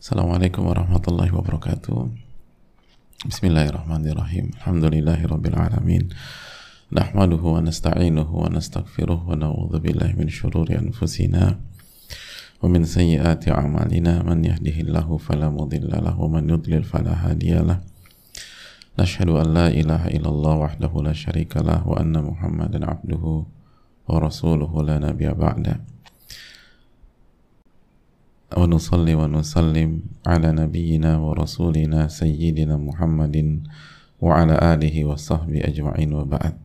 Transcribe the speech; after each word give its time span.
Assalamualaikum 0.00 0.64
warahmatullahi 0.64 1.28
wabarakatuh. 1.28 2.08
Bismillahirrahmanirrahim. 3.28 4.48
Alhamdulillahi 4.56 5.28
rabbil 5.28 5.52
alamin. 5.52 6.08
Nahmaduhu 6.88 7.52
wa 7.52 7.60
nasta'inuhu 7.60 8.32
wa 8.32 8.48
nastaghfiruh 8.48 9.28
wa 9.28 9.36
na'udhu 9.36 9.76
billahi 9.76 10.16
min 10.16 10.32
syururi 10.32 10.80
anfusina 10.80 11.60
wa 11.60 12.64
min 12.72 12.88
sayyiati 12.88 13.52
a'malina. 13.52 14.24
Man 14.24 14.40
yahdihillahu 14.40 15.20
fala 15.20 15.52
mudilla 15.52 16.00
lahu 16.00 16.32
wa 16.32 16.40
man 16.40 16.48
yudlil 16.48 16.80
fala 16.80 17.20
hadiyalah 17.20 17.84
Nashhadu 18.96 19.36
an 19.36 19.52
la 19.52 19.68
ilaha 19.68 20.08
illallah 20.08 20.64
wahdahu 20.64 21.04
la 21.04 21.12
syarika 21.12 21.60
lah 21.60 21.84
wa 21.84 22.00
anna 22.00 22.24
muhammadan 22.24 22.88
abduhu 22.88 23.44
wa 24.08 24.16
rasuluhu 24.16 24.80
la 24.80 24.96
nabiyya 24.96 25.36
ba'da 25.36 25.99
ونصلي 28.55 29.13
ونسلم 29.15 29.89
على 30.27 30.47
نبينا 30.61 31.11
ورسولنا 31.17 32.07
سيدنا 32.07 32.75
محمد 32.77 33.35
وعلى 34.21 34.55
آله 34.73 34.95
وصحبه 35.05 35.59
أجمعين 35.69 36.11
وبعد 36.13 36.55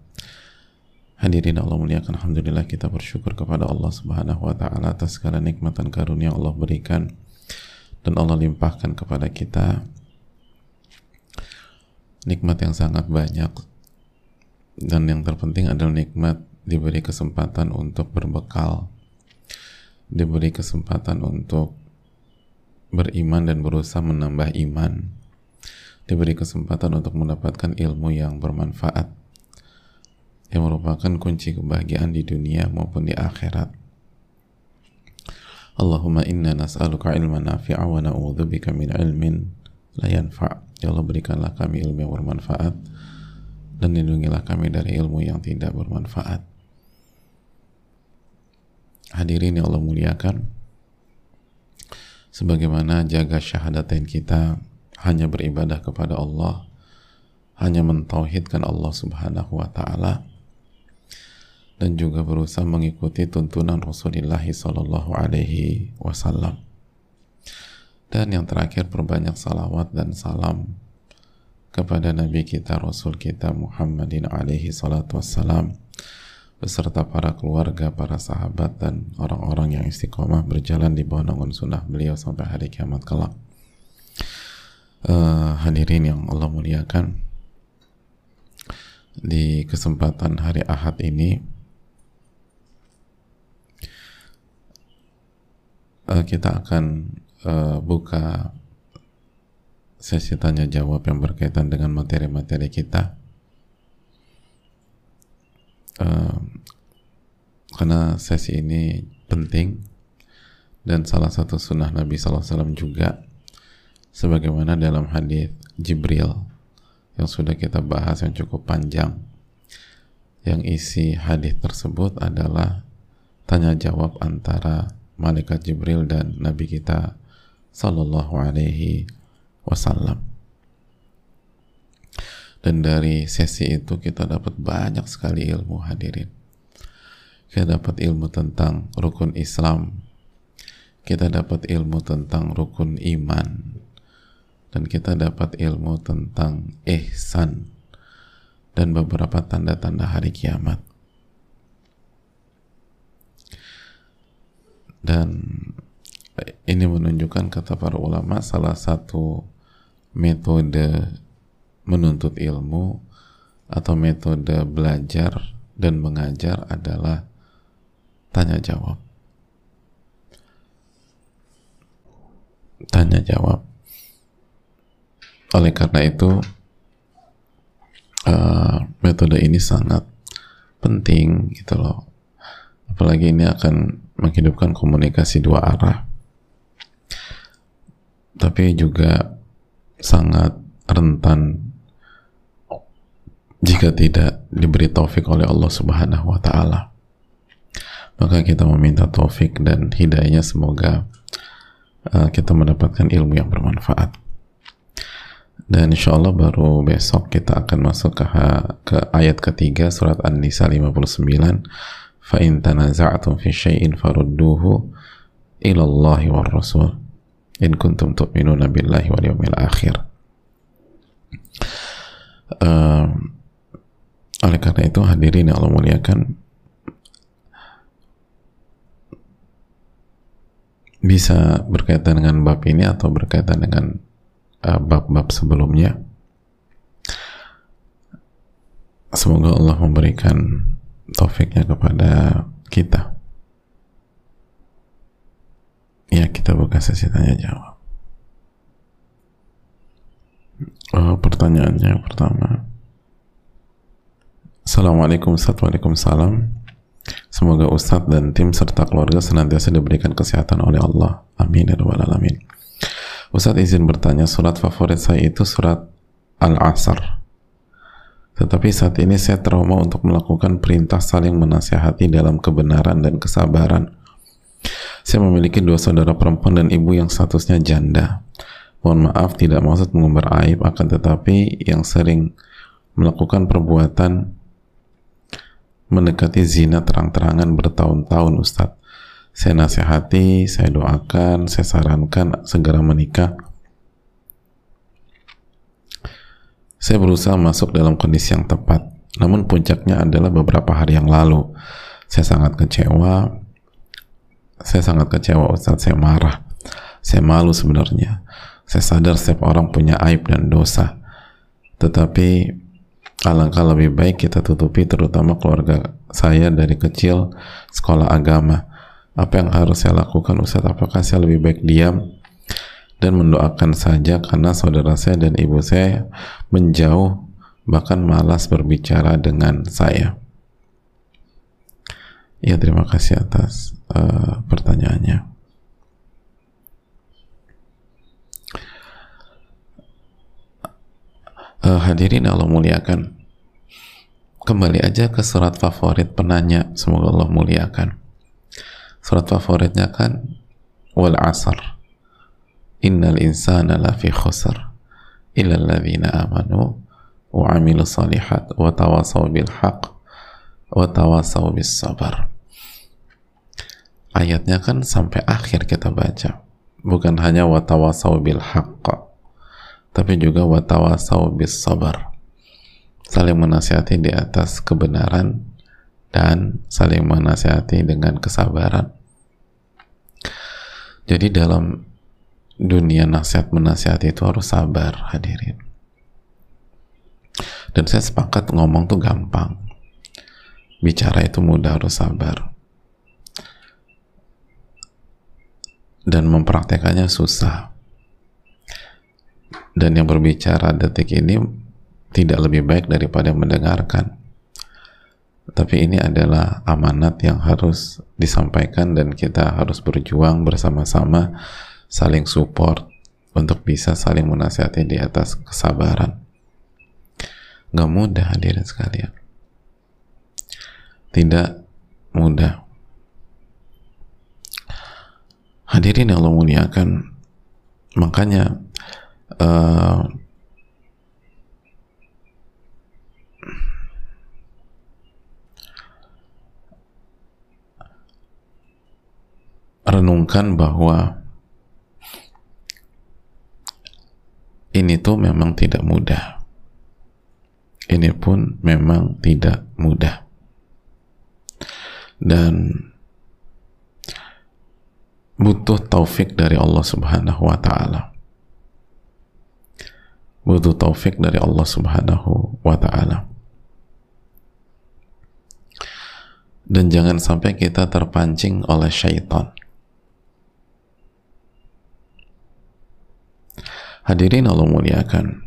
Hadirin 1.20 1.60
Allah 1.60 1.76
muliakan 1.76 2.16
Alhamdulillah 2.16 2.64
kita 2.64 2.88
bersyukur 2.88 3.36
kepada 3.36 3.68
Allah 3.68 3.92
subhanahu 3.92 4.40
wa 4.40 4.56
ta'ala 4.56 4.96
atas 4.96 5.20
segala 5.20 5.36
nikmat 5.36 5.76
dan 5.76 5.92
karunia 5.92 6.32
Allah 6.32 6.48
berikan 6.56 7.12
dan 8.00 8.16
Allah 8.16 8.40
limpahkan 8.40 8.96
kepada 8.96 9.28
kita 9.28 9.84
nikmat 12.24 12.64
yang 12.64 12.72
sangat 12.72 13.04
banyak 13.12 13.52
dan 14.80 15.02
yang 15.12 15.20
terpenting 15.20 15.68
adalah 15.68 15.92
nikmat 15.92 16.40
diberi 16.64 17.04
kesempatan 17.04 17.68
untuk 17.68 18.08
berbekal 18.16 18.88
diberi 20.09 20.53
kesempatan 20.53 21.25
untuk 21.25 21.73
beriman 22.93 23.49
dan 23.49 23.61
berusaha 23.65 24.01
menambah 24.01 24.53
iman. 24.55 25.11
Diberi 26.05 26.37
kesempatan 26.37 27.01
untuk 27.01 27.17
mendapatkan 27.17 27.73
ilmu 27.73 28.13
yang 28.13 28.37
bermanfaat. 28.37 29.09
Yang 30.53 30.61
merupakan 30.61 31.11
kunci 31.17 31.57
kebahagiaan 31.57 32.13
di 32.13 32.21
dunia 32.21 32.69
maupun 32.69 33.09
di 33.09 33.13
akhirat. 33.17 33.73
Allahumma 35.75 36.23
inna 36.23 36.55
nas'aluka 36.55 37.11
ilman 37.17 37.51
nafi'a 37.51 37.83
wa 37.83 37.99
na'udzubika 37.99 38.71
min 38.71 38.95
ilmin 38.95 39.49
la 39.99 40.07
yanfa' 40.07 40.65
Ya 40.79 40.91
Allah 40.91 41.03
berikanlah 41.07 41.55
kami 41.55 41.83
ilmu 41.83 42.03
yang 42.03 42.11
bermanfaat 42.11 42.75
dan 43.79 43.89
lindungilah 43.95 44.43
kami 44.43 44.71
dari 44.71 44.99
ilmu 44.99 45.23
yang 45.23 45.39
tidak 45.39 45.71
bermanfaat 45.71 46.43
Hadirin 49.15 49.55
yang 49.55 49.71
Allah 49.71 49.79
muliakan 49.79 50.51
sebagaimana 52.35 53.07
jaga 53.07 53.39
syahadatain 53.39 54.03
kita 54.03 54.59
hanya 55.07 55.31
beribadah 55.31 55.79
kepada 55.79 56.19
Allah 56.19 56.67
hanya 57.55 57.79
mentauhidkan 57.87 58.67
Allah 58.67 58.91
subhanahu 58.91 59.63
wa 59.63 59.71
ta'ala 59.71 60.27
dan 61.79 61.95
juga 61.95 62.27
berusaha 62.27 62.67
mengikuti 62.67 63.23
tuntunan 63.27 63.79
Rasulullah 63.79 64.43
Sallallahu 64.43 65.11
Alaihi 65.15 65.95
Wasallam. 65.99 66.59
Dan 68.11 68.31
yang 68.31 68.47
terakhir 68.47 68.87
perbanyak 68.87 69.35
salawat 69.35 69.91
dan 69.91 70.15
salam 70.15 70.75
kepada 71.75 72.15
Nabi 72.15 72.47
kita 72.47 72.79
Rasul 72.79 73.19
kita 73.19 73.51
Muhammadin 73.51 74.31
alaihi 74.31 74.71
salatu 74.71 75.19
wassalam 75.19 75.75
beserta 76.59 77.03
para 77.03 77.35
keluarga, 77.35 77.91
para 77.91 78.15
sahabat 78.15 78.79
dan 78.79 79.11
orang-orang 79.19 79.79
yang 79.79 79.85
istiqomah 79.85 80.47
berjalan 80.47 80.95
di 80.95 81.03
bawah 81.03 81.27
naungan 81.27 81.51
sunnah 81.51 81.83
beliau 81.83 82.15
sampai 82.15 82.47
hari 82.47 82.67
kiamat 82.71 83.03
kelak. 83.03 83.35
Uh, 85.05 85.53
hadirin 85.61 86.09
yang 86.09 86.19
Allah 86.31 86.49
muliakan 86.49 87.21
di 89.21 89.61
kesempatan 89.69 90.41
hari 90.41 90.65
Ahad 90.65 90.97
ini 90.97 91.45
uh, 96.09 96.23
kita 96.25 96.65
akan 96.65 97.13
uh, 97.45 97.77
buka 97.85 98.49
sesi 100.01 100.33
tanya 100.41 100.65
jawab 100.65 101.05
yang 101.05 101.21
berkaitan 101.21 101.69
dengan 101.69 101.93
materi-materi 101.93 102.73
kita 102.73 103.17
uh, 106.01 106.37
karena 107.75 108.15
sesi 108.15 108.59
ini 108.59 109.03
penting 109.27 109.83
dan 110.85 111.03
salah 111.03 111.33
satu 111.33 111.57
sunnah 111.57 111.91
Nabi 111.91 112.15
SAW 112.15 112.45
juga 112.77 113.25
sebagaimana 114.15 114.77
dalam 114.79 115.09
hadis 115.11 115.51
Jibril 115.75 116.45
yang 117.19 117.27
sudah 117.27 117.55
kita 117.57 117.83
bahas 117.83 118.23
yang 118.23 118.31
cukup 118.35 118.63
panjang 118.63 119.19
yang 120.45 120.61
isi 120.61 121.17
hadis 121.17 121.57
tersebut 121.57 122.21
adalah 122.21 122.85
tanya 123.49 123.73
jawab 123.73 124.15
antara 124.21 124.93
malaikat 125.17 125.65
Jibril 125.65 126.05
dan 126.05 126.37
Nabi 126.37 126.69
kita 126.69 127.17
Sallallahu 127.75 128.39
Alaihi 128.39 129.09
Wasallam. 129.65 130.34
Dan 132.65 132.81
dari 132.81 133.29
sesi 133.29 133.69
itu 133.77 134.01
kita 134.01 134.25
dapat 134.25 134.57
banyak 134.57 135.05
sekali 135.05 135.45
ilmu 135.53 135.85
hadirin. 135.85 136.33
Kita 137.53 137.77
dapat 137.77 138.01
ilmu 138.01 138.25
tentang 138.33 138.89
rukun 138.97 139.37
Islam. 139.37 140.01
Kita 141.05 141.29
dapat 141.29 141.69
ilmu 141.69 142.01
tentang 142.01 142.57
rukun 142.57 142.97
iman. 142.97 143.77
Dan 144.73 144.89
kita 144.89 145.13
dapat 145.13 145.61
ilmu 145.61 146.01
tentang 146.01 146.73
ihsan 146.89 147.69
dan 148.73 148.91
beberapa 148.91 149.45
tanda-tanda 149.45 150.09
hari 150.09 150.33
kiamat. 150.33 150.81
dan 155.05 155.29
ini 156.65 156.89
menunjukkan 156.89 157.53
kata 157.53 157.77
para 157.77 157.95
ulama 157.95 158.41
salah 158.41 158.73
satu 158.73 159.45
metode 160.17 161.13
menuntut 161.85 162.37
ilmu 162.37 162.99
atau 163.69 163.93
metode 163.97 164.61
belajar 164.65 165.55
dan 165.73 166.01
mengajar 166.01 166.65
adalah 166.69 167.25
tanya 168.29 168.57
jawab. 168.61 168.97
Tanya 172.91 173.19
jawab. 173.23 173.63
Oleh 175.55 175.71
karena 175.71 176.03
itu 176.03 176.43
uh, 178.27 178.77
metode 178.99 179.39
ini 179.39 179.57
sangat 179.57 180.03
penting 180.83 181.53
gitu 181.55 181.79
loh. 181.79 182.05
Apalagi 182.91 183.31
ini 183.33 183.47
akan 183.47 184.03
menghidupkan 184.19 184.71
komunikasi 184.75 185.41
dua 185.41 185.63
arah. 185.63 185.97
Tapi 188.35 188.75
juga 188.75 189.35
sangat 189.99 190.59
rentan 190.85 191.71
jika 193.64 193.92
tidak 193.92 194.44
diberi 194.48 194.88
taufik 194.88 195.28
oleh 195.28 195.44
Allah 195.44 195.70
Subhanahu 195.70 196.32
wa 196.32 196.40
taala. 196.40 196.80
Maka 198.20 198.44
kita 198.44 198.68
meminta 198.68 199.08
taufik 199.08 199.60
dan 199.64 199.88
hidayahnya 199.92 200.44
semoga 200.44 201.08
uh, 202.12 202.28
kita 202.28 202.52
mendapatkan 202.52 203.08
ilmu 203.08 203.36
yang 203.36 203.48
bermanfaat. 203.48 204.12
Dan 205.70 205.94
insya 205.94 206.18
Allah 206.18 206.34
baru 206.34 206.82
besok 206.82 207.30
kita 207.30 207.64
akan 207.64 207.78
masuk 207.92 208.18
ke, 208.18 208.26
ke 208.84 208.98
ayat 209.14 209.38
ketiga 209.38 209.88
surat 209.92 210.18
An-Nisa 210.24 210.66
59 210.66 211.62
فإن 212.30 212.62
تنازعتم 212.62 213.36
في 213.36 213.52
شيء 213.52 213.96
فردوه 213.96 214.90
إلى 215.66 215.82
الله 215.82 216.30
والرسول 216.30 216.98
إن 217.62 217.74
كنتم 217.74 218.14
تؤمنون 218.14 218.66
بالله 218.66 219.10
واليوم 219.10 219.40
الآخر 219.42 219.94
uh, 222.62 223.06
oleh 224.45 224.59
karena 224.61 224.83
itu 224.85 225.01
hadirin 225.01 225.49
yang 225.49 225.57
Allah 225.57 225.73
muliakan 225.73 226.37
bisa 231.01 231.65
berkaitan 231.65 232.21
dengan 232.21 232.45
bab 232.45 232.61
ini 232.65 232.85
atau 232.85 233.09
berkaitan 233.09 233.61
dengan 233.61 233.97
bab-bab 234.61 235.29
uh, 235.29 235.33
sebelumnya. 235.33 235.97
Semoga 239.13 239.53
Allah 239.53 239.77
memberikan 239.81 240.65
taufiknya 241.13 241.65
kepada 241.65 242.43
kita. 242.73 243.13
Ya 246.09 246.25
kita 246.29 246.57
buka 246.57 246.81
sesi 246.81 247.09
tanya 247.09 247.37
jawab 247.37 247.75
oh, 250.95 251.15
pertanyaannya 251.19 251.87
yang 251.97 252.03
pertama 252.03 252.63
Assalamualaikum 254.65 255.37
Ustaz 255.37 255.61
Waalaikumsalam 255.61 256.41
Semoga 257.29 257.69
Ustadz 257.69 258.09
dan 258.09 258.33
tim 258.33 258.49
serta 258.49 258.89
keluarga 258.89 259.21
senantiasa 259.21 259.69
diberikan 259.69 260.17
kesehatan 260.17 260.57
oleh 260.65 260.81
Allah 260.81 261.21
Amin 261.37 261.69
ya 261.69 261.77
Alamin 261.77 262.41
Ustadz 263.29 263.61
izin 263.61 263.85
bertanya, 263.85 264.25
surat 264.25 264.57
favorit 264.57 264.97
saya 264.97 265.21
itu 265.21 265.45
surat 265.45 265.85
Al-Asr. 266.41 266.97
Tetapi 268.41 268.73
saat 268.73 268.97
ini 268.97 269.21
saya 269.21 269.37
trauma 269.37 269.77
untuk 269.77 270.01
melakukan 270.01 270.57
perintah 270.57 270.97
saling 270.97 271.37
menasihati 271.37 272.09
dalam 272.09 272.41
kebenaran 272.41 273.05
dan 273.05 273.21
kesabaran. 273.21 273.93
Saya 275.05 275.19
memiliki 275.21 275.61
dua 275.61 275.77
saudara 275.77 276.15
perempuan 276.15 276.57
dan 276.63 276.67
ibu 276.71 276.95
yang 276.95 277.11
statusnya 277.11 277.59
janda. 277.59 278.23
Mohon 278.81 279.11
maaf 279.11 279.35
tidak 279.35 279.61
maksud 279.61 279.91
mengumbar 279.91 280.31
aib, 280.41 280.63
akan 280.63 280.85
tetapi 280.95 281.59
yang 281.59 281.83
sering 281.83 282.31
melakukan 282.95 283.51
perbuatan 283.51 284.34
mendekati 285.89 286.41
zina 286.45 286.81
terang-terangan 286.81 287.53
bertahun-tahun 287.53 288.33
Ustadz. 288.41 288.77
Saya 289.35 289.53
nasihati, 289.57 290.47
saya 290.47 290.71
doakan, 290.71 291.51
saya 291.51 291.67
sarankan 291.67 292.47
segera 292.47 292.79
menikah 292.79 293.35
Saya 296.85 297.01
berusaha 297.01 297.33
masuk 297.33 297.73
dalam 297.73 297.97
kondisi 297.97 298.37
yang 298.37 298.45
tepat, 298.45 298.85
namun 299.17 299.49
puncaknya 299.49 300.05
adalah 300.05 300.29
beberapa 300.29 300.69
hari 300.69 300.93
yang 300.93 301.09
lalu. 301.09 301.49
Saya 302.05 302.29
sangat 302.29 302.61
kecewa, 302.61 303.41
saya 304.61 304.85
sangat 304.85 305.09
kecewa 305.09 305.49
Ustaz, 305.49 305.81
saya 305.81 305.97
marah, 305.97 306.45
saya 307.01 307.25
malu 307.25 307.57
sebenarnya. 307.57 308.21
Saya 308.69 308.85
sadar 308.85 309.17
setiap 309.17 309.49
orang 309.49 309.73
punya 309.73 309.97
aib 309.97 310.29
dan 310.29 310.45
dosa, 310.45 311.01
tetapi 311.81 312.53
alangkah 313.23 313.63
lebih 313.63 313.95
baik 313.95 314.27
kita 314.27 314.43
tutupi 314.43 314.83
terutama 314.83 315.39
keluarga 315.39 315.95
saya 316.11 316.51
dari 316.51 316.75
kecil 316.75 317.31
sekolah 317.71 318.11
agama. 318.11 318.67
Apa 319.15 319.39
yang 319.39 319.49
harus 319.55 319.87
saya 319.87 320.03
lakukan 320.03 320.35
Ustaz? 320.43 320.67
Apakah 320.67 320.99
saya 320.99 321.23
lebih 321.23 321.39
baik 321.39 321.59
diam 321.63 322.19
dan 322.99 323.15
mendoakan 323.15 323.71
saja 323.71 324.19
karena 324.19 324.51
saudara 324.51 324.99
saya 324.99 325.27
dan 325.27 325.39
ibu 325.39 325.63
saya 325.63 326.07
menjauh 326.51 327.23
bahkan 327.63 328.03
malas 328.03 328.51
berbicara 328.51 329.15
dengan 329.15 329.63
saya. 329.67 330.19
Ya 332.43 332.59
terima 332.61 332.85
kasih 332.85 333.25
atas 333.25 333.73
uh, 333.89 334.43
pertanyaannya. 334.45 335.34
Uh, 341.65 341.81
hadirin 341.81 342.29
Allah 342.29 342.45
muliakan. 342.45 343.17
Kembali 344.45 344.85
aja 344.85 345.09
ke 345.09 345.25
surat 345.25 345.57
favorit 345.57 346.13
penanya, 346.13 346.69
semoga 346.77 347.09
Allah 347.09 347.25
muliakan. 347.25 347.97
Surat 349.01 349.25
favoritnya 349.25 349.89
kan 349.89 350.37
wal 350.93 351.17
asr. 351.17 351.57
Innal 352.85 353.17
insana 353.17 353.81
lafi 353.81 354.13
khusr. 354.13 354.53
Illa 355.33 355.57
alladhina 355.57 356.13
amanu 356.13 356.85
wa 357.33 357.49
amilu 357.49 357.81
salihat 357.81 358.53
wa 358.53 358.69
tawasaw 358.69 359.25
bil 359.33 359.49
haq 359.49 359.89
wa 360.69 360.85
tawasaw 360.85 361.49
bis 361.49 361.73
sabar 361.81 362.29
ayatnya 364.15 364.63
kan 364.63 364.81
sampai 364.81 365.21
akhir 365.27 365.67
kita 365.67 365.91
baca. 365.91 366.39
Bukan 366.81 367.19
hanya 367.19 367.43
wa 367.43 367.59
tawasaw 367.59 368.23
bil 368.23 368.39
tapi 369.95 370.19
juga 370.19 370.43
wa 370.43 370.59
tawasaw 370.59 371.31
bis 371.39 371.55
sabar. 371.55 372.11
Saling 373.07 373.39
menasihati 373.39 373.95
di 373.95 374.11
atas 374.11 374.59
kebenaran 374.59 375.39
dan 376.11 376.59
saling 376.67 377.07
menasihati 377.07 377.79
dengan 377.87 378.19
kesabaran. 378.19 378.91
Jadi 381.07 381.31
dalam 381.31 381.87
dunia 382.59 383.07
nasihat 383.07 383.55
menasihat 383.55 384.03
itu 384.03 384.19
harus 384.27 384.51
sabar 384.51 385.15
hadirin. 385.15 385.63
Dan 387.71 387.87
saya 387.87 388.03
sepakat 388.03 388.51
ngomong 388.51 388.91
tuh 388.91 388.99
gampang. 388.99 389.63
Bicara 390.83 391.23
itu 391.23 391.39
mudah 391.39 391.79
harus 391.79 392.03
sabar. 392.03 392.51
Dan 396.03 396.27
mempraktekannya 396.27 397.07
susah 397.07 397.74
dan 399.75 399.91
yang 399.99 400.07
berbicara 400.07 400.71
detik 400.71 401.11
ini 401.11 401.35
tidak 402.15 402.47
lebih 402.47 402.63
baik 402.63 402.87
daripada 402.87 403.35
mendengarkan. 403.35 404.15
Tapi 405.45 405.85
ini 405.85 405.99
adalah 405.99 406.63
amanat 406.65 407.21
yang 407.21 407.43
harus 407.43 408.01
disampaikan 408.17 408.95
dan 408.95 409.13
kita 409.13 409.53
harus 409.59 409.83
berjuang 409.83 410.41
bersama-sama 410.47 411.37
saling 411.91 412.25
support 412.25 412.87
untuk 413.35 413.61
bisa 413.67 413.93
saling 413.93 414.25
menasihati 414.25 414.87
di 414.87 414.97
atas 414.97 415.35
kesabaran. 415.37 416.17
Nggak 417.75 417.91
mudah 417.91 418.25
hadirin 418.31 418.63
sekalian. 418.63 419.11
Tidak 421.11 421.49
mudah. 422.15 422.63
Hadirin 425.67 426.09
yang 426.09 426.23
Allah 426.23 426.33
muliakan 426.33 426.87
makanya 427.99 428.55
uh, 429.39 430.07
renungkan 439.85 440.57
bahwa 440.57 441.21
ini 444.75 444.99
tuh 444.99 445.15
memang 445.15 445.55
tidak 445.55 445.85
mudah. 445.85 446.43
Ini 447.85 448.11
pun 448.17 448.59
memang 448.65 449.21
tidak 449.21 449.63
mudah. 449.77 450.25
Dan 452.17 452.73
butuh 455.37 455.79
taufik 455.85 456.33
dari 456.33 456.57
Allah 456.57 456.83
Subhanahu 456.83 457.45
wa 457.45 457.57
taala. 457.61 458.14
Butuh 460.45 460.77
taufik 460.77 461.17
dari 461.17 461.41
Allah 461.41 461.65
Subhanahu 461.65 462.61
wa 462.61 462.77
taala. 462.77 463.25
Dan 466.65 466.89
jangan 466.89 467.17
sampai 467.17 467.57
kita 467.57 467.89
terpancing 467.89 468.61
oleh 468.69 468.89
syaitan. 468.89 469.53
Hadirin 474.05 474.45
Allah 474.45 474.69
muliakan. 474.69 475.41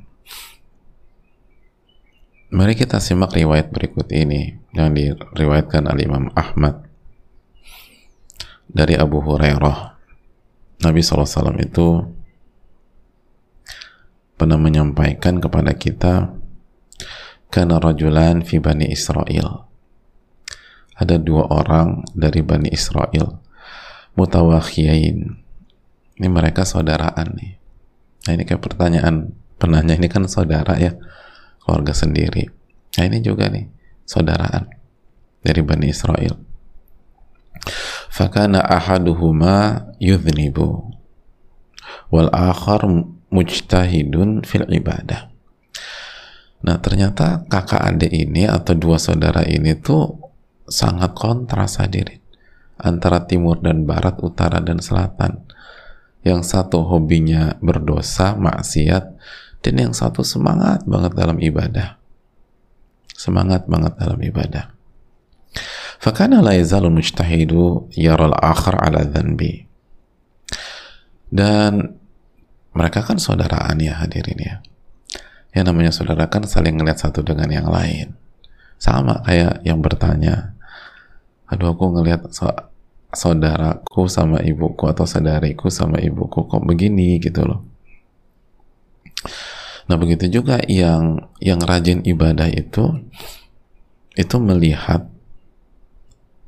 Mari 2.50 2.75
kita 2.75 2.99
simak 2.99 3.31
riwayat 3.38 3.71
berikut 3.71 4.11
ini 4.11 4.59
yang 4.75 4.90
diriwayatkan 4.99 5.87
oleh 5.87 6.11
Imam 6.11 6.26
Ahmad 6.35 6.83
dari 8.67 8.99
Abu 8.99 9.23
Hurairah. 9.23 9.95
Nabi 10.83 11.02
SAW 11.02 11.59
itu 11.59 12.18
pernah 14.38 14.57
menyampaikan 14.57 15.42
kepada 15.42 15.75
kita 15.75 16.33
karena 17.50 17.83
rajulan 17.83 18.47
fi 18.47 18.62
Bani 18.62 18.87
Israel 18.88 19.66
ada 20.95 21.18
dua 21.18 21.50
orang 21.50 22.07
dari 22.14 22.40
Bani 22.47 22.71
Israel 22.71 23.42
mutawakhiyain 24.14 25.18
ini 26.18 26.28
mereka 26.30 26.62
saudaraan 26.62 27.35
nih 27.35 27.59
Nah 28.28 28.37
ini 28.37 28.45
kayak 28.45 28.61
pertanyaan 28.61 29.33
penanya 29.57 29.97
ini 29.97 30.04
kan 30.12 30.28
saudara 30.28 30.76
ya, 30.76 30.92
keluarga 31.64 31.97
sendiri. 31.97 32.52
Nah 33.00 33.04
ini 33.09 33.25
juga 33.25 33.49
nih, 33.49 33.64
saudaraan 34.04 34.68
dari 35.40 35.64
Bani 35.64 35.88
Israel. 35.88 36.37
Fakana 38.12 38.61
ahaduhuma 38.61 39.88
yudhnibu 39.97 40.92
wal 42.12 42.28
akhar 42.37 42.85
mujtahidun 43.28 44.44
fil 44.44 44.68
ibadah. 44.68 45.28
Nah 46.64 46.76
ternyata 46.82 47.47
kakak 47.47 47.82
adik 47.94 48.11
ini 48.11 48.49
atau 48.50 48.75
dua 48.75 48.99
saudara 48.99 49.47
ini 49.47 49.78
tuh 49.78 50.18
sangat 50.66 51.14
kontras 51.14 51.78
hadirin 51.78 52.18
antara 52.78 53.26
timur 53.26 53.58
dan 53.58 53.87
barat, 53.87 54.18
utara 54.23 54.62
dan 54.62 54.78
selatan 54.78 55.42
yang 56.26 56.42
satu 56.42 56.82
hobinya 56.87 57.56
berdosa, 57.62 58.35
maksiat, 58.35 59.04
dan 59.62 59.75
yang 59.75 59.92
satu 59.94 60.23
semangat 60.26 60.82
banget 60.87 61.14
dalam 61.14 61.38
ibadah. 61.38 61.99
Semangat 63.18 63.66
banget 63.66 63.99
dalam 63.99 64.18
ibadah. 64.23 64.70
Fakana 65.99 66.38
la 66.38 66.54
yazalu 66.54 67.02
mujtahidu 67.02 67.90
yaral 67.99 68.35
akhar 68.38 68.78
ala 68.78 69.02
dhanbi. 69.02 69.66
Dan 71.26 71.99
mereka 72.78 73.02
kan 73.02 73.18
saudaraan 73.18 73.82
ya 73.82 73.99
hadirin 73.99 74.38
ya. 74.38 74.54
Yang 75.50 75.64
namanya 75.66 75.90
saudara 75.90 76.30
kan 76.30 76.47
saling 76.47 76.78
ngeliat 76.78 77.02
satu 77.02 77.26
dengan 77.26 77.50
yang 77.50 77.66
lain. 77.66 78.14
Sama 78.78 79.26
kayak 79.26 79.66
yang 79.66 79.82
bertanya, 79.82 80.54
aduh 81.50 81.75
aku 81.75 81.99
ngeliat 81.99 82.30
saudaraku 83.11 84.06
sama 84.06 84.38
ibuku 84.47 84.87
atau 84.87 85.02
saudariku 85.02 85.66
sama 85.66 85.99
ibuku 85.99 86.47
kok 86.47 86.62
begini 86.62 87.18
gitu 87.18 87.42
loh 87.42 87.66
Nah 89.88 89.97
begitu 89.97 90.28
juga 90.28 90.61
yang 90.68 91.32
yang 91.40 91.58
rajin 91.64 92.04
ibadah 92.04 92.47
itu 92.52 93.08
itu 94.14 94.37
melihat 94.37 95.08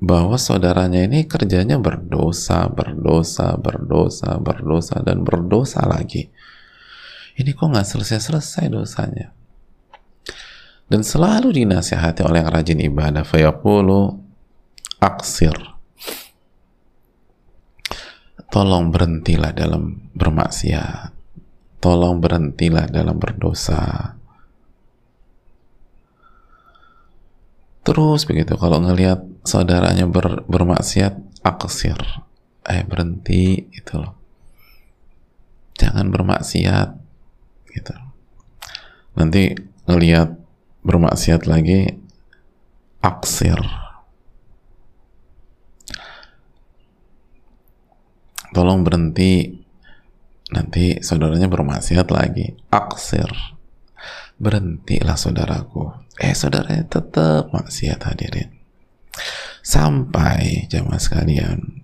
bahwa 0.00 0.40
saudaranya 0.40 1.04
ini 1.04 1.28
kerjanya 1.28 1.76
berdosa, 1.76 2.66
berdosa, 2.72 3.54
berdosa, 3.60 4.40
berdosa, 4.40 5.04
dan 5.04 5.22
berdosa 5.22 5.84
lagi. 5.84 6.32
Ini 7.36 7.52
kok 7.52 7.68
nggak 7.68 7.86
selesai-selesai 7.86 8.72
dosanya. 8.72 9.30
Dan 10.90 11.06
selalu 11.06 11.54
dinasihati 11.54 12.26
oleh 12.26 12.42
yang 12.42 12.50
rajin 12.50 12.80
ibadah. 12.82 13.22
Fayaqulu 13.22 14.18
aksir. 14.98 15.54
Tolong 18.50 18.90
berhentilah 18.90 19.54
dalam 19.54 20.10
bermaksiat 20.10 21.20
tolong 21.80 22.20
berhentilah 22.20 22.86
dalam 22.92 23.16
berdosa. 23.16 24.14
Terus 27.80 28.28
begitu, 28.28 28.54
kalau 28.60 28.84
ngelihat 28.84 29.24
saudaranya 29.46 30.06
ber, 30.06 30.44
bermaksiat, 30.46 31.16
aksir. 31.44 31.96
Eh, 32.66 32.84
berhenti, 32.84 33.68
itu 33.72 33.94
loh. 33.96 34.14
Jangan 35.80 36.12
bermaksiat, 36.12 36.88
gitu. 37.72 37.94
Nanti 39.16 39.56
ngelihat 39.88 40.36
bermaksiat 40.84 41.48
lagi, 41.48 41.88
aksir. 43.00 43.58
Tolong 48.50 48.82
berhenti 48.82 49.60
nanti 50.50 50.98
saudaranya 50.98 51.46
bermaksiat 51.46 52.10
lagi 52.10 52.58
aksir 52.74 53.30
berhentilah 54.42 55.14
saudaraku 55.14 55.94
eh 56.18 56.34
saudaranya 56.34 56.90
tetap 56.90 57.54
maksiat 57.54 58.02
hadirin 58.02 58.59
sampai 59.80 60.68
jamaah 60.68 61.00
sekalian. 61.00 61.80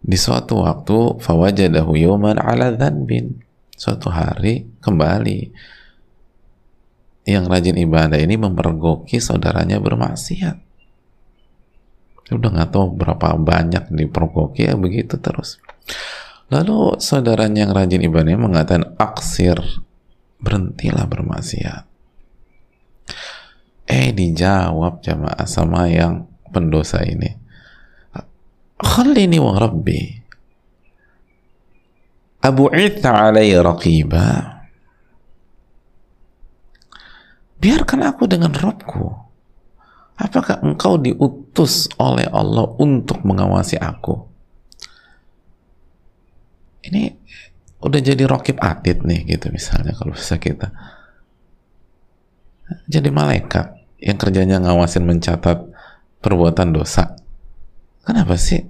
Di 0.00 0.16
suatu 0.16 0.64
waktu 0.64 1.20
fawajadahu 1.20 1.92
yawman 2.00 2.40
ala 2.40 2.72
dhanbin. 2.72 3.44
Suatu 3.76 4.08
hari 4.08 4.64
kembali. 4.80 5.52
Yang 7.28 7.44
rajin 7.46 7.76
ibadah 7.78 8.18
ini 8.18 8.34
mempergoki 8.40 9.20
saudaranya 9.20 9.78
bermaksiat. 9.78 10.56
Udah 12.32 12.48
nggak 12.48 12.70
tahu 12.72 12.96
berapa 12.96 13.36
banyak 13.36 13.92
dipergoki 13.92 14.66
ya 14.66 14.74
begitu 14.74 15.20
terus. 15.20 15.60
Lalu 16.48 16.96
saudaranya 16.98 17.68
yang 17.68 17.76
rajin 17.76 18.02
ibadah 18.02 18.40
mengatakan 18.40 18.96
aksir, 18.96 19.60
berhentilah 20.40 21.04
bermaksiat. 21.06 21.84
Eh 23.86 24.10
dijawab 24.16 25.04
jamaah 25.04 25.46
sama 25.46 25.86
yang 25.92 26.31
pendosa 26.52 27.00
ini. 27.02 27.30
Khalini 28.82 29.38
wa 29.40 29.56
rabbi. 29.56 30.00
Abu 32.42 32.68
Ita 32.68 33.30
alai 33.30 33.54
raqiba. 33.54 34.28
Biarkan 37.62 38.00
aku 38.02 38.26
dengan 38.26 38.50
Robku. 38.50 39.06
Apakah 40.18 40.60
engkau 40.66 40.98
diutus 40.98 41.86
oleh 41.96 42.26
Allah 42.26 42.66
untuk 42.78 43.22
mengawasi 43.22 43.78
aku? 43.78 44.32
ini 46.86 47.14
udah 47.82 48.00
jadi 48.02 48.24
rokib 48.26 48.58
atid 48.62 49.02
nih 49.02 49.26
gitu 49.26 49.50
misalnya 49.50 49.94
kalau 49.94 50.14
bisa 50.14 50.38
kita 50.38 50.70
jadi 52.86 53.10
malaikat 53.10 53.74
yang 54.02 54.18
kerjanya 54.18 54.62
ngawasin 54.62 55.06
mencatat 55.06 55.71
perbuatan 56.22 56.70
dosa. 56.70 57.18
Kenapa 58.06 58.38
sih? 58.38 58.62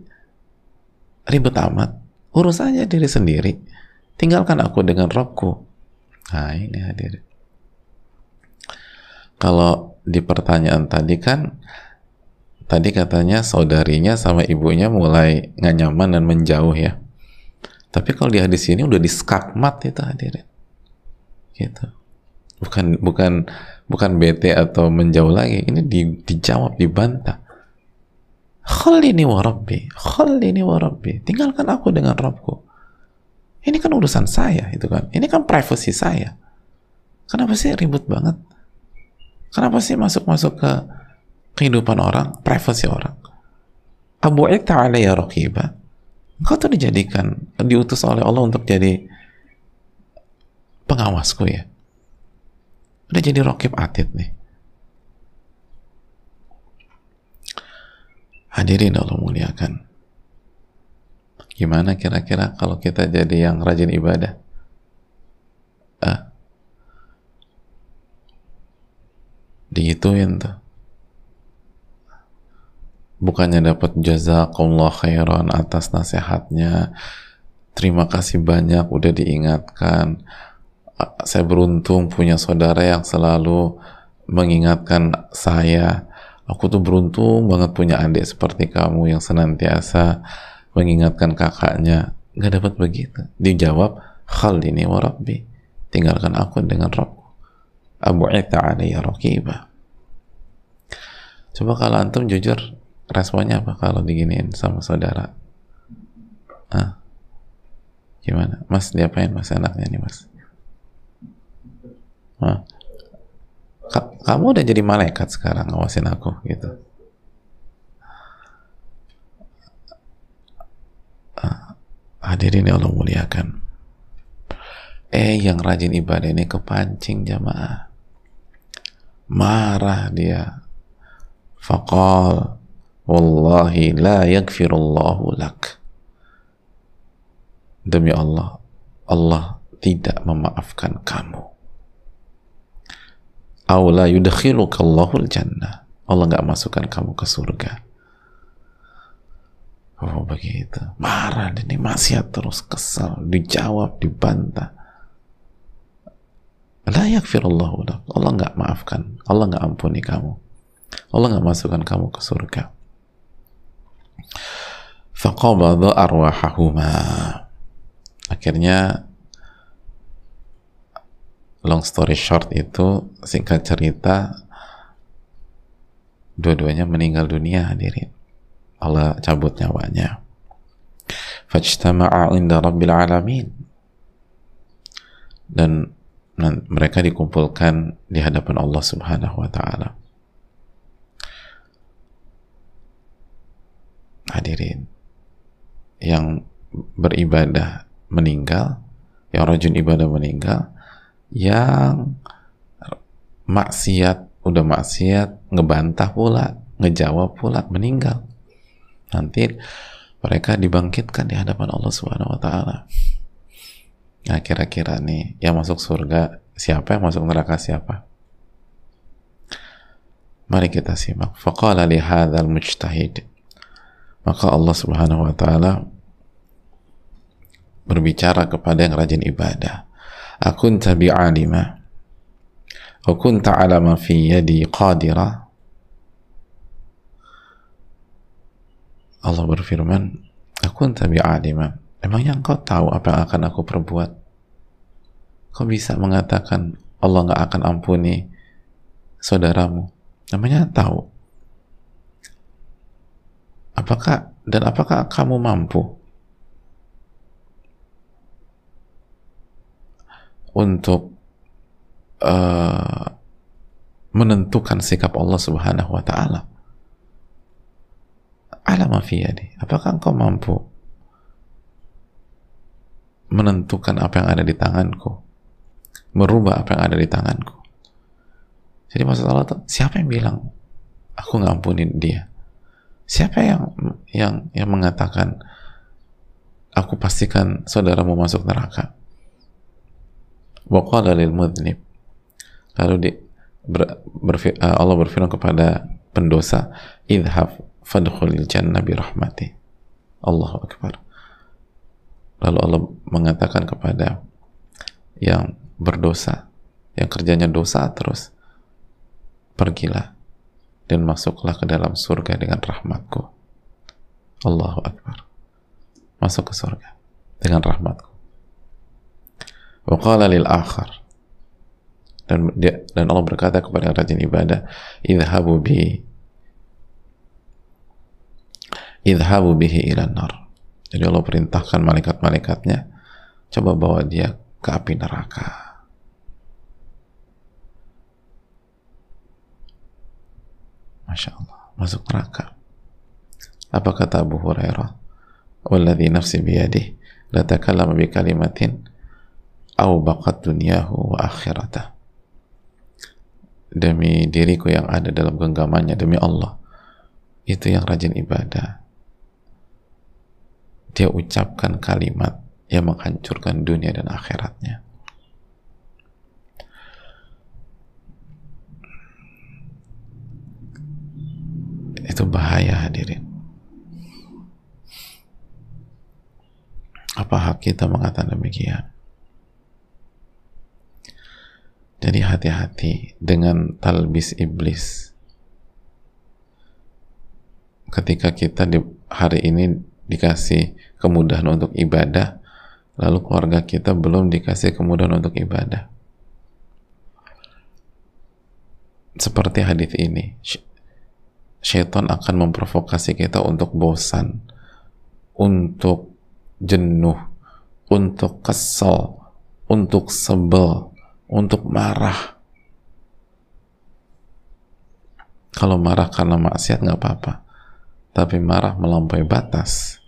Ribet 1.28 1.54
amat. 1.54 1.94
Urus 2.32 2.64
aja 2.64 2.88
diri 2.88 3.06
sendiri. 3.06 3.52
Tinggalkan 4.16 4.58
aku 4.64 4.80
dengan 4.80 5.12
robku. 5.12 5.60
Nah 6.32 6.56
ini 6.56 6.80
hadir. 6.80 7.20
Kalau 9.36 10.00
di 10.02 10.18
pertanyaan 10.24 10.88
tadi 10.90 11.18
kan 11.20 11.60
tadi 12.66 12.88
katanya 12.90 13.44
saudarinya 13.44 14.16
sama 14.16 14.42
ibunya 14.46 14.88
mulai 14.88 15.52
nggak 15.60 15.74
nyaman 15.76 16.08
dan 16.16 16.24
menjauh 16.24 16.72
ya. 16.72 16.98
Tapi 17.92 18.16
kalau 18.16 18.32
di 18.32 18.40
hadis 18.40 18.64
ini 18.72 18.88
udah 18.88 18.96
diskakmat 18.96 19.84
itu 19.84 20.00
hadirin. 20.00 20.46
Gitu. 21.52 21.84
Bukan 22.62 22.96
bukan 23.04 23.50
bukan 23.92 24.16
bete 24.16 24.56
atau 24.56 24.88
menjauh 24.88 25.28
lagi. 25.28 25.68
Ini 25.68 25.84
di, 25.84 26.16
dijawab, 26.24 26.80
dibantah. 26.80 27.44
Khalini 28.64 29.28
wa 29.28 29.44
rabbi, 29.44 29.92
khalini 29.92 30.64
wa 30.64 30.80
rabbi. 30.80 31.20
Tinggalkan 31.20 31.68
aku 31.68 31.92
dengan 31.92 32.16
Rabbku. 32.16 32.54
Ini 33.62 33.76
kan 33.76 33.92
urusan 33.92 34.24
saya, 34.24 34.72
itu 34.72 34.88
kan. 34.88 35.12
Ini 35.12 35.28
kan 35.28 35.44
privacy 35.44 35.92
saya. 35.92 36.34
Kenapa 37.28 37.52
sih 37.52 37.76
ribut 37.76 38.08
banget? 38.08 38.38
Kenapa 39.52 39.78
sih 39.84 39.98
masuk-masuk 40.00 40.56
ke 40.56 40.72
kehidupan 41.60 42.00
orang, 42.00 42.40
privasi 42.40 42.88
orang? 42.88 43.14
Abu 44.22 44.46
Ita 44.46 44.86
ya 44.94 45.18
raqibah 45.18 45.74
Engkau 46.42 46.58
tuh 46.58 46.74
dijadikan, 46.74 47.38
diutus 47.62 48.02
oleh 48.02 48.22
Allah 48.22 48.42
untuk 48.42 48.66
jadi 48.66 48.98
pengawasku 50.90 51.46
ya. 51.46 51.70
Udah 53.12 53.20
jadi 53.20 53.44
rokib 53.44 53.76
atid 53.76 54.08
nih. 54.16 54.32
Hadirin 58.52 58.96
Allah 58.96 59.16
muliakan. 59.20 59.84
Gimana 61.52 62.00
kira-kira 62.00 62.56
kalau 62.56 62.80
kita 62.80 63.04
jadi 63.04 63.52
yang 63.52 63.60
rajin 63.60 63.92
ibadah? 63.92 64.40
Ah. 66.00 66.32
Digituin 69.68 70.40
tuh 70.40 70.62
bukannya 73.22 73.62
dapat 73.62 73.94
jazakumullah 73.94 74.90
khairan 74.90 75.46
atas 75.54 75.94
nasihatnya 75.94 76.90
terima 77.78 78.10
kasih 78.10 78.42
banyak 78.42 78.90
udah 78.90 79.14
diingatkan 79.14 80.26
saya 81.22 81.44
beruntung 81.46 82.10
punya 82.10 82.38
saudara 82.38 82.82
yang 82.82 83.02
selalu 83.02 83.78
mengingatkan 84.30 85.28
saya. 85.34 86.06
Aku 86.46 86.68
tuh 86.68 86.82
beruntung 86.82 87.48
banget 87.48 87.70
punya 87.72 87.96
adik 88.02 88.26
seperti 88.26 88.68
kamu 88.68 89.16
yang 89.16 89.22
senantiasa 89.22 90.20
mengingatkan 90.76 91.32
kakaknya. 91.38 92.12
Nggak 92.34 92.52
dapat 92.60 92.72
begitu. 92.76 93.20
Dijawab 93.38 94.02
hal 94.28 94.58
ini 94.64 94.84
wa 94.84 94.98
rabbi. 95.00 95.42
Tinggalkan 95.92 96.32
aku 96.34 96.64
dengan 96.64 96.88
Rabbku. 96.88 97.24
Abu 98.02 98.26
Ita 98.32 98.58
alaiya 98.58 99.04
raqibah 99.04 99.72
coba 101.52 101.72
kalau 101.76 101.96
antum 102.00 102.24
jujur 102.26 102.56
responnya 103.12 103.60
apa 103.60 103.76
kalau 103.76 104.00
diginiin 104.00 104.56
sama 104.56 104.80
saudara? 104.80 105.36
Ah 106.72 106.96
gimana? 108.24 108.64
Mas 108.72 108.94
diapain 108.96 109.28
mas 109.34 109.52
anaknya 109.52 109.86
nih 109.92 110.00
mas 110.00 110.24
Ka 113.92 114.00
kamu 114.24 114.44
udah 114.56 114.64
jadi 114.64 114.82
malaikat 114.82 115.28
sekarang 115.30 115.68
ngawasin 115.68 116.08
aku 116.08 116.32
gitu 116.48 116.80
ah. 121.36 121.76
hadirin 122.24 122.66
ya 122.66 122.80
Allah 122.80 122.88
muliakan 122.88 123.60
eh 125.12 125.36
yang 125.36 125.60
rajin 125.60 125.92
ibadah 125.92 126.32
ini 126.32 126.48
kepancing 126.48 127.28
jamaah 127.28 127.92
marah 129.28 130.08
dia 130.08 130.64
fakol 131.60 132.62
Wallahi 133.12 133.92
la 133.92 134.24
yakfirullahu 134.24 135.36
lak. 135.36 135.76
Demi 137.84 138.08
Allah, 138.08 138.56
Allah 139.04 139.60
tidak 139.84 140.24
memaafkan 140.24 141.04
kamu. 141.04 141.51
Aula 143.72 144.04
yudkhilukallahu 144.12 145.24
jannah. 145.32 145.88
Allah 146.04 146.28
nggak 146.28 146.44
masukkan 146.44 146.84
kamu 146.84 147.16
ke 147.16 147.24
surga. 147.24 147.80
Oh 150.04 150.28
begitu. 150.28 150.82
Marah 151.00 151.54
ini 151.56 151.80
maksiat 151.80 152.34
terus 152.34 152.60
kesal, 152.60 153.22
dijawab, 153.24 153.96
dibantah. 153.96 154.76
La 156.84 157.08
yakfirullahu. 157.08 157.88
Allah 158.12 158.30
nggak 158.36 158.54
maafkan. 158.60 159.16
Allah 159.24 159.48
nggak 159.48 159.64
ampuni 159.64 160.04
kamu. 160.04 160.36
Allah 161.08 161.26
nggak 161.32 161.46
masukkan 161.48 161.80
kamu 161.80 162.12
ke 162.12 162.20
surga 162.20 162.62
faqabadha 165.22 165.94
arwahahuma 165.94 166.90
akhirnya 168.26 169.06
long 171.62 171.82
story 171.86 172.18
short 172.18 172.50
itu 172.50 173.06
singkat 173.22 173.62
cerita 173.62 174.42
dua-duanya 176.34 176.86
meninggal 176.86 177.30
dunia 177.30 177.70
hadirin. 177.70 178.10
Allah 178.82 179.14
cabut 179.22 179.54
nyawanya. 179.54 180.18
Fajtama'a 181.46 182.34
inda 182.34 182.58
rabbil 182.58 182.90
alamin. 182.90 183.46
Dan 185.46 185.94
mereka 186.66 187.04
dikumpulkan 187.04 187.94
di 188.10 188.18
hadapan 188.18 188.58
Allah 188.58 188.82
subhanahu 188.82 189.36
wa 189.38 189.46
ta'ala. 189.52 189.94
Hadirin 194.32 194.88
yang 196.00 196.42
beribadah 196.96 197.84
meninggal 198.08 198.80
yang 199.30 199.44
rajin 199.44 199.76
ibadah 199.76 200.08
meninggal 200.08 200.71
yang 201.32 202.20
maksiat 203.48 204.44
udah 204.44 204.64
maksiat 204.64 205.48
ngebantah 205.48 206.10
pula 206.12 206.60
ngejawab 206.76 207.40
pula 207.40 207.64
meninggal. 207.72 208.26
Nanti 209.12 209.48
mereka 210.22 210.54
dibangkitkan 210.60 211.26
di 211.26 211.34
hadapan 211.34 211.72
Allah 211.72 211.92
Subhanahu 211.92 212.36
wa 212.36 212.40
taala. 212.40 212.76
Nah 214.28 214.38
kira-kira 214.44 215.02
nih 215.02 215.40
yang 215.42 215.58
masuk 215.58 215.80
surga 215.80 216.38
siapa? 216.54 216.94
Yang 216.96 217.02
masuk 217.12 217.22
neraka 217.26 217.56
siapa? 217.58 218.06
Mari 220.52 220.68
kita 220.68 220.94
simak. 220.94 221.34
Faqala 221.40 221.88
li 221.88 221.98
mujtahid. 222.46 223.24
Maka 224.22 224.46
Allah 224.52 224.74
Subhanahu 224.76 225.26
wa 225.26 225.34
taala 225.34 225.82
berbicara 227.82 228.46
kepada 228.46 228.86
yang 228.86 228.94
rajin 228.94 229.22
ibadah 229.26 229.91
akun 230.40 230.80
tabi 230.80 231.12
alima 231.12 231.82
wa 233.02 233.14
kunta 233.18 233.58
ala 233.58 233.82
ma 233.82 233.98
fi 233.98 234.30
yadi 234.32 234.64
qadira 234.70 235.28
Allah 239.22 239.44
berfirman 239.44 240.02
akun 240.62 240.94
tabi 240.94 241.18
alima 241.18 241.82
emangnya 242.02 242.34
engkau 242.36 242.58
tahu 242.60 242.90
apa 242.90 243.14
yang 243.14 243.20
akan 243.24 243.40
aku 243.48 243.60
perbuat? 243.62 244.10
Kau 245.54 245.64
bisa 245.64 245.94
mengatakan 245.94 246.74
Allah 246.98 247.20
nggak 247.30 247.42
akan 247.48 247.62
ampuni 247.62 248.26
saudaramu. 249.22 249.88
Namanya 250.34 250.66
tahu? 250.74 251.06
Apakah 253.78 254.34
dan 254.44 254.62
apakah 254.66 255.06
kamu 255.06 255.38
mampu 255.38 256.01
untuk 260.52 261.12
uh, 262.20 263.06
menentukan 264.12 264.78
sikap 264.84 265.16
Allah 265.16 265.40
Subhanahu 265.40 265.90
wa 265.90 266.04
taala. 266.04 266.40
Alam 268.62 268.94
afiyadi. 268.94 269.58
Apakah 269.58 269.98
engkau 269.98 270.14
mampu 270.14 270.54
menentukan 273.32 273.98
apa 273.98 274.22
yang 274.22 274.28
ada 274.28 274.44
di 274.44 274.54
tanganku? 274.54 275.10
Merubah 276.12 276.60
apa 276.60 276.76
yang 276.76 276.82
ada 276.92 276.96
di 277.00 277.08
tanganku? 277.08 277.56
Jadi 278.92 279.02
maksud 279.08 279.24
Allah 279.24 279.48
itu 279.48 279.56
siapa 279.64 279.96
yang 279.98 280.08
bilang 280.12 280.36
aku 281.16 281.40
ngampunin 281.40 281.96
dia? 281.96 282.28
Siapa 283.08 283.40
yang 283.40 283.72
yang 284.12 284.52
yang 284.52 284.68
mengatakan 284.68 285.40
aku 286.76 287.00
pastikan 287.00 287.64
saudaramu 287.64 288.12
masuk 288.14 288.44
neraka? 288.44 288.92
Waqala 290.68 291.16
lil 291.16 291.34
mudnib. 291.34 291.78
Lalu 292.78 292.94
di, 293.00 293.10
ber, 293.66 294.02
berfir, 294.04 294.56
uh, 294.62 294.78
Allah 294.78 294.96
berfirman 294.98 295.30
kepada 295.30 295.86
pendosa, 296.14 296.72
"Idhab 297.08 297.58
fadkhulil 297.82 298.46
jannah 298.46 298.80
bi 298.80 298.94
rahmati." 298.94 299.52
Allahu 300.22 300.62
akbar. 300.62 301.02
Lalu 302.42 302.58
Allah 302.58 302.80
mengatakan 303.10 303.66
kepada 303.66 304.22
yang 305.18 305.54
berdosa, 305.78 306.50
yang 306.98 307.06
kerjanya 307.06 307.46
dosa 307.46 307.86
terus, 307.94 308.34
pergilah 309.54 310.14
dan 310.90 311.06
masuklah 311.06 311.54
ke 311.56 311.64
dalam 311.64 311.94
surga 311.94 312.36
dengan 312.36 312.60
rahmatku. 312.60 313.32
Allahu 314.42 314.82
Akbar. 314.82 315.24
Masuk 316.20 316.50
ke 316.50 316.54
surga 316.54 316.98
dengan 317.38 317.62
rahmatku. 317.62 318.11
Waqala 319.82 320.30
lil 320.30 320.46
dan 322.32 322.48
dia, 322.56 322.80
dan 322.94 323.10
Allah 323.10 323.24
berkata 323.26 323.58
kepada 323.58 323.90
yang 323.90 323.96
rajin 323.98 324.20
ibadah, 324.22 324.64
idhabu 325.02 325.58
bi 325.58 326.00
idhabu 329.02 329.58
bihi 329.58 329.90
ila 329.92 330.06
nar. 330.06 330.48
Jadi 330.88 331.02
Allah 331.02 331.24
perintahkan 331.24 331.80
malaikat-malaikatnya 331.82 332.78
coba 333.52 333.70
bawa 333.74 334.00
dia 334.06 334.38
ke 334.62 334.70
api 334.70 334.92
neraka. 334.96 335.46
Masya 341.10 341.36
Allah, 341.36 341.60
masuk 341.76 342.06
neraka. 342.08 342.56
Apa 343.68 343.90
kata 343.92 344.24
Abu 344.24 344.40
Hurairah? 344.40 344.96
Walladhi 345.68 346.08
nafsi 346.08 346.40
biyadih, 346.40 346.96
la 347.32 347.44
bi 347.92 348.06
kalimatin 348.08 348.91
au 349.78 350.00
baqat 350.02 350.44
dunyahu 350.44 351.16
wa 351.16 351.18
akhiratah. 351.24 351.94
Demi 353.72 354.28
diriku 354.28 354.68
yang 354.68 354.84
ada 354.84 355.08
dalam 355.08 355.40
genggamannya 355.40 355.96
demi 355.96 356.20
Allah 356.20 356.60
itu 357.48 357.72
yang 357.72 357.88
rajin 357.88 358.12
ibadah. 358.12 358.84
Dia 360.92 361.08
ucapkan 361.08 361.80
kalimat 361.80 362.36
yang 362.68 362.92
menghancurkan 362.92 363.64
dunia 363.64 363.96
dan 363.96 364.12
akhiratnya. 364.12 364.84
Itu 372.04 372.28
bahaya 372.28 372.76
hadirin. 372.76 373.24
Apa 377.16 377.36
hak 377.40 377.64
kita 377.64 377.88
mengatakan 377.88 378.36
demikian 378.36 378.92
Jadi 382.02 382.18
hati-hati 382.18 383.14
dengan 383.22 383.78
talbis 383.78 384.34
iblis. 384.34 385.14
Ketika 387.94 388.34
kita 388.34 388.66
di 388.66 388.82
hari 389.06 389.46
ini 389.46 389.78
dikasih 390.10 390.74
kemudahan 390.98 391.46
untuk 391.46 391.70
ibadah, 391.78 392.42
lalu 392.98 393.22
keluarga 393.22 393.62
kita 393.62 393.94
belum 393.94 394.34
dikasih 394.34 394.74
kemudahan 394.74 395.22
untuk 395.22 395.38
ibadah. 395.38 395.86
Seperti 399.14 399.62
hadis 399.62 399.94
ini, 399.94 400.34
syaitan 401.62 402.10
akan 402.10 402.48
memprovokasi 402.48 403.14
kita 403.14 403.38
untuk 403.46 403.70
bosan, 403.78 404.42
untuk 405.38 406.10
jenuh, 406.58 407.20
untuk 407.92 408.42
kesel, 408.42 409.22
untuk 409.68 410.08
sebel, 410.10 410.91
untuk 411.32 411.64
marah. 411.64 412.36
Kalau 415.52 415.80
marah 415.80 416.12
karena 416.12 416.36
maksiat 416.36 416.84
nggak 416.84 417.00
apa-apa, 417.00 417.32
tapi 418.12 418.36
marah 418.40 418.76
melampaui 418.76 419.24
batas, 419.24 420.02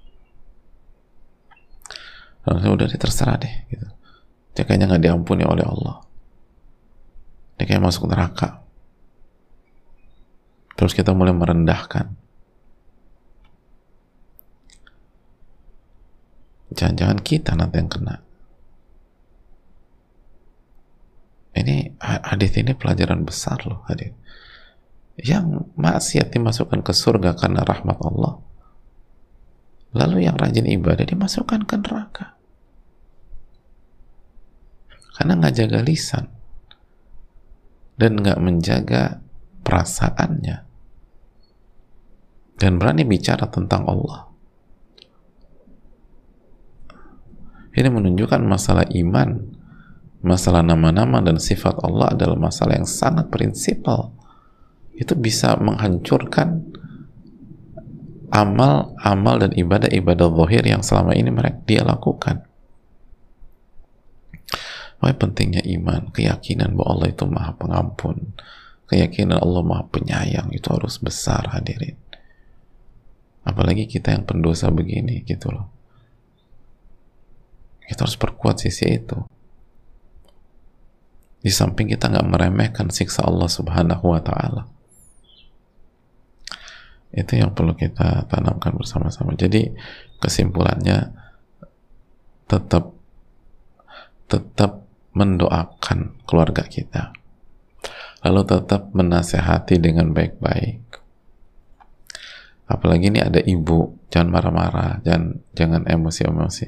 Lalu 2.44 2.76
udah 2.76 2.88
terserah 2.92 3.40
deh, 3.40 3.54
gitu. 3.72 3.88
Dia 4.52 4.68
kayaknya 4.68 4.92
nggak 4.92 5.04
diampuni 5.08 5.48
oleh 5.48 5.64
Allah. 5.64 6.04
Dia 7.56 7.64
kayak 7.64 7.84
masuk 7.88 8.04
neraka. 8.04 8.60
Terus 10.76 10.92
kita 10.92 11.16
mulai 11.16 11.32
merendahkan. 11.32 12.12
Jangan-jangan 16.74 17.18
kita 17.22 17.54
nanti 17.54 17.78
yang 17.80 17.88
kena. 17.88 18.23
Ini 21.54 21.94
hadis 22.02 22.50
ini 22.58 22.74
pelajaran 22.74 23.22
besar 23.22 23.62
loh 23.66 23.86
hadis. 23.86 24.10
Yang 25.14 25.70
maksiat 25.78 26.34
dimasukkan 26.34 26.82
ke 26.82 26.90
surga 26.90 27.38
karena 27.38 27.62
rahmat 27.62 27.98
Allah. 28.02 28.42
Lalu 29.94 30.26
yang 30.26 30.34
rajin 30.34 30.66
ibadah 30.66 31.06
dimasukkan 31.06 31.62
ke 31.70 31.78
neraka. 31.78 32.34
Karena 35.14 35.38
nggak 35.38 35.54
jaga 35.54 35.78
lisan 35.86 36.26
dan 37.94 38.18
nggak 38.18 38.42
menjaga 38.42 39.22
perasaannya 39.62 40.66
dan 42.58 42.82
berani 42.82 43.06
bicara 43.06 43.46
tentang 43.46 43.86
Allah. 43.86 44.30
Ini 47.74 47.90
menunjukkan 47.90 48.42
masalah 48.46 48.86
iman 48.86 49.53
masalah 50.24 50.64
nama-nama 50.64 51.20
dan 51.20 51.36
sifat 51.36 51.78
Allah 51.84 52.16
adalah 52.16 52.40
masalah 52.40 52.80
yang 52.80 52.88
sangat 52.88 53.28
prinsipal 53.28 54.16
itu 54.96 55.12
bisa 55.12 55.54
menghancurkan 55.60 56.64
amal-amal 58.32 59.36
dan 59.38 59.52
ibadah-ibadah 59.52 60.26
zahir 60.32 60.64
yang 60.64 60.82
selama 60.82 61.12
ini 61.14 61.28
mereka 61.30 61.60
dia 61.68 61.82
lakukan 61.84 62.42
Makanya 65.04 65.20
pentingnya 65.20 65.62
iman, 65.76 66.08
keyakinan 66.16 66.80
bahwa 66.80 66.96
Allah 66.96 67.08
itu 67.12 67.28
maha 67.28 67.52
pengampun, 67.60 68.32
keyakinan 68.88 69.36
Allah 69.36 69.60
maha 69.60 69.84
penyayang 69.92 70.48
itu 70.56 70.64
harus 70.72 70.96
besar 70.96 71.52
hadirin. 71.52 72.00
Apalagi 73.44 73.84
kita 73.84 74.16
yang 74.16 74.24
pendosa 74.24 74.72
begini 74.72 75.20
gitu 75.28 75.52
loh. 75.52 75.68
Kita 77.84 78.08
harus 78.08 78.16
perkuat 78.16 78.64
sisi 78.64 78.96
itu. 78.96 79.28
Di 81.44 81.52
samping 81.52 81.92
kita 81.92 82.08
nggak 82.08 82.24
meremehkan 82.24 82.88
siksa 82.88 83.28
Allah 83.28 83.52
Subhanahu 83.52 84.16
wa 84.16 84.20
Ta'ala. 84.24 84.64
Itu 87.12 87.36
yang 87.36 87.52
perlu 87.52 87.76
kita 87.76 88.24
tanamkan 88.32 88.72
bersama-sama. 88.74 89.36
Jadi 89.36 89.68
kesimpulannya 90.24 91.12
tetap 92.48 92.96
tetap 94.24 94.84
mendoakan 95.14 96.26
keluarga 96.26 96.66
kita 96.66 97.14
lalu 98.24 98.42
tetap 98.48 98.90
menasehati 98.96 99.76
dengan 99.78 100.10
baik-baik 100.10 100.80
apalagi 102.64 103.12
ini 103.12 103.20
ada 103.20 103.38
ibu 103.44 104.08
jangan 104.08 104.32
marah-marah 104.32 105.04
jangan 105.04 105.44
jangan 105.52 105.82
emosi-emosi 105.84 106.66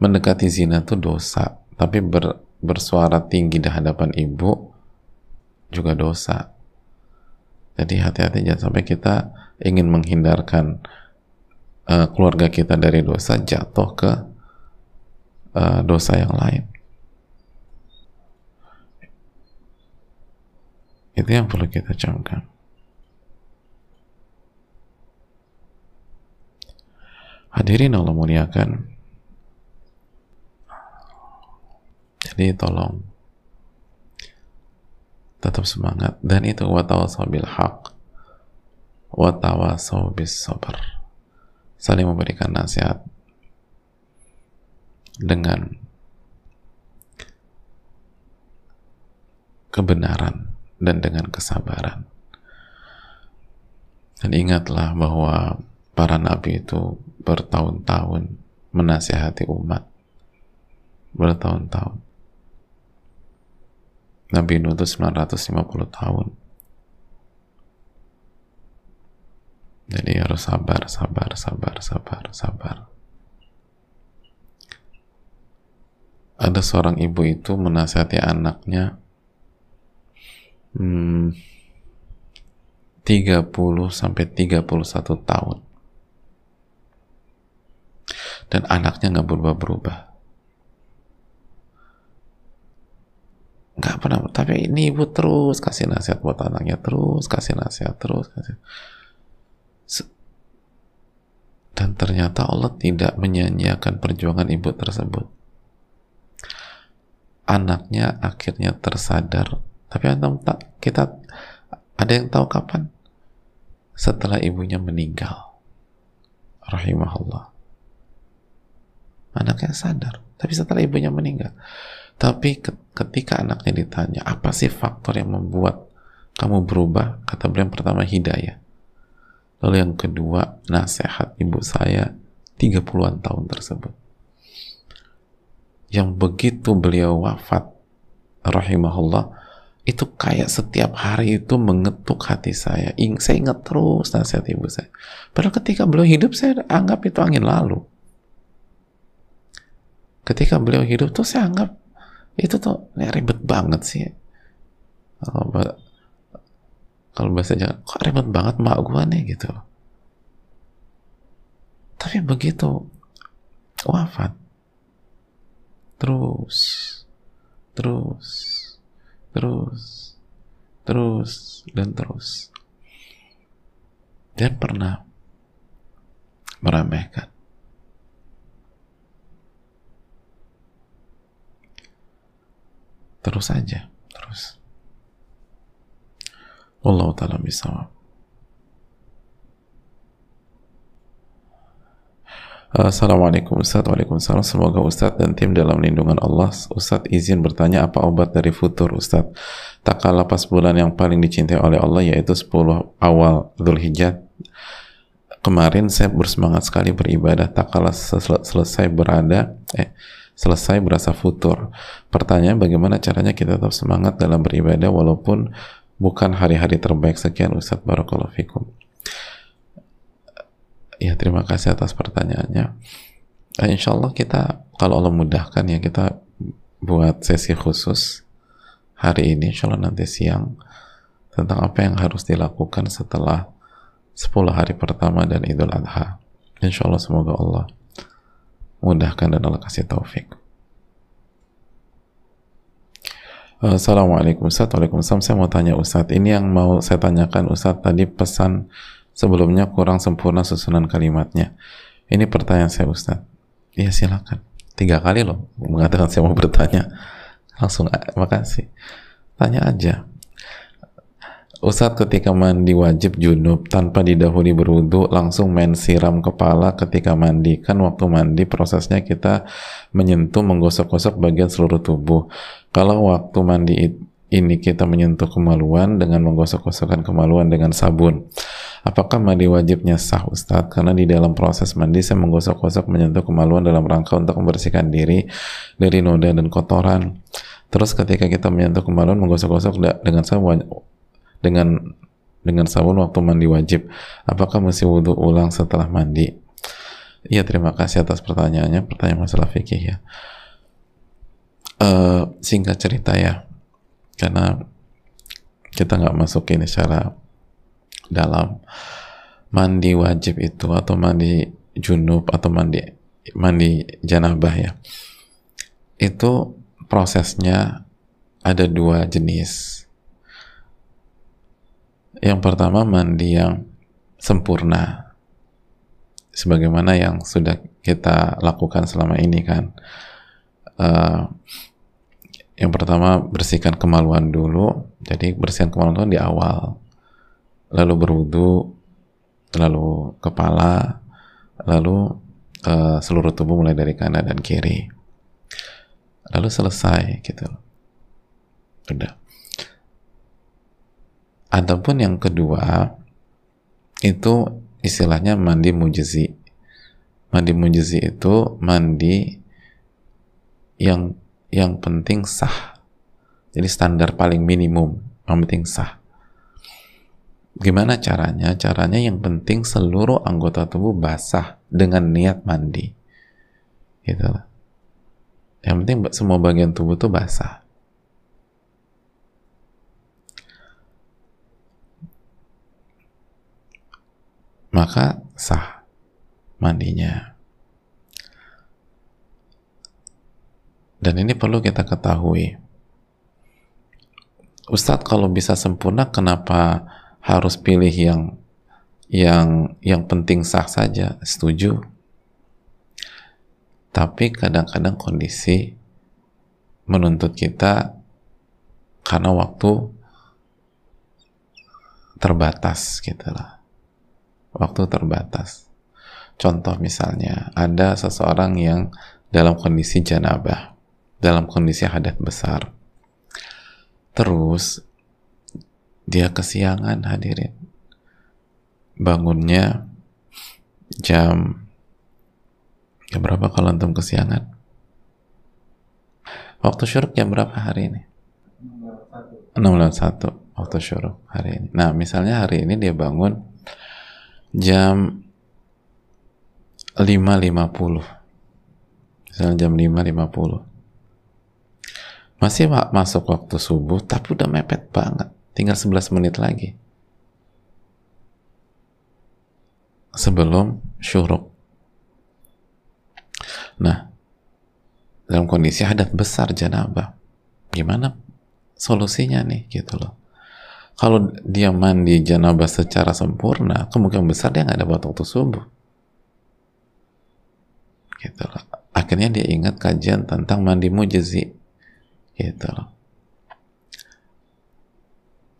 mendekati 0.00 0.48
zina 0.48 0.80
itu 0.80 0.96
dosa 0.96 1.60
tapi 1.76 2.00
ber, 2.00 2.40
bersuara 2.60 3.24
tinggi 3.24 3.58
di 3.58 3.68
hadapan 3.68 4.12
ibu 4.16 4.72
juga 5.72 5.96
dosa 5.96 6.52
jadi 7.80 8.08
hati-hati 8.08 8.44
jangan 8.44 8.68
sampai 8.68 8.82
kita 8.84 9.32
ingin 9.64 9.88
menghindarkan 9.88 10.84
uh, 11.88 12.06
keluarga 12.12 12.52
kita 12.52 12.76
dari 12.76 13.00
dosa 13.00 13.40
jatuh 13.40 13.88
ke 13.96 14.12
uh, 15.56 15.80
dosa 15.80 16.20
yang 16.20 16.36
lain 16.36 16.70
Itu 21.20 21.30
yang 21.36 21.52
perlu 21.52 21.68
kita 21.68 21.92
camkan. 21.92 22.48
Hadirin 27.52 27.92
Allah 27.92 28.14
muliakan. 28.16 28.88
Jadi 32.40 32.56
tolong 32.56 33.04
tetap 35.44 35.68
semangat 35.68 36.16
dan 36.24 36.40
itu 36.48 36.64
watawasau 36.64 37.28
bil 37.28 37.44
haq 37.44 37.92
watawasau 39.12 40.08
bis 40.16 40.40
sabar 40.40 41.04
saling 41.76 42.08
memberikan 42.08 42.48
nasihat 42.48 43.04
dengan 45.20 45.76
kebenaran 49.68 50.56
dan 50.80 51.04
dengan 51.04 51.28
kesabaran. 51.28 52.08
Dan 54.16 54.32
ingatlah 54.32 54.96
bahwa 54.96 55.60
para 55.92 56.16
nabi 56.16 56.64
itu 56.64 56.96
bertahun-tahun 57.20 58.32
menasihati 58.72 59.44
umat. 59.44 59.84
Bertahun-tahun. 61.12 62.08
Nabi 64.30 64.62
Nuh 64.62 64.78
itu 64.78 64.86
950 64.86 65.90
tahun. 65.90 66.26
Jadi 69.90 70.12
harus 70.22 70.46
sabar, 70.46 70.86
sabar, 70.86 71.34
sabar, 71.34 71.76
sabar, 71.82 72.24
sabar. 72.30 72.76
Ada 76.40 76.62
seorang 76.62 76.96
ibu 77.02 77.26
itu 77.26 77.58
menasihati 77.58 78.16
anaknya 78.22 78.96
hmm, 80.78 81.34
30 83.02 83.50
sampai 83.90 84.24
31 84.30 84.62
tahun 85.26 85.58
dan 88.50 88.62
anaknya 88.66 89.18
nggak 89.18 89.28
berubah-berubah 89.30 90.09
nggak 94.00 94.08
pernah 94.08 94.24
tapi 94.32 94.64
ini 94.64 94.88
ibu 94.88 95.04
terus 95.12 95.60
kasih 95.60 95.92
nasihat 95.92 96.24
buat 96.24 96.40
anaknya 96.40 96.80
terus 96.80 97.28
kasih 97.28 97.60
nasihat 97.60 98.00
terus 98.00 98.32
kasih 98.32 98.56
dan 101.76 101.92
ternyata 101.96 102.48
Allah 102.48 102.72
tidak 102.80 103.20
menyanyiakan 103.20 104.00
perjuangan 104.00 104.48
ibu 104.48 104.72
tersebut 104.72 105.28
anaknya 107.44 108.16
akhirnya 108.24 108.72
tersadar 108.80 109.60
tapi 109.90 110.04
antum 110.08 110.40
tak 110.40 110.80
kita 110.80 111.20
ada 112.00 112.12
yang 112.16 112.32
tahu 112.32 112.48
kapan? 112.48 112.88
Setelah 113.92 114.40
ibunya 114.40 114.80
meninggal. 114.80 115.52
Rahimahullah. 116.64 117.52
Anaknya 119.36 119.76
sadar, 119.76 120.24
tapi 120.40 120.56
setelah 120.56 120.80
ibunya 120.80 121.12
meninggal. 121.12 121.52
Tapi 122.20 122.60
ketika 122.92 123.40
anaknya 123.40 123.72
ditanya, 123.80 124.20
apa 124.28 124.52
sih 124.52 124.68
faktor 124.68 125.16
yang 125.16 125.32
membuat 125.32 125.88
kamu 126.36 126.68
berubah? 126.68 127.24
Kata 127.24 127.48
beliau 127.48 127.64
yang 127.64 127.72
pertama 127.72 128.04
hidayah. 128.04 128.60
Lalu 129.64 129.76
yang 129.80 129.96
kedua, 129.96 130.60
nasihat 130.68 131.32
ibu 131.40 131.64
saya 131.64 132.12
30-an 132.60 133.24
tahun 133.24 133.44
tersebut. 133.48 133.92
Yang 135.88 136.08
begitu 136.20 136.76
beliau 136.76 137.24
wafat, 137.24 137.72
rahimahullah, 138.44 139.32
itu 139.88 140.04
kayak 140.12 140.52
setiap 140.52 140.92
hari 141.00 141.40
itu 141.40 141.56
mengetuk 141.56 142.20
hati 142.28 142.52
saya. 142.52 142.92
Saya 143.16 143.36
ingat 143.40 143.64
terus 143.64 144.12
nasihat 144.12 144.44
ibu 144.44 144.68
saya. 144.68 144.92
Padahal 145.32 145.56
ketika 145.56 145.88
beliau 145.88 146.04
hidup 146.04 146.36
saya 146.36 146.60
anggap 146.68 147.00
itu 147.08 147.16
angin 147.24 147.48
lalu. 147.48 147.80
Ketika 150.20 150.60
beliau 150.60 150.84
hidup 150.84 151.16
tuh 151.16 151.24
saya 151.24 151.48
anggap 151.48 151.79
itu 152.40 152.56
tuh 152.56 152.88
ya, 152.96 153.12
ribet 153.12 153.38
banget 153.44 153.80
sih. 153.84 154.04
Kalau, 155.20 155.52
kalau 157.12 157.30
bahasa 157.36 157.54
jangan 157.54 157.84
kok 157.84 158.00
ribet 158.00 158.26
banget 158.32 158.56
mak 158.58 158.80
gua 158.80 159.04
nih 159.04 159.36
gitu. 159.36 159.50
Tapi 162.00 162.24
begitu 162.24 162.88
wafat 163.84 164.32
terus 166.00 166.56
terus 167.76 168.28
terus 169.36 169.82
terus 170.84 171.32
dan 171.76 171.92
terus 171.92 172.48
dan 174.32 174.56
pernah 174.56 175.04
meremehkan 176.64 177.28
terus 183.20 183.52
saja 183.52 183.88
terus. 184.10 184.60
Allah 186.80 187.12
taala 187.12 187.36
bisa 187.36 187.68
Assalamualaikum 192.70 193.58
Ustaz. 193.58 193.82
Waalaikumsalam. 193.82 194.46
Semoga 194.46 194.78
Ustaz 194.78 195.18
dan 195.18 195.34
tim 195.34 195.50
dalam 195.50 195.82
lindungan 195.82 196.14
Allah 196.22 196.54
Ustaz 196.70 197.02
izin 197.10 197.42
bertanya 197.42 197.82
apa 197.82 197.98
obat 198.06 198.30
dari 198.30 198.54
futur 198.54 198.94
Ustaz? 198.94 199.26
Tak 199.82 199.98
kalah 199.98 200.22
pas 200.22 200.38
bulan 200.46 200.78
yang 200.78 200.94
paling 200.94 201.18
dicintai 201.18 201.58
oleh 201.58 201.82
Allah 201.82 202.14
Yaitu 202.14 202.30
10 202.30 202.46
awal 203.02 203.50
Dhul 203.58 203.74
Hijjah 203.74 204.22
Kemarin 205.42 205.90
saya 205.90 206.14
bersemangat 206.14 206.70
sekali 206.70 206.94
beribadah. 206.94 207.50
Tak 207.50 207.74
kalah 207.74 207.90
sel 207.90 208.22
selesai 208.22 208.86
berada 208.86 209.58
Eh 209.74 209.90
selesai 210.40 210.80
berasa 210.80 211.12
futur. 211.12 211.68
Pertanyaan 212.08 212.56
bagaimana 212.56 212.96
caranya 212.96 213.36
kita 213.36 213.60
tetap 213.60 213.76
semangat 213.76 214.16
dalam 214.16 214.40
beribadah 214.40 214.88
Walaupun 214.88 215.52
bukan 216.00 216.30
hari-hari 216.32 216.80
terbaik? 216.80 217.20
Sekian 217.20 217.52
Ustaz 217.52 217.84
Barakallahu 217.84 218.32
Fikum. 218.32 218.64
Ya 220.96 221.12
terima 221.20 221.44
kasih 221.44 221.76
atas 221.76 221.92
pertanyaannya. 221.92 222.72
Uh, 223.60 223.68
insya 223.68 223.92
Allah 223.92 224.16
kita 224.16 224.64
kalau 224.80 224.96
Allah 224.96 225.12
mudahkan 225.12 225.64
ya 225.68 225.76
kita 225.76 226.16
buat 226.80 227.20
sesi 227.20 227.52
khusus 227.52 228.24
hari 228.96 229.36
ini 229.36 229.52
insya 229.52 229.68
Allah 229.68 229.92
nanti 229.92 230.08
siang 230.08 230.56
tentang 231.36 231.60
apa 231.60 231.84
yang 231.84 232.00
harus 232.00 232.24
dilakukan 232.24 232.88
setelah 232.88 233.48
10 234.16 234.32
hari 234.52 234.72
pertama 234.72 235.28
dan 235.28 235.44
Idul 235.44 235.72
Adha. 235.72 236.20
Insya 236.64 236.88
Allah 236.88 237.00
semoga 237.00 237.32
Allah 237.36 237.64
mudahkan 238.80 239.36
dan 239.36 239.40
Allah 239.44 239.60
kasih 239.60 239.86
taufik 239.86 240.40
Assalamualaikum 243.60 244.48
Ustaz, 244.48 244.72
Waalaikumsalam. 244.72 245.20
Saya 245.20 245.36
mau 245.36 245.44
tanya 245.44 245.76
Ustaz, 245.76 246.08
ini 246.16 246.32
yang 246.32 246.48
mau 246.48 246.80
saya 246.80 246.96
tanyakan 246.96 247.52
Ustaz 247.52 247.76
tadi 247.84 248.08
pesan 248.08 248.72
sebelumnya 249.12 249.68
kurang 249.68 250.00
sempurna 250.00 250.48
susunan 250.48 250.88
kalimatnya. 250.88 251.52
Ini 252.08 252.24
pertanyaan 252.24 252.72
saya 252.72 252.88
Ustaz. 252.88 253.20
Iya 253.76 253.92
silakan. 253.92 254.40
Tiga 254.72 255.04
kali 255.04 255.28
loh 255.28 255.44
mengatakan 255.60 256.08
saya 256.08 256.24
mau 256.24 256.32
bertanya. 256.32 256.88
Langsung 257.60 257.92
makasih. 258.16 258.72
Tanya 259.36 259.60
aja. 259.68 260.08
Ustadz 261.60 262.08
ketika 262.08 262.32
mandi 262.32 262.72
wajib 262.72 263.20
junub 263.20 263.68
tanpa 263.68 264.00
didahului 264.00 264.56
berwudu 264.56 265.12
langsung 265.12 265.52
main 265.52 265.76
siram 265.76 266.24
kepala 266.24 266.72
ketika 266.72 267.12
mandi. 267.12 267.60
Kan 267.60 267.84
waktu 267.84 268.08
mandi 268.08 268.48
prosesnya 268.48 269.04
kita 269.04 269.44
menyentuh 269.92 270.40
menggosok-gosok 270.40 271.20
bagian 271.20 271.52
seluruh 271.52 271.84
tubuh. 271.84 272.32
Kalau 272.72 273.12
waktu 273.12 273.38
mandi 273.44 273.74
ini 274.32 274.56
kita 274.56 274.88
menyentuh 274.88 275.28
kemaluan 275.28 276.00
dengan 276.00 276.24
menggosok-gosokkan 276.32 277.04
kemaluan 277.04 277.52
dengan 277.52 277.76
sabun. 277.76 278.24
Apakah 278.80 279.20
mandi 279.20 279.44
wajibnya 279.44 280.00
sah 280.00 280.24
Ustadz? 280.24 280.72
Karena 280.72 280.96
di 280.96 281.04
dalam 281.04 281.36
proses 281.36 281.76
mandi 281.76 282.00
saya 282.00 282.24
menggosok-gosok 282.24 282.88
menyentuh 282.88 283.20
kemaluan 283.20 283.68
dalam 283.68 283.84
rangka 283.84 284.16
untuk 284.16 284.40
membersihkan 284.40 284.88
diri 284.88 285.28
dari 285.76 286.00
noda 286.00 286.32
dan 286.32 286.48
kotoran. 286.48 287.20
Terus 287.68 287.92
ketika 287.92 288.32
kita 288.32 288.48
menyentuh 288.48 288.80
kemaluan 288.80 289.20
menggosok-gosok 289.20 289.76
dengan 290.00 290.24
sabun 290.24 290.64
dengan 291.40 291.96
dengan 292.40 292.64
sabun 292.64 293.00
waktu 293.04 293.20
mandi 293.20 293.46
wajib. 293.48 293.88
Apakah 294.24 294.64
masih 294.64 294.88
wudhu 294.88 295.12
ulang 295.12 295.52
setelah 295.52 295.88
mandi? 295.88 296.32
Iya 297.28 297.44
terima 297.44 297.76
kasih 297.76 298.04
atas 298.04 298.24
pertanyaannya 298.24 298.88
pertanyaan 298.88 299.28
masalah 299.28 299.48
fikih 299.48 299.80
ya. 299.80 299.96
Uh, 301.80 302.36
singkat 302.44 302.76
cerita 302.76 303.16
ya 303.16 303.48
karena 304.20 304.60
kita 305.72 305.96
nggak 305.96 306.16
masuk 306.16 306.48
ini 306.52 306.68
secara 306.68 307.12
dalam. 308.08 308.60
Mandi 309.50 309.98
wajib 309.98 310.38
itu 310.38 310.70
atau 310.70 310.94
mandi 310.94 311.42
junub 311.74 312.30
atau 312.30 312.46
mandi 312.46 312.78
mandi 313.34 313.82
janabah 314.02 314.54
ya 314.54 314.70
itu 316.00 316.56
prosesnya 316.88 317.84
ada 318.40 318.64
dua 318.64 319.04
jenis 319.04 319.84
yang 322.20 322.44
pertama 322.44 322.84
mandi 322.84 323.36
yang 323.36 323.64
sempurna. 324.20 325.12
Sebagaimana 326.30 326.94
yang 326.94 327.24
sudah 327.24 327.58
kita 327.80 328.38
lakukan 328.44 328.84
selama 328.84 329.16
ini 329.18 329.40
kan? 329.40 329.72
Uh, 330.76 331.32
yang 332.60 332.70
pertama 332.70 333.18
bersihkan 333.24 333.74
kemaluan 333.80 334.28
dulu. 334.28 334.92
Jadi 335.00 335.32
bersihkan 335.32 335.72
kemaluan 335.72 336.12
di 336.12 336.20
awal. 336.20 336.76
Lalu 337.72 337.94
berwudu 337.96 338.76
lalu 339.50 340.14
kepala 340.22 341.02
lalu 341.66 342.14
uh, 342.62 343.02
seluruh 343.02 343.34
tubuh 343.34 343.58
mulai 343.58 343.72
dari 343.72 343.96
kanan 343.96 344.28
dan 344.28 344.38
kiri. 344.38 344.92
Lalu 346.30 346.48
selesai 346.52 347.24
gitu. 347.24 347.48
Udah 348.92 349.19
Adapun 351.50 351.98
yang 351.98 352.16
kedua 352.22 352.94
itu 354.06 354.34
istilahnya 354.86 355.34
mandi 355.34 355.74
mujizi. 355.74 356.30
Mandi 357.30 357.52
mujizi 357.54 357.98
itu 357.98 358.58
mandi 358.62 359.34
yang 360.78 361.14
yang 361.50 361.82
penting 361.82 362.22
sah. 362.22 362.78
Jadi 363.50 363.66
standar 363.66 364.14
paling 364.14 364.46
minimum 364.46 365.02
yang 365.26 365.42
penting 365.42 365.66
sah. 365.66 365.98
Gimana 367.60 368.00
caranya? 368.00 368.54
Caranya 368.56 368.96
yang 368.96 369.18
penting 369.20 369.66
seluruh 369.66 370.22
anggota 370.24 370.64
tubuh 370.70 370.94
basah 370.94 371.60
dengan 371.66 372.08
niat 372.14 372.46
mandi. 372.46 372.88
Gitu 374.06 374.24
Yang 375.60 375.76
penting 375.84 375.98
semua 376.14 376.38
bagian 376.40 376.72
tubuh 376.72 376.96
tuh 376.96 377.12
basah. 377.12 377.59
Maka 384.70 385.22
sah 385.34 385.82
mandinya. 386.62 387.34
Dan 391.00 391.16
ini 391.16 391.32
perlu 391.32 391.64
kita 391.64 391.82
ketahui. 391.82 392.60
Ustadz 394.70 395.02
kalau 395.02 395.26
bisa 395.32 395.56
sempurna 395.58 396.12
kenapa 396.12 396.86
harus 397.24 397.58
pilih 397.58 397.90
yang 397.90 398.38
yang 399.10 399.74
yang 399.82 400.06
penting 400.06 400.46
sah 400.46 400.68
saja? 400.70 401.18
Setuju. 401.24 401.82
Tapi 403.90 404.30
kadang-kadang 404.30 404.94
kondisi 404.94 405.74
menuntut 406.86 407.34
kita 407.34 407.98
karena 409.02 409.34
waktu 409.34 409.90
terbatas 412.22 413.02
gitu 413.02 413.32
waktu 414.54 414.86
terbatas. 414.90 415.70
Contoh 416.40 416.76
misalnya, 416.80 417.52
ada 417.52 417.94
seseorang 417.94 418.56
yang 418.56 418.80
dalam 419.28 419.54
kondisi 419.60 420.00
janabah, 420.00 420.72
dalam 421.20 421.44
kondisi 421.44 421.84
hadat 421.84 422.16
besar. 422.16 422.72
Terus, 424.16 424.80
dia 426.08 426.32
kesiangan 426.32 427.06
hadirin. 427.06 427.54
Bangunnya 428.96 429.86
jam, 430.98 431.68
jam 433.06 433.20
berapa 433.20 433.52
kalau 433.52 433.70
antum 433.70 433.94
kesiangan? 433.94 434.50
Waktu 436.60 436.84
syuruk 436.84 437.12
jam 437.16 437.32
berapa 437.32 437.54
hari 437.56 437.88
ini? 437.88 438.00
6.1 439.56 440.56
waktu 440.60 440.76
syuruk 440.78 441.16
hari 441.30 441.56
ini. 441.56 441.68
Nah, 441.72 441.96
misalnya 441.96 442.44
hari 442.44 442.68
ini 442.68 442.76
dia 442.76 442.92
bangun 442.92 443.40
jam 444.54 445.22
5.50 446.98 448.02
misalnya 449.30 449.54
jam 449.56 449.72
5.50 449.72 450.70
masih 452.40 452.72
masuk 452.72 453.28
waktu 453.28 453.60
subuh 453.60 454.00
tapi 454.00 454.32
udah 454.32 454.48
mepet 454.48 454.88
banget. 454.88 455.28
Tinggal 455.52 455.76
11 455.76 456.16
menit 456.16 456.40
lagi. 456.40 456.72
Sebelum 460.16 460.80
syuruk. 461.04 461.52
Nah 463.76 464.08
dalam 465.28 465.44
kondisi 465.44 465.84
hadat 465.84 466.16
besar 466.16 466.56
janabah. 466.56 467.12
Gimana 467.70 468.16
solusinya 468.74 469.44
nih 469.44 469.68
gitu 469.68 470.00
loh 470.00 470.19
kalau 470.94 471.32
dia 471.42 471.72
mandi 471.72 472.20
janabah 472.20 472.68
secara 472.68 473.10
sempurna, 473.16 473.88
kemungkinan 473.88 474.28
besar 474.28 474.52
dia 474.52 474.64
nggak 474.64 474.80
dapat 474.84 475.00
waktu 475.10 475.24
subuh. 475.24 475.64
Gitu 478.20 478.44
loh. 478.44 478.64
Akhirnya 478.92 479.32
dia 479.32 479.46
ingat 479.48 479.80
kajian 479.80 480.28
tentang 480.28 480.60
mandi 480.60 480.92
mujizi. 480.92 481.48
Gitu 482.36 482.68
loh. 482.68 482.88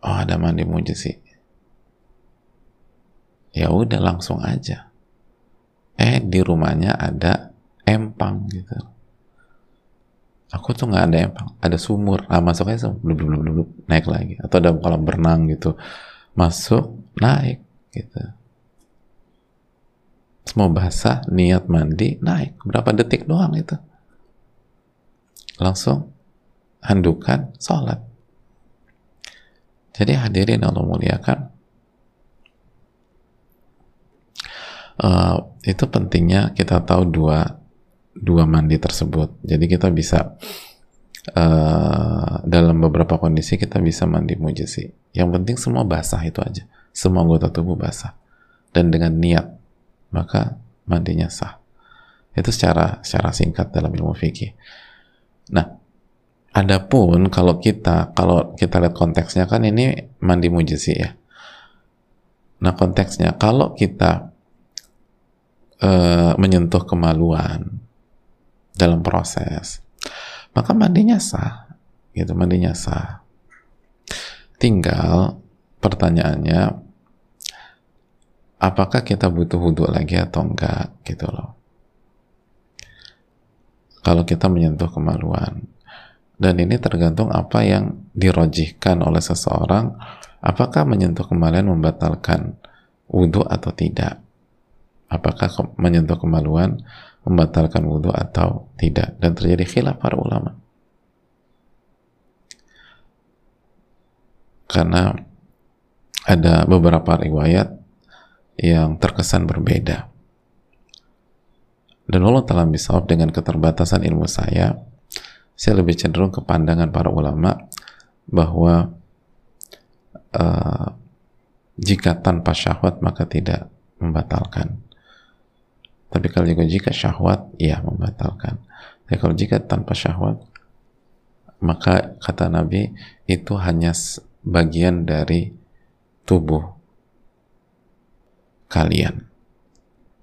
Oh 0.05 0.15
ada 0.17 0.37
mandi 0.37 0.61
mujizi. 0.61 1.17
Ya 3.51 3.73
udah 3.73 3.97
langsung 3.97 4.39
aja. 4.45 4.93
Eh 5.97 6.21
di 6.21 6.39
rumahnya 6.39 6.95
ada 6.95 7.49
empang 7.85 8.45
gitu. 8.47 8.77
Loh 8.77 9.00
aku 10.51 10.75
tuh 10.75 10.91
nggak 10.91 11.05
ada 11.07 11.17
yang 11.17 11.33
ada 11.63 11.77
sumur. 11.79 12.27
Ah 12.27 12.43
masuk 12.43 12.67
aja 12.67 12.91
belum 12.91 13.15
belum 13.15 13.39
belum 13.41 13.53
belum 13.55 13.67
naik 13.87 14.05
lagi. 14.05 14.35
Atau 14.43 14.59
ada 14.59 14.75
kolam 14.75 15.07
berenang 15.07 15.47
gitu. 15.47 15.79
Masuk 16.35 16.99
naik 17.17 17.63
gitu. 17.95 18.21
Semua 20.43 20.67
basah 20.67 21.23
niat 21.31 21.71
mandi 21.71 22.19
naik. 22.19 22.59
Berapa 22.67 22.91
detik 22.91 23.23
doang 23.23 23.55
itu. 23.55 23.79
Langsung 25.55 26.11
handukan 26.83 27.55
sholat. 27.55 28.03
Jadi 29.95 30.13
hadirin 30.17 30.65
Allah 30.67 30.83
muliakan. 30.83 31.39
Uh, 35.01 35.49
itu 35.65 35.81
pentingnya 35.89 36.53
kita 36.53 36.77
tahu 36.85 37.09
dua 37.09 37.60
dua 38.15 38.47
mandi 38.47 38.77
tersebut. 38.77 39.41
Jadi 39.43 39.65
kita 39.67 39.87
bisa 39.91 40.35
uh, 41.35 42.33
dalam 42.43 42.77
beberapa 42.79 43.17
kondisi 43.17 43.55
kita 43.55 43.79
bisa 43.79 44.07
mandi 44.07 44.35
mujisi. 44.35 44.87
Yang 45.11 45.29
penting 45.39 45.55
semua 45.59 45.83
basah 45.83 46.21
itu 46.23 46.39
aja. 46.43 46.63
Semua 46.91 47.23
anggota 47.23 47.47
tubuh 47.51 47.79
basah 47.79 48.15
dan 48.75 48.91
dengan 48.91 49.15
niat 49.15 49.47
maka 50.11 50.59
mandinya 50.87 51.31
sah. 51.31 51.59
Itu 52.31 52.51
secara 52.51 52.99
secara 53.03 53.31
singkat 53.35 53.71
dalam 53.75 53.91
ilmu 53.91 54.15
fikih. 54.15 54.55
Nah, 55.51 55.81
Adapun 56.51 57.31
kalau 57.31 57.63
kita 57.63 58.11
kalau 58.11 58.51
kita 58.59 58.83
lihat 58.83 58.91
konteksnya 58.91 59.47
kan 59.47 59.63
ini 59.63 60.11
mandi 60.19 60.51
mujisi 60.51 60.91
ya. 60.91 61.15
Nah 62.59 62.75
konteksnya 62.75 63.39
kalau 63.39 63.71
kita 63.71 64.35
uh, 65.79 66.35
menyentuh 66.35 66.83
kemaluan 66.83 67.79
dalam 68.81 69.05
proses, 69.05 69.85
maka 70.57 70.73
mandinya 70.73 71.21
sah, 71.21 71.69
gitu 72.17 72.33
mandinya 72.33 72.73
sah. 72.73 73.21
Tinggal 74.57 75.37
pertanyaannya, 75.77 76.73
apakah 78.57 79.05
kita 79.05 79.29
butuh 79.29 79.61
wudhu 79.61 79.85
lagi 79.85 80.17
atau 80.17 80.41
enggak, 80.41 80.97
gitu 81.05 81.29
loh. 81.29 81.53
Kalau 84.01 84.25
kita 84.25 84.49
menyentuh 84.49 84.89
kemaluan, 84.89 85.69
dan 86.41 86.57
ini 86.57 86.81
tergantung 86.81 87.29
apa 87.29 87.61
yang 87.61 88.09
dirojihkan 88.17 89.05
oleh 89.05 89.21
seseorang 89.21 89.93
apakah 90.41 90.89
menyentuh 90.89 91.29
kemaluan 91.29 91.69
membatalkan 91.69 92.57
wudhu 93.05 93.45
atau 93.45 93.69
tidak 93.77 94.17
apakah 95.05 95.53
menyentuh 95.77 96.17
kemaluan 96.17 96.81
membatalkan 97.27 97.83
wudhu 97.85 98.09
atau 98.13 98.71
tidak. 98.77 99.17
Dan 99.21 99.37
terjadi 99.37 99.65
khilaf 99.65 99.97
para 100.01 100.17
ulama. 100.17 100.57
Karena 104.71 105.11
ada 106.25 106.63
beberapa 106.63 107.19
riwayat 107.19 107.75
yang 108.61 108.95
terkesan 109.01 109.49
berbeda. 109.49 110.07
Dan 112.07 112.21
Allah 112.27 112.43
telah 112.43 112.67
bisa 112.67 112.97
dengan 113.07 113.31
keterbatasan 113.31 114.03
ilmu 114.03 114.27
saya 114.27 114.75
saya 115.61 115.77
lebih 115.77 115.93
cenderung 115.93 116.33
ke 116.33 116.41
pandangan 116.41 116.89
para 116.89 117.13
ulama 117.13 117.53
bahwa 118.25 118.89
uh, 120.33 120.87
jika 121.77 122.17
tanpa 122.17 122.57
syahwat 122.57 122.97
maka 123.05 123.29
tidak 123.29 123.69
membatalkan. 124.01 124.81
Tapi 126.11 126.27
kalau 126.27 126.45
juga 126.45 126.67
jika 126.67 126.91
syahwat, 126.91 127.55
ya 127.55 127.79
membatalkan. 127.79 128.59
Tapi 129.07 129.15
kalau 129.15 129.31
jika 129.31 129.63
tanpa 129.63 129.95
syahwat, 129.95 130.43
maka 131.63 132.19
kata 132.19 132.51
Nabi 132.51 132.91
itu 133.29 133.55
hanya 133.55 133.95
bagian 134.43 135.07
dari 135.07 135.55
tubuh 136.27 136.75
kalian. 138.67 139.31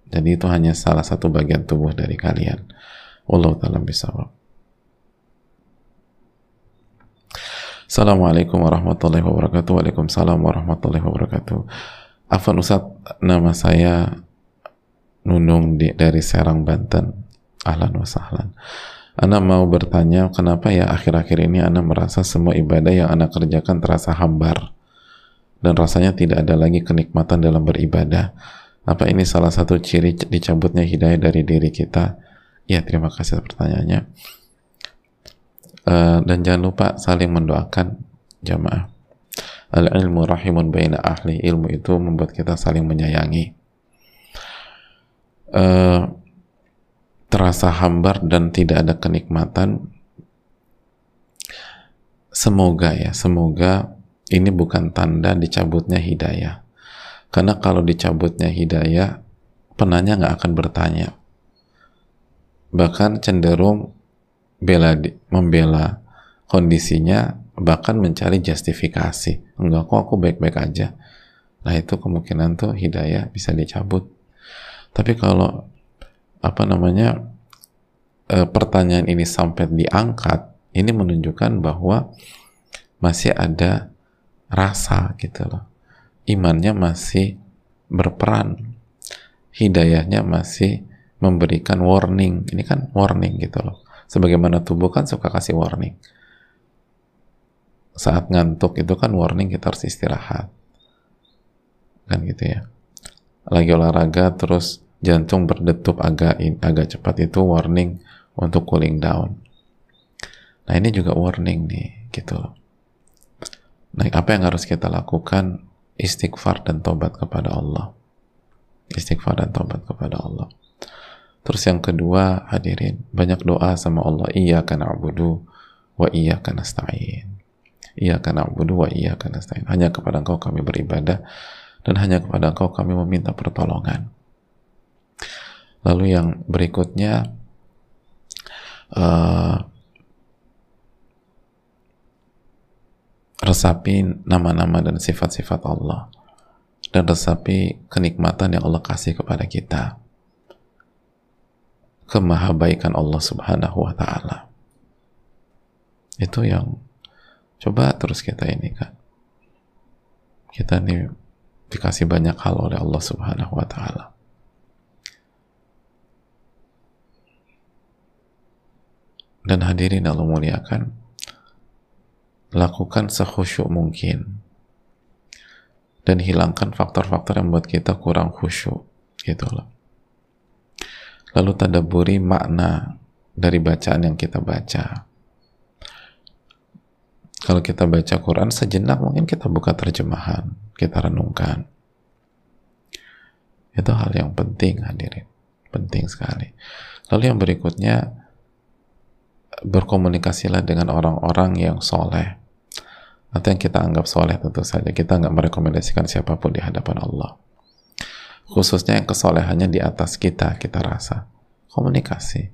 Jadi 0.09 0.29
itu 0.41 0.47
hanya 0.49 0.73
salah 0.73 1.05
satu 1.05 1.29
bagian 1.33 1.65
tubuh 1.69 1.93
dari 1.93 2.17
kalian. 2.17 2.65
Allah 3.29 3.53
taala 3.61 3.81
bisawab. 3.81 4.33
Assalamualaikum 7.89 8.61
warahmatullahi 8.61 9.25
wabarakatuh. 9.25 9.73
Waalaikumsalam 9.73 10.37
warahmatullahi 10.41 11.05
wabarakatuh. 11.05 11.59
Afan 12.29 12.61
Ustaz, 12.61 12.85
nama 13.25 13.57
saya 13.57 14.21
Nunung 15.29 15.77
di, 15.77 15.93
dari 15.93 16.25
Serang, 16.25 16.65
Banten. 16.65 17.13
Ahlan 17.69 17.93
wa 17.93 18.09
sahlan. 18.09 18.57
Anda 19.19 19.43
mau 19.45 19.67
bertanya, 19.69 20.33
kenapa 20.33 20.73
ya 20.73 20.89
akhir-akhir 20.89 21.45
ini 21.45 21.61
Anda 21.61 21.85
merasa 21.85 22.25
semua 22.25 22.57
ibadah 22.57 22.95
yang 22.95 23.09
Anda 23.13 23.29
kerjakan 23.29 23.83
terasa 23.83 24.17
hambar 24.17 24.73
dan 25.59 25.75
rasanya 25.75 26.15
tidak 26.15 26.47
ada 26.47 26.55
lagi 26.55 26.81
kenikmatan 26.87 27.43
dalam 27.43 27.67
beribadah. 27.67 28.33
Apa 28.89 29.11
ini 29.11 29.27
salah 29.27 29.53
satu 29.53 29.77
ciri 29.83 30.17
dicabutnya 30.17 30.87
hidayah 30.87 31.19
dari 31.19 31.43
diri 31.45 31.69
kita? 31.69 32.17
Ya, 32.71 32.81
terima 32.87 33.11
kasih 33.11 33.43
pertanyaannya. 33.43 34.01
Eh, 35.89 36.19
dan 36.25 36.39
jangan 36.47 36.63
lupa 36.63 36.87
saling 36.97 37.33
mendoakan 37.33 38.01
jamaah 38.45 38.93
al 39.69 39.89
ilmu 39.93 40.25
rahimun 40.25 40.73
baina 40.73 40.97
ahli 41.01 41.41
ilmu 41.45 41.69
itu 41.69 41.93
membuat 42.01 42.33
kita 42.33 42.57
saling 42.57 42.85
menyayangi 42.85 43.57
uh, 45.53 46.11
terasa 47.29 47.69
hambar 47.69 48.25
dan 48.25 48.49
tidak 48.51 48.85
ada 48.87 48.95
kenikmatan 48.97 49.93
semoga 52.33 52.97
ya 52.97 53.13
semoga 53.13 53.99
ini 54.29 54.53
bukan 54.53 54.93
tanda 54.93 55.33
dicabutnya 55.33 55.97
hidayah. 55.97 56.61
Karena 57.29 57.61
kalau 57.61 57.85
dicabutnya 57.85 58.49
hidayah 58.49 59.21
penanya 59.77 60.17
nggak 60.21 60.35
akan 60.41 60.53
bertanya. 60.53 61.09
Bahkan 62.73 63.25
cenderung 63.25 63.97
bela 64.61 64.97
membela 65.33 66.05
kondisinya 66.49 67.37
bahkan 67.57 67.97
mencari 67.97 68.41
justifikasi. 68.45 69.57
Enggak 69.61 69.89
kok 69.89 69.99
aku 70.09 70.15
baik-baik 70.21 70.57
aja. 70.61 70.93
Nah 71.65 71.75
itu 71.77 71.97
kemungkinan 71.97 72.61
tuh 72.61 72.73
hidayah 72.77 73.29
bisa 73.33 73.53
dicabut 73.57 74.09
tapi 74.93 75.15
kalau 75.15 75.69
apa 76.39 76.63
namanya 76.65 77.23
e, 78.31 78.47
pertanyaan 78.47 79.07
ini 79.11 79.27
sampai 79.27 79.67
diangkat 79.67 80.55
ini 80.77 80.91
menunjukkan 80.95 81.59
bahwa 81.59 82.13
masih 83.03 83.35
ada 83.35 83.91
rasa 84.51 85.15
gitu 85.19 85.47
loh. 85.49 85.65
Imannya 86.29 86.77
masih 86.77 87.41
berperan. 87.89 88.77
Hidayahnya 89.55 90.23
masih 90.23 90.85
memberikan 91.19 91.83
warning. 91.83 92.47
Ini 92.47 92.63
kan 92.63 92.93
warning 92.95 93.41
gitu 93.43 93.65
loh. 93.65 93.83
Sebagaimana 94.07 94.63
tubuh 94.63 94.93
kan 94.93 95.09
suka 95.09 95.33
kasih 95.33 95.57
warning. 95.57 95.97
Saat 97.99 98.31
ngantuk 98.31 98.79
itu 98.79 98.95
kan 98.95 99.11
warning 99.11 99.51
kita 99.51 99.73
harus 99.73 99.89
istirahat. 99.89 100.53
Kan 102.07 102.25
gitu 102.25 102.45
ya 102.45 102.61
lagi 103.49 103.71
olahraga 103.73 104.33
terus 104.37 104.85
jantung 105.01 105.49
berdetup 105.49 105.99
agak 106.05 106.39
agak 106.61 106.93
cepat 106.93 107.29
itu 107.29 107.41
warning 107.43 108.01
untuk 108.37 108.69
cooling 108.69 109.01
down 109.01 109.41
nah 110.69 110.77
ini 110.77 110.93
juga 110.93 111.17
warning 111.17 111.65
nih 111.69 112.13
gitu 112.13 112.37
loh 112.37 112.53
nah 113.97 114.05
apa 114.09 114.37
yang 114.37 114.45
harus 114.45 114.69
kita 114.69 114.87
lakukan 114.93 115.65
istighfar 115.97 116.63
dan 116.63 116.85
tobat 116.85 117.17
kepada 117.17 117.57
Allah 117.57 117.97
istighfar 118.93 119.41
dan 119.41 119.51
tobat 119.51 119.83
kepada 119.89 120.21
Allah 120.21 120.49
Terus 121.49 121.65
yang 121.65 121.81
kedua, 121.81 122.45
hadirin, 122.53 123.09
banyak 123.09 123.41
doa 123.41 123.73
sama 123.81 124.05
Allah. 124.05 124.29
Iya 124.37 124.69
karena 124.69 124.93
abudu 124.93 125.49
wa 125.97 126.05
iya 126.13 126.45
karena 126.45 126.61
stain. 126.61 127.41
Iya 127.97 128.21
karena 128.21 128.45
abudu 128.45 128.85
wa 128.85 128.89
iya 128.93 129.17
karena 129.17 129.41
stain. 129.41 129.65
Hanya 129.65 129.89
kepada 129.89 130.21
engkau 130.21 130.37
kami 130.37 130.61
beribadah 130.61 131.25
dan 131.89 131.97
hanya 131.97 132.21
kepada 132.21 132.53
engkau 132.53 132.69
kami 132.69 132.93
meminta 132.93 133.33
pertolongan. 133.33 134.13
Lalu 135.89 136.13
yang 136.13 136.45
berikutnya, 136.45 137.33
uh, 138.93 139.65
resapi 143.41 144.05
nama-nama 144.29 144.85
dan 144.85 145.01
sifat-sifat 145.01 145.65
Allah 145.65 146.13
dan 146.93 147.09
resapi 147.09 147.89
kenikmatan 147.89 148.61
yang 148.61 148.69
Allah 148.69 148.85
kasih 148.85 149.17
kepada 149.17 149.49
kita 149.49 149.97
kemahabaikan 152.05 152.93
Allah 152.93 153.21
Subhanahu 153.21 153.89
wa 153.89 153.97
taala. 153.97 154.49
Itu 156.21 156.45
yang 156.45 156.77
coba 157.65 157.97
terus 157.97 158.21
kita 158.21 158.45
ini 158.45 158.77
kan. 158.77 158.93
Kita 160.53 160.85
nih 160.85 161.28
dikasih 161.69 162.09
banyak 162.09 162.37
hal 162.37 162.55
oleh 162.57 162.79
Allah 162.81 163.03
Subhanahu 163.03 163.53
wa 163.53 163.67
taala. 163.69 164.05
Dan 169.49 169.65
hadirin 169.65 170.05
Allah 170.05 170.29
muliakan, 170.29 170.93
lakukan 172.53 173.09
sekhusyuk 173.09 173.69
mungkin 173.73 174.45
dan 176.05 176.21
hilangkan 176.21 176.77
faktor-faktor 176.77 177.41
yang 177.41 177.49
membuat 177.49 177.69
kita 177.69 177.97
kurang 177.97 178.33
khusyuk 178.33 178.85
gitu 179.25 179.49
loh 179.49 179.79
lalu 181.37 181.53
tadaburi 181.57 182.17
makna 182.23 182.97
dari 183.37 183.61
bacaan 183.61 184.11
yang 184.11 184.17
kita 184.17 184.41
baca. 184.41 185.08
Kalau 187.39 187.63
kita 187.63 187.87
baca 187.87 188.17
Quran 188.19 188.51
sejenak 188.51 188.99
mungkin 188.99 189.23
kita 189.23 189.47
buka 189.47 189.71
terjemahan, 189.79 190.59
kita 190.75 191.07
renungkan. 191.07 191.71
Itu 193.71 193.95
hal 193.95 194.11
yang 194.11 194.35
penting 194.35 194.83
hadirin, 194.83 195.23
penting 195.71 196.11
sekali. 196.11 196.51
Lalu 197.15 197.23
yang 197.31 197.39
berikutnya 197.39 198.11
berkomunikasilah 199.63 200.67
dengan 200.67 200.91
orang-orang 200.91 201.55
yang 201.63 201.79
soleh. 201.79 202.35
Atau 203.31 203.55
yang 203.55 203.61
kita 203.61 203.87
anggap 203.87 204.11
soleh 204.11 204.35
tentu 204.41 204.67
saja. 204.67 204.91
Kita 204.91 205.23
nggak 205.23 205.31
merekomendasikan 205.31 206.11
siapa 206.11 206.35
pun 206.43 206.51
di 206.51 206.59
hadapan 206.59 207.07
Allah. 207.07 207.39
Khususnya 208.51 208.99
yang 208.99 209.07
kesolehannya 209.07 209.69
di 209.71 209.79
atas 209.79 210.19
kita 210.19 210.59
kita 210.59 210.83
rasa. 210.83 211.31
Komunikasi. 211.71 212.51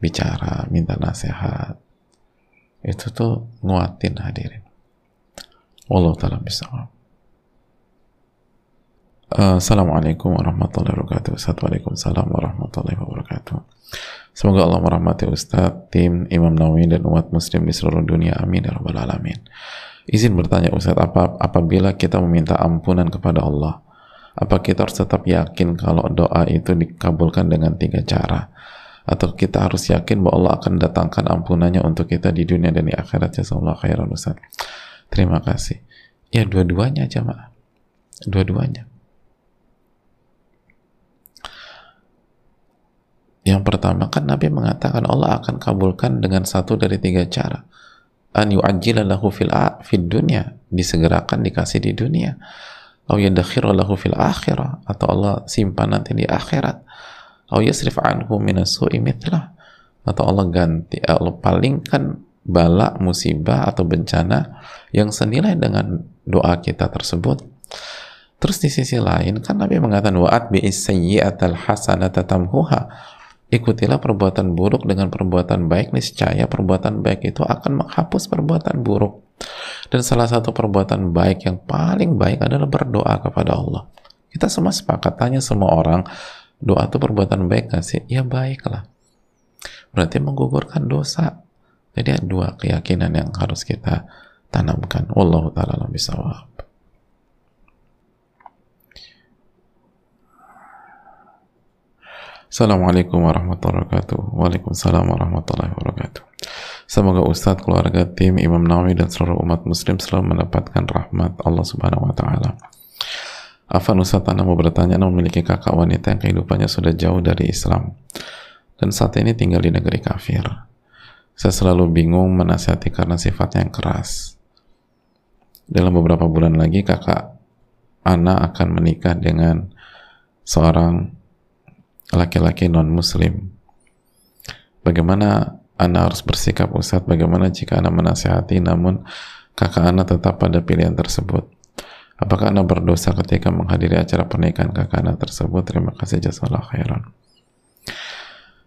Bicara 0.00 0.64
minta 0.72 0.96
nasihat 0.96 1.89
itu 2.80 3.12
tuh 3.12 3.48
nguatin 3.60 4.16
hadirin. 4.20 4.64
Allah 5.90 6.14
taala 6.16 6.38
bisa 6.40 6.66
Uh, 9.30 9.62
Assalamualaikum 9.62 10.34
warahmatullahi 10.34 10.90
wabarakatuh. 10.90 11.38
Assalamualaikum 11.38 11.94
warahmatullahi 11.94 12.98
wabarakatuh. 12.98 13.62
Semoga 14.34 14.66
Allah 14.66 14.82
merahmati 14.82 15.30
Ustadz, 15.30 15.86
tim, 15.94 16.26
Imam 16.34 16.50
Nawawi 16.50 16.90
dan 16.90 17.06
umat 17.06 17.30
muslim 17.30 17.62
di 17.62 17.70
seluruh 17.70 18.02
dunia. 18.02 18.34
Amin 18.42 18.66
ya 18.66 18.74
Rabbal 18.74 18.98
Alamin. 18.98 19.38
Izin 20.10 20.34
bertanya 20.34 20.74
Ustadz, 20.74 20.98
apa, 20.98 21.38
apabila 21.38 21.94
kita 21.94 22.18
meminta 22.18 22.58
ampunan 22.58 23.06
kepada 23.06 23.46
Allah 23.46 23.78
apa 24.40 24.62
kita 24.62 24.86
harus 24.86 24.96
tetap 24.96 25.26
yakin 25.26 25.74
kalau 25.74 26.06
doa 26.08 26.46
itu 26.46 26.74
dikabulkan 26.74 27.50
dengan 27.50 27.74
tiga 27.74 28.00
cara 28.06 28.46
atau 29.10 29.34
kita 29.34 29.66
harus 29.66 29.90
yakin 29.90 30.22
bahwa 30.22 30.38
Allah 30.38 30.52
akan 30.62 30.72
datangkan 30.78 31.26
ampunannya 31.26 31.82
untuk 31.82 32.06
kita 32.06 32.30
di 32.30 32.46
dunia 32.46 32.70
dan 32.70 32.86
di 32.86 32.94
akhirat. 32.94 33.42
Allah 33.42 33.74
khairan 33.74 34.06
Ustaz. 34.14 34.38
Terima 35.10 35.42
kasih. 35.42 35.82
Ya 36.30 36.46
dua-duanya 36.46 37.10
jamaah. 37.10 37.50
Dua-duanya. 38.22 38.86
Yang 43.42 43.66
pertama 43.66 44.06
kan 44.06 44.30
Nabi 44.30 44.46
mengatakan 44.46 45.02
Allah 45.10 45.42
akan 45.42 45.58
kabulkan 45.58 46.22
dengan 46.22 46.46
satu 46.46 46.78
dari 46.78 47.02
tiga 47.02 47.26
cara. 47.26 47.66
An 48.30 48.54
yu'ajjila 48.54 49.02
lahu 49.02 49.34
fil, 49.34 49.50
fil 49.82 50.06
dunya. 50.06 50.54
Disegerakan 50.70 51.42
dikasih 51.42 51.82
di 51.82 51.98
dunia. 51.98 52.38
Atau 53.10 53.18
yadakhiru 53.18 53.74
lahu 53.74 53.98
fil 53.98 54.14
akhirah. 54.14 54.86
Atau 54.86 55.10
Allah 55.10 55.42
simpan 55.50 55.98
nanti 55.98 56.14
di 56.14 56.22
akhirat 56.22 56.86
atau 57.50 57.66
yasrif 57.66 57.98
anhu 57.98 58.38
minasu'i 58.38 59.02
mithlah 59.02 59.50
atau 60.06 60.22
Allah 60.30 60.46
ganti 60.48 61.02
Allah 61.02 61.34
palingkan 61.34 62.22
bala 62.46 62.96
musibah 63.02 63.68
atau 63.68 63.82
bencana 63.84 64.62
yang 64.94 65.10
senilai 65.10 65.58
dengan 65.58 66.00
doa 66.24 66.56
kita 66.62 66.88
tersebut. 66.88 67.42
Terus 68.40 68.56
di 68.62 68.72
sisi 68.72 68.96
lain 68.96 69.44
kan 69.44 69.60
Nabi 69.60 69.76
mengatakan 69.76 70.16
wa'at 70.16 70.48
bi'is 70.48 70.80
sayyi'atal 70.88 71.68
hasanata 71.68 72.24
tamhuha. 72.24 72.88
Ikutilah 73.50 73.98
perbuatan 73.98 74.54
buruk 74.54 74.86
dengan 74.86 75.10
perbuatan 75.10 75.66
baik 75.66 75.90
niscaya 75.90 76.46
perbuatan 76.46 77.02
baik 77.02 77.34
itu 77.34 77.42
akan 77.42 77.84
menghapus 77.84 78.30
perbuatan 78.30 78.80
buruk. 78.80 79.26
Dan 79.90 80.06
salah 80.06 80.30
satu 80.30 80.54
perbuatan 80.54 81.10
baik 81.10 81.50
yang 81.50 81.58
paling 81.66 82.14
baik 82.14 82.40
adalah 82.40 82.70
berdoa 82.70 83.18
kepada 83.20 83.58
Allah. 83.58 83.90
Kita 84.30 84.46
semua 84.46 84.70
sepakat 84.70 85.18
tanya 85.18 85.42
semua 85.42 85.74
orang 85.74 86.06
doa 86.60 86.86
itu 86.86 86.96
perbuatan 87.00 87.48
baik 87.48 87.72
gak 87.72 87.84
sih? 87.84 88.04
ya 88.06 88.20
baiklah 88.20 88.86
berarti 89.90 90.20
menggugurkan 90.20 90.86
dosa 90.86 91.40
jadi 91.96 92.22
dua 92.22 92.54
keyakinan 92.54 93.10
yang 93.16 93.30
harus 93.34 93.66
kita 93.66 94.06
tanamkan 94.52 95.10
Wallahu 95.10 95.50
ta'ala 95.50 95.90
bisawab 95.90 96.50
Assalamualaikum 102.50 103.22
warahmatullahi 103.22 103.86
wabarakatuh. 103.86 104.34
Waalaikumsalam 104.34 105.06
warahmatullahi 105.06 105.70
wabarakatuh. 105.70 106.22
Semoga 106.90 107.22
Ustadz, 107.22 107.62
keluarga, 107.62 108.02
tim, 108.10 108.42
Imam 108.42 108.66
Nawawi, 108.66 108.98
dan 108.98 109.06
seluruh 109.06 109.38
umat 109.38 109.62
muslim 109.70 110.02
selalu 110.02 110.34
mendapatkan 110.34 110.82
rahmat 110.82 111.38
Allah 111.46 111.62
subhanahu 111.62 112.10
wa 112.10 112.14
ta'ala. 112.18 112.58
Afan 113.70 114.02
Ustadz 114.02 114.26
Anda 114.26 114.42
mau 114.42 114.58
bertanya, 114.58 114.98
Anda 114.98 115.06
memiliki 115.06 115.46
kakak 115.46 115.70
wanita 115.70 116.10
yang 116.10 116.18
kehidupannya 116.18 116.66
sudah 116.66 116.90
jauh 116.90 117.22
dari 117.22 117.54
Islam. 117.54 117.94
Dan 118.74 118.90
saat 118.90 119.14
ini 119.22 119.30
tinggal 119.30 119.62
di 119.62 119.70
negeri 119.70 120.02
kafir. 120.02 120.42
Saya 121.38 121.54
selalu 121.54 121.86
bingung 121.94 122.34
menasihati 122.34 122.90
karena 122.90 123.14
sifatnya 123.14 123.62
yang 123.62 123.70
keras. 123.70 124.34
Dalam 125.70 125.94
beberapa 125.94 126.26
bulan 126.26 126.58
lagi 126.58 126.82
kakak 126.82 127.38
Ana 128.02 128.42
akan 128.50 128.80
menikah 128.80 129.14
dengan 129.14 129.70
seorang 130.42 131.14
laki-laki 132.10 132.66
non-muslim. 132.66 133.54
Bagaimana 134.82 135.60
Anda 135.78 136.10
harus 136.10 136.26
bersikap 136.26 136.74
Ustadz? 136.74 137.06
Bagaimana 137.06 137.54
jika 137.54 137.78
Anda 137.78 137.94
menasihati 137.94 138.58
namun 138.58 139.06
kakak 139.54 139.84
Anda 139.94 140.02
tetap 140.02 140.42
pada 140.42 140.58
pilihan 140.58 140.98
tersebut? 140.98 141.59
Apakah 142.20 142.52
Anda 142.52 142.68
berdosa 142.68 143.16
ketika 143.16 143.48
menghadiri 143.48 143.96
acara 143.96 144.28
pernikahan 144.28 144.76
kakak 144.76 145.00
Anda 145.00 145.16
tersebut? 145.16 145.64
Terima 145.64 145.96
kasih 145.96 146.20
jazakallah 146.20 146.68
khairan. 146.68 147.08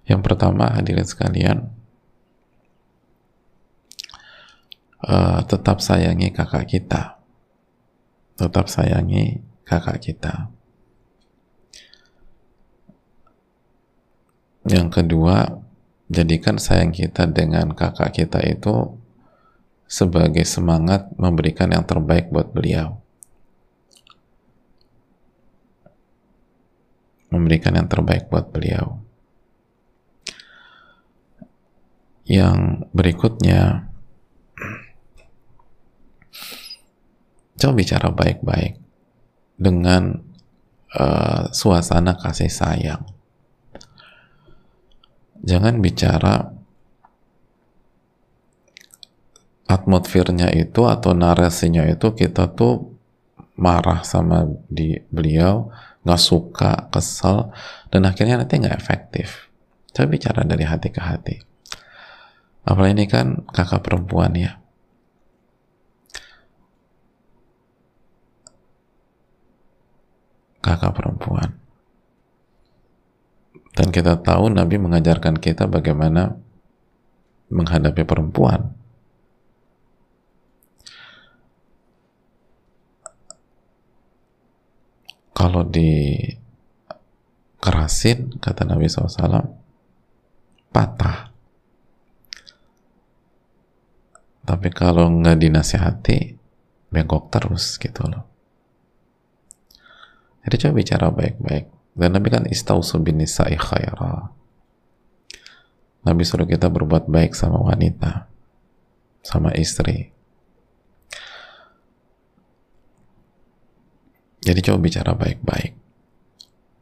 Yang 0.09 0.21
pertama 0.25 0.73
hadirin 0.73 1.05
sekalian, 1.05 1.69
uh, 5.05 5.45
tetap 5.45 5.85
sayangi 5.85 6.33
kakak 6.33 6.65
kita. 6.65 7.21
Tetap 8.41 8.73
sayangi 8.73 9.45
kakak 9.69 10.01
kita. 10.01 10.49
Yang 14.65 14.89
kedua, 14.97 15.61
jadikan 16.09 16.57
sayang 16.57 16.89
kita 16.89 17.29
dengan 17.29 17.77
kakak 17.77 18.17
kita 18.17 18.41
itu 18.41 18.97
sebagai 19.85 20.41
semangat 20.47 21.11
memberikan 21.21 21.69
yang 21.69 21.85
terbaik 21.85 22.33
buat 22.33 22.49
beliau. 22.49 23.02
Memberikan 27.33 27.73
yang 27.73 27.89
terbaik 27.89 28.29
buat 28.29 28.53
beliau. 28.53 29.01
Yang 32.29 32.87
berikutnya, 32.93 33.89
coba 37.57 37.73
bicara 37.73 38.13
baik-baik 38.13 38.77
dengan 39.57 40.21
uh, 40.93 41.49
suasana 41.49 42.15
kasih 42.15 42.53
sayang 42.53 43.03
jangan 45.43 45.83
bicara 45.83 46.55
atmosfernya 49.67 50.55
itu 50.55 50.87
atau 50.87 51.11
narasinya 51.11 51.83
itu 51.83 52.15
kita 52.15 52.55
tuh 52.55 52.95
marah 53.59 54.01
sama 54.07 54.47
di 54.71 54.97
beliau 55.11 55.69
nggak 56.03 56.21
suka 56.21 56.91
kesel 56.91 57.55
dan 57.87 58.03
akhirnya 58.03 58.43
nanti 58.43 58.59
nggak 58.59 58.75
efektif. 58.75 59.47
Coba 59.95 60.07
bicara 60.11 60.41
dari 60.43 60.67
hati 60.67 60.89
ke 60.91 61.01
hati. 61.01 61.35
Apalagi 62.63 62.95
ini 62.95 63.05
kan 63.07 63.43
kakak 63.51 63.83
perempuan 63.83 64.31
ya. 64.35 64.59
Kakak 70.63 70.95
perempuan. 70.95 71.59
Dan 73.73 73.89
kita 73.89 74.21
tahu 74.21 74.53
Nabi 74.53 74.79
mengajarkan 74.79 75.41
kita 75.41 75.67
bagaimana 75.67 76.37
menghadapi 77.51 78.05
perempuan. 78.05 78.82
Kalau 85.43 85.67
di 85.67 86.23
kerasin, 87.59 88.39
kata 88.39 88.63
Nabi 88.63 88.87
SAW, 88.87 89.43
patah. 90.71 91.35
Tapi 94.47 94.67
kalau 94.71 95.11
nggak 95.11 95.43
dinasihati, 95.43 96.39
bengkok 96.95 97.27
terus 97.27 97.75
gitu 97.75 98.07
loh. 98.07 98.23
Jadi 100.47 100.55
coba 100.63 100.73
bicara 100.79 101.07
baik-baik 101.11 101.67
dan 101.91 102.15
Nabi 102.15 102.27
kan 102.31 102.47
istausu 102.47 103.03
bin 103.03 103.19
nisa'i 103.19 103.59
khaira. 103.59 104.31
Nabi 106.07 106.23
suruh 106.23 106.47
kita 106.47 106.71
berbuat 106.71 107.11
baik 107.11 107.35
sama 107.35 107.59
wanita, 107.59 108.31
sama 109.19 109.51
istri. 109.59 110.12
Jadi 114.43 114.59
coba 114.59 114.77
bicara 114.83 115.11
baik-baik. 115.15 115.71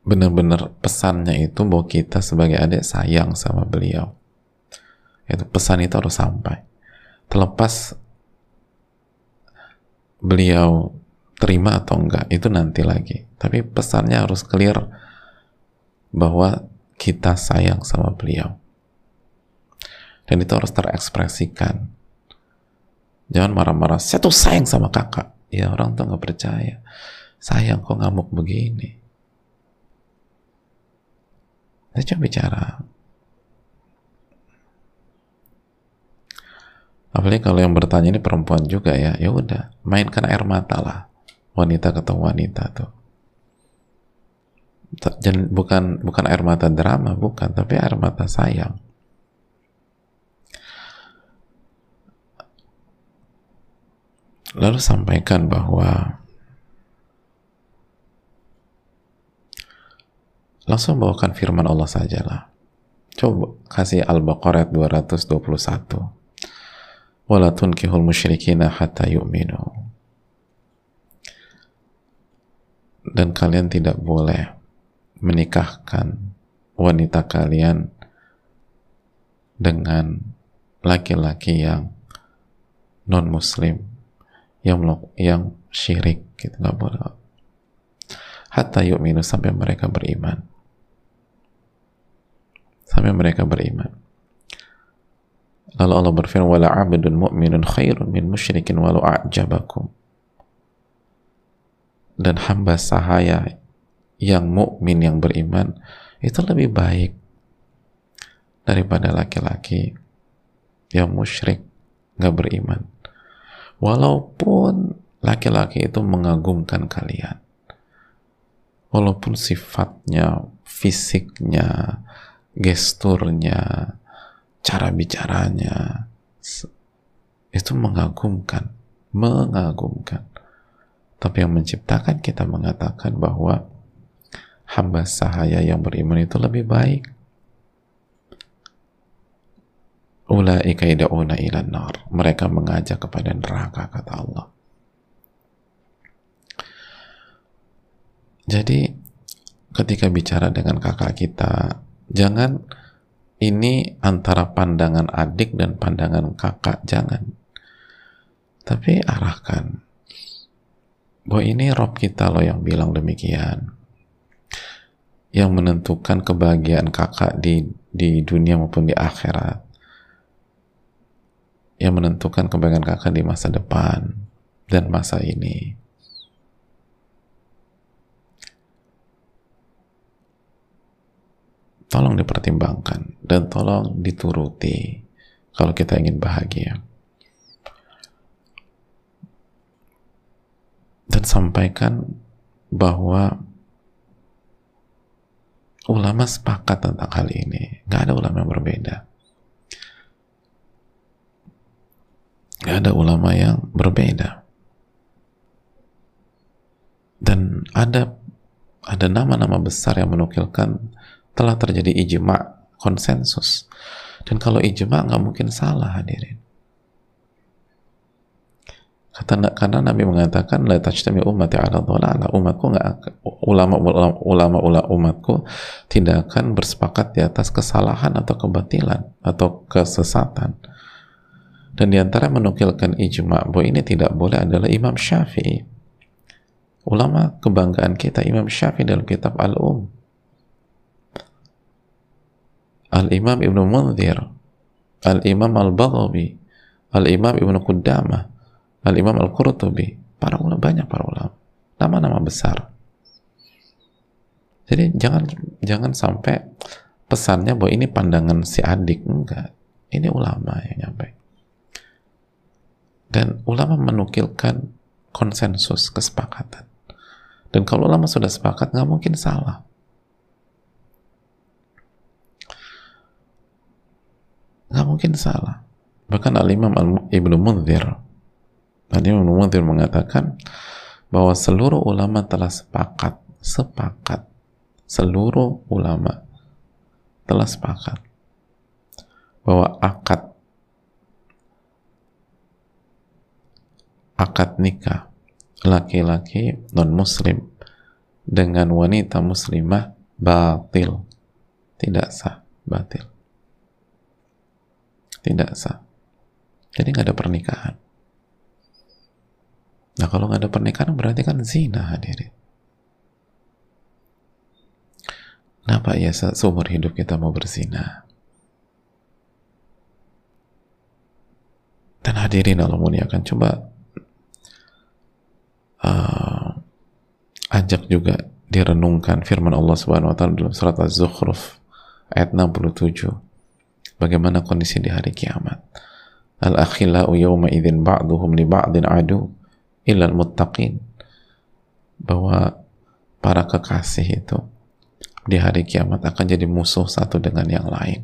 Benar-benar 0.02 0.74
pesannya 0.82 1.46
itu 1.46 1.62
bahwa 1.62 1.86
kita 1.86 2.26
sebagai 2.26 2.58
adik 2.58 2.82
sayang 2.82 3.38
sama 3.38 3.70
beliau. 3.70 4.18
Itu 5.30 5.46
pesan 5.46 5.86
itu 5.86 5.94
harus 5.94 6.18
sampai. 6.18 6.66
Terlepas 7.30 7.96
beliau 10.20 10.92
terima 11.38 11.82
atau 11.82 12.02
enggak, 12.02 12.30
itu 12.34 12.50
nanti 12.50 12.82
lagi. 12.82 13.26
Tapi 13.38 13.62
pesannya 13.66 14.22
harus 14.22 14.42
clear 14.42 14.78
bahwa 16.14 16.66
kita 16.98 17.34
sayang 17.38 17.82
sama 17.82 18.14
beliau. 18.14 18.58
Dan 20.26 20.42
itu 20.42 20.54
harus 20.54 20.70
terekspresikan. 20.70 21.90
Jangan 23.32 23.52
marah-marah, 23.56 23.98
saya 23.98 24.22
tuh 24.22 24.34
sayang 24.34 24.68
sama 24.68 24.92
kakak. 24.94 25.34
Ya 25.50 25.72
orang 25.72 25.98
tuh 25.98 26.08
nggak 26.08 26.22
percaya. 26.22 26.80
Sayang 27.42 27.82
kok 27.82 27.98
ngamuk 27.98 28.30
begini. 28.30 29.02
Saya 31.92 32.06
coba 32.14 32.22
bicara. 32.24 32.66
apalagi 37.12 37.44
kalau 37.44 37.60
yang 37.60 37.76
bertanya 37.76 38.16
ini 38.16 38.22
perempuan 38.24 38.64
juga 38.66 38.96
ya 38.96 39.20
ya 39.20 39.30
udah 39.30 39.76
mainkan 39.84 40.24
air 40.26 40.44
mata 40.48 40.80
lah 40.80 41.00
wanita 41.52 41.92
ketemu 41.92 42.22
wanita 42.24 42.64
tuh 42.72 42.92
dan 45.20 45.52
bukan 45.52 46.00
bukan 46.04 46.26
air 46.28 46.42
mata 46.44 46.72
drama 46.72 47.16
bukan 47.16 47.52
tapi 47.52 47.76
air 47.76 47.96
mata 48.00 48.28
sayang 48.32 48.80
lalu 54.56 54.80
sampaikan 54.80 55.52
bahwa 55.52 56.21
langsung 60.66 61.02
bawakan 61.02 61.34
firman 61.34 61.66
Allah 61.66 61.90
sajalah. 61.90 62.52
Coba 63.18 63.54
kasih 63.68 64.06
Al-Baqarah 64.08 64.70
221 64.72 66.22
wala 67.32 67.56
tunkihul 67.56 68.04
musyrikina 68.04 68.68
hatta 68.68 69.08
yu'minu. 69.08 69.72
Dan 73.02 73.32
kalian 73.32 73.72
tidak 73.72 73.96
boleh 73.98 74.52
menikahkan 75.24 76.20
wanita 76.76 77.26
kalian 77.26 77.88
dengan 79.56 80.22
laki-laki 80.84 81.64
yang 81.64 81.94
non 83.08 83.32
muslim 83.32 83.80
yang 84.62 84.84
yang 85.18 85.56
syirik 85.72 86.28
gitu. 86.36 86.56
Nggak 86.60 86.78
boleh. 86.78 87.00
Hatta 88.52 88.84
yu'minu 88.84 89.24
sampai 89.24 89.56
mereka 89.56 89.88
beriman 89.88 90.51
sampai 92.92 93.16
mereka 93.16 93.48
beriman 93.48 93.96
Lalu 95.80 95.94
Allah 95.96 96.14
berfirman, 96.14 96.50
"Wala 96.52 96.68
'abdun 96.68 97.16
mu'minun 97.16 97.64
khairun 97.64 98.12
min 98.12 98.28
musyrikin 98.28 98.76
walau 98.76 99.00
a'jabakum." 99.00 99.88
Dan 102.20 102.36
hamba 102.36 102.76
sahaya 102.76 103.56
yang 104.20 104.52
mukmin 104.52 105.00
yang 105.00 105.24
beriman 105.24 105.80
itu 106.20 106.38
lebih 106.44 106.70
baik 106.76 107.12
daripada 108.68 109.10
laki-laki 109.10 109.96
yang 110.92 111.10
musyrik 111.10 111.64
nggak 112.20 112.36
beriman. 112.36 112.86
Walaupun 113.82 114.94
laki-laki 115.24 115.88
itu 115.88 115.98
mengagumkan 116.04 116.86
kalian, 116.86 117.42
walaupun 118.94 119.34
sifatnya, 119.34 120.46
fisiknya, 120.62 122.04
gesturnya, 122.56 123.96
cara 124.62 124.88
bicaranya 124.92 126.08
itu 127.52 127.72
mengagumkan, 127.76 128.72
mengagumkan. 129.12 130.24
Tapi 131.22 131.38
yang 131.46 131.54
menciptakan 131.54 132.18
kita 132.24 132.48
mengatakan 132.48 133.14
bahwa 133.14 133.70
hamba 134.66 135.04
sahaya 135.06 135.62
yang 135.62 135.84
beriman 135.84 136.24
itu 136.24 136.40
lebih 136.42 136.66
baik. 136.66 137.04
Ulaika 140.32 140.88
nar. 141.68 142.08
Mereka 142.08 142.48
mengajak 142.48 143.04
kepada 143.04 143.36
neraka 143.36 143.92
kata 143.92 144.14
Allah. 144.16 144.48
Jadi 148.48 148.88
ketika 149.76 150.08
bicara 150.08 150.48
dengan 150.48 150.80
kakak 150.80 151.20
kita, 151.20 151.84
jangan. 152.12 152.62
Ini 153.42 153.98
antara 154.06 154.54
pandangan 154.54 155.10
adik 155.10 155.58
dan 155.58 155.74
pandangan 155.74 156.38
kakak 156.38 156.86
jangan. 156.86 157.26
Tapi 158.62 159.02
arahkan. 159.02 159.82
Bahwa 161.26 161.42
ini 161.42 161.74
Rob 161.74 161.98
kita 161.98 162.30
loh 162.30 162.46
yang 162.46 162.62
bilang 162.62 162.94
demikian. 162.94 163.74
Yang 165.34 165.50
menentukan 165.58 166.22
kebahagiaan 166.22 166.94
kakak 166.94 167.42
di 167.42 167.66
di 167.90 168.22
dunia 168.22 168.62
maupun 168.62 168.86
di 168.86 168.94
akhirat. 168.94 169.58
Yang 171.82 171.94
menentukan 171.98 172.46
kebahagiaan 172.46 172.86
kakak 172.86 173.10
di 173.10 173.26
masa 173.26 173.50
depan 173.50 174.06
dan 174.70 174.86
masa 174.94 175.18
ini 175.18 175.81
tolong 181.92 182.16
dipertimbangkan 182.16 183.20
dan 183.20 183.52
tolong 183.52 184.00
dituruti 184.00 185.04
kalau 185.52 185.76
kita 185.76 186.00
ingin 186.00 186.24
bahagia. 186.24 186.80
Dan 191.12 191.24
sampaikan 191.28 192.08
bahwa 192.72 193.44
ulama 195.92 196.24
sepakat 196.24 196.80
tentang 196.80 197.12
hal 197.12 197.28
ini. 197.28 197.84
Nggak 197.84 198.02
ada 198.08 198.14
ulama 198.16 198.40
yang 198.40 198.52
berbeda. 198.56 198.96
Nggak 202.64 202.78
ada 202.88 202.92
ulama 202.96 203.30
yang 203.36 203.58
berbeda. 203.76 204.30
Dan 207.20 207.68
ada 207.76 208.16
ada 208.82 209.08
nama-nama 209.12 209.60
besar 209.60 210.00
yang 210.00 210.16
menukilkan 210.16 210.96
telah 211.36 211.56
terjadi 211.56 211.92
ijma 211.92 212.62
konsensus. 212.82 213.70
Dan 214.26 214.38
kalau 214.38 214.62
ijma 214.62 215.06
nggak 215.06 215.22
mungkin 215.22 215.48
salah 215.50 215.98
hadirin. 215.98 216.42
Kata 219.12 219.54
karena 219.54 219.84
Nabi 219.84 220.08
mengatakan 220.08 220.64
la 220.66 220.80
tajtami 220.80 221.20
ummati 221.22 221.60
ala 221.60 221.84
dhalala 221.84 222.32
umatku 222.32 222.66
nggak 222.72 223.22
ulama 223.44 223.76
ulama 224.24 224.58
ulama 224.64 224.88
umatku 224.88 225.44
tidak 225.92 226.32
akan 226.32 226.56
bersepakat 226.56 227.20
di 227.20 227.22
atas 227.22 227.52
kesalahan 227.52 228.16
atau 228.16 228.40
kebatilan 228.40 229.12
atau 229.20 229.68
kesesatan. 229.68 230.56
Dan 231.76 231.92
di 231.92 232.00
antara 232.00 232.32
menukilkan 232.32 232.96
ijma 232.96 233.52
bahwa 233.52 233.64
ini 233.68 233.84
tidak 233.84 234.16
boleh 234.16 234.48
adalah 234.48 234.72
Imam 234.72 234.96
Syafi'i. 234.96 235.60
Ulama 236.88 237.36
kebanggaan 237.44 238.00
kita 238.00 238.24
Imam 238.24 238.48
Syafi'i 238.48 238.88
dalam 238.88 239.04
kitab 239.04 239.36
Al-Um 239.38 240.01
Al-Imam 242.92 243.40
Ibn 243.40 243.58
Munzir, 243.64 244.20
Al-Imam 245.08 245.52
Al-Baghawi, 245.56 246.28
Al-Imam 246.92 247.36
Ibn 247.40 247.56
Qudamah, 247.64 248.24
Al-Imam 248.84 249.16
Al-Qurtubi, 249.16 249.96
para 250.20 250.38
ulama 250.38 250.60
banyak 250.60 250.86
para 250.86 251.08
ulama, 251.08 251.34
nama-nama 251.80 252.20
besar. 252.20 252.70
Jadi 254.68 254.96
jangan 254.96 255.28
jangan 255.60 255.92
sampai 255.92 256.40
pesannya 257.12 257.60
bahwa 257.60 257.72
ini 257.76 257.92
pandangan 257.92 258.44
si 258.48 258.64
adik 258.64 259.04
enggak. 259.04 259.52
Ini 259.92 260.08
ulama 260.08 260.64
yang 260.64 260.88
nyampe. 260.88 261.08
Dan 263.12 263.44
ulama 263.44 263.76
menukilkan 263.76 264.72
konsensus 265.12 265.92
kesepakatan. 265.92 266.64
Dan 267.52 267.68
kalau 267.68 267.92
ulama 267.92 268.08
sudah 268.08 268.32
sepakat 268.32 268.72
nggak 268.72 268.88
mungkin 268.88 269.20
salah. 269.20 269.68
Nggak 274.72 274.86
mungkin 274.88 275.14
salah. 275.20 275.62
Bahkan 276.08 276.34
al-imam 276.40 276.74
al 276.76 277.12
ibnu 277.12 277.36
munzir 277.36 277.84
al-imam 278.92 279.28
munzir 279.28 279.64
mengatakan 279.64 280.40
bahwa 281.12 281.36
seluruh 281.36 281.80
ulama 281.84 282.24
telah 282.24 282.48
sepakat 282.48 283.20
sepakat. 283.44 284.28
Seluruh 284.88 285.64
ulama 285.72 286.24
telah 287.24 287.48
sepakat 287.48 288.04
bahwa 289.48 289.80
akad 289.80 290.36
akad 294.20 294.60
nikah 294.60 295.08
laki-laki 295.64 296.60
non 296.76 296.92
muslim 296.92 297.48
dengan 298.28 298.72
wanita 298.76 299.24
muslimah 299.24 299.96
batil. 300.20 301.08
Tidak 301.80 302.08
sah 302.14 302.44
batil 302.68 303.11
tidak 305.22 305.54
sah 305.54 305.82
jadi 306.72 306.88
nggak 306.96 307.08
ada 307.12 307.16
pernikahan. 307.16 307.76
Nah 310.00 310.08
kalau 310.08 310.32
nggak 310.32 310.48
ada 310.48 310.52
pernikahan 310.52 310.96
berarti 310.96 311.22
kan 311.28 311.44
zina 311.44 311.92
hadirin. 311.92 312.32
Kenapa 315.62 315.96
ya 316.00 316.12
seumur 316.12 316.68
hidup 316.68 316.96
kita 316.96 317.20
mau 317.20 317.32
berzina? 317.32 318.08
Dan 322.02 322.18
hadirin 322.18 322.58
Allah 322.58 322.82
muliakan 322.82 323.22
coba 323.22 323.72
uh, 325.86 326.50
ajak 327.54 327.86
juga 327.94 328.26
direnungkan 328.50 329.22
firman 329.22 329.54
Allah 329.54 329.78
Subhanahu 329.78 330.12
wa 330.12 330.18
taala 330.18 330.34
dalam 330.34 330.52
surat 330.56 330.76
Az-Zukhruf 330.82 331.62
ayat 332.10 332.34
67 332.34 333.31
bagaimana 334.02 334.42
kondisi 334.42 334.82
di 334.82 334.90
hari 334.90 335.14
kiamat. 335.14 335.62
al-akhillau 336.42 337.14
yawma 337.14 337.54
idzin 337.54 337.86
ba'duhum 337.86 338.34
li 338.34 338.50
ba'din 338.50 338.82
adu 338.90 339.30
illa 339.86 340.10
al-muttaqin 340.10 340.82
bahwa 342.02 342.58
para 343.22 343.46
kekasih 343.46 344.26
itu 344.26 344.42
di 345.30 345.38
hari 345.38 345.62
kiamat 345.62 346.02
akan 346.02 346.26
jadi 346.26 346.50
musuh 346.50 346.90
satu 346.90 347.22
dengan 347.22 347.46
yang 347.46 347.70
lain. 347.70 348.02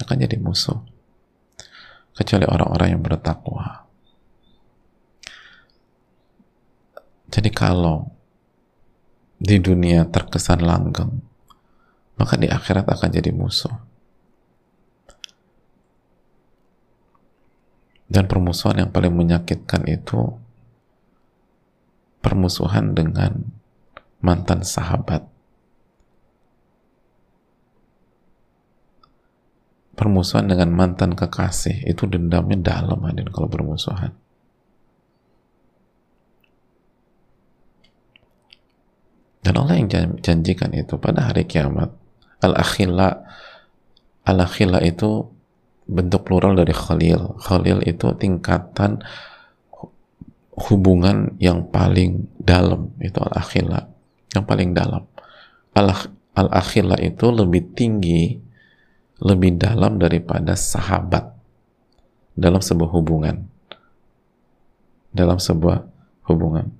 Akan 0.00 0.16
jadi 0.16 0.40
musuh. 0.40 0.80
Kecuali 2.16 2.48
orang-orang 2.48 2.96
yang 2.96 3.04
bertakwa. 3.04 3.84
Jadi 7.28 7.52
kalau 7.52 8.08
di 9.36 9.60
dunia 9.60 10.08
terkesan 10.08 10.64
langgeng 10.64 11.12
maka 12.16 12.40
di 12.40 12.46
akhirat 12.46 12.88
akan 12.88 13.10
jadi 13.10 13.34
musuh 13.34 13.91
dan 18.12 18.28
permusuhan 18.28 18.84
yang 18.84 18.90
paling 18.92 19.16
menyakitkan 19.16 19.88
itu 19.88 20.36
permusuhan 22.20 22.92
dengan 22.92 23.48
mantan 24.20 24.60
sahabat. 24.60 25.24
Permusuhan 29.96 30.50
dengan 30.50 30.68
mantan 30.76 31.16
kekasih 31.16 31.88
itu 31.88 32.04
dendamnya 32.04 32.60
dalam 32.60 33.00
hadin 33.06 33.28
kalau 33.32 33.48
bermusuhan 33.48 34.12
dan 39.42 39.58
Allah 39.58 39.74
yang 39.76 39.90
janjikan 40.22 40.70
itu 40.72 40.96
pada 40.96 41.28
hari 41.28 41.44
kiamat 41.44 41.90
al-akhila 42.40 43.26
al-akhila 44.22 44.78
itu 44.86 45.26
bentuk 45.86 46.26
plural 46.26 46.54
dari 46.54 46.74
khalil. 46.74 47.36
Khalil 47.42 47.82
itu 47.86 48.14
tingkatan 48.16 49.02
hubungan 50.52 51.34
yang 51.40 51.66
paling 51.72 52.28
dalam 52.36 52.92
itu 53.00 53.18
al-akhila 53.18 53.88
yang 54.36 54.44
paling 54.44 54.76
dalam. 54.76 55.04
Al-akhila 56.32 57.00
itu 57.00 57.28
lebih 57.32 57.72
tinggi 57.76 58.40
lebih 59.22 59.54
dalam 59.54 60.02
daripada 60.02 60.58
sahabat 60.58 61.30
dalam 62.34 62.58
sebuah 62.58 62.90
hubungan. 62.90 63.46
Dalam 65.12 65.36
sebuah 65.36 65.84
hubungan. 66.26 66.72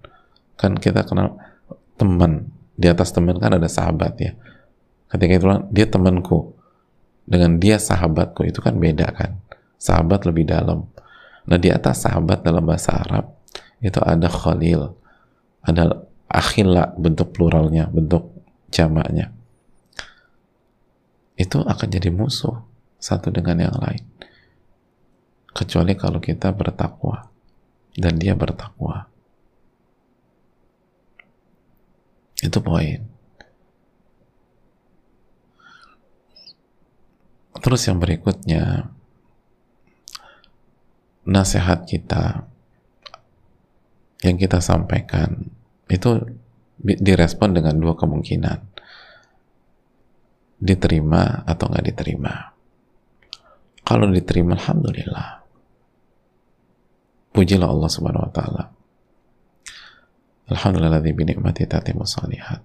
Kan 0.56 0.80
kita 0.80 1.04
kenal 1.04 1.36
teman. 2.00 2.48
Di 2.72 2.88
atas 2.88 3.12
teman 3.12 3.36
kan 3.36 3.52
ada 3.52 3.68
sahabat 3.68 4.12
ya. 4.18 4.32
Ketika 5.12 5.32
itu 5.36 5.46
dia 5.68 5.86
temanku 5.86 6.56
dengan 7.22 7.58
dia 7.58 7.78
sahabatku 7.78 8.46
itu 8.46 8.58
kan 8.58 8.78
beda 8.78 9.10
kan? 9.14 9.38
Sahabat 9.78 10.26
lebih 10.26 10.46
dalam. 10.46 10.86
Nah 11.46 11.58
di 11.58 11.70
atas 11.70 12.06
sahabat 12.06 12.42
dalam 12.46 12.62
bahasa 12.62 13.02
Arab 13.02 13.34
itu 13.82 13.98
ada 14.02 14.26
khalil. 14.30 14.94
Ada 15.62 16.02
akhila 16.26 16.94
bentuk 16.98 17.34
pluralnya 17.34 17.86
bentuk 17.90 18.30
jamaknya. 18.74 19.30
Itu 21.38 21.62
akan 21.62 21.88
jadi 21.90 22.10
musuh 22.10 22.62
satu 22.98 23.30
dengan 23.30 23.70
yang 23.70 23.76
lain. 23.78 24.02
Kecuali 25.52 25.94
kalau 25.98 26.18
kita 26.22 26.50
bertakwa. 26.54 27.28
Dan 27.92 28.16
dia 28.16 28.32
bertakwa. 28.32 29.04
Itu 32.40 32.64
poin 32.64 33.11
terus 37.60 37.84
yang 37.84 38.00
berikutnya 38.00 38.88
nasihat 41.28 41.84
kita 41.84 42.48
yang 44.22 44.38
kita 44.38 44.62
sampaikan 44.62 45.50
itu 45.90 46.22
direspon 46.80 47.54
dengan 47.54 47.76
dua 47.78 47.94
kemungkinan 47.98 48.72
diterima 50.62 51.42
atau 51.42 51.66
nggak 51.66 51.86
diterima. 51.90 52.54
Kalau 53.82 54.06
diterima, 54.14 54.54
alhamdulillah. 54.54 55.42
Pujilah 57.34 57.66
Allah 57.66 57.90
Subhanahu 57.90 58.30
wa 58.30 58.32
taala. 58.32 58.64
Alhamdulillah 60.54 61.02
bi 61.02 61.12
ni'mati 61.18 61.66
tatimu 61.66 62.06
salihat. 62.06 62.62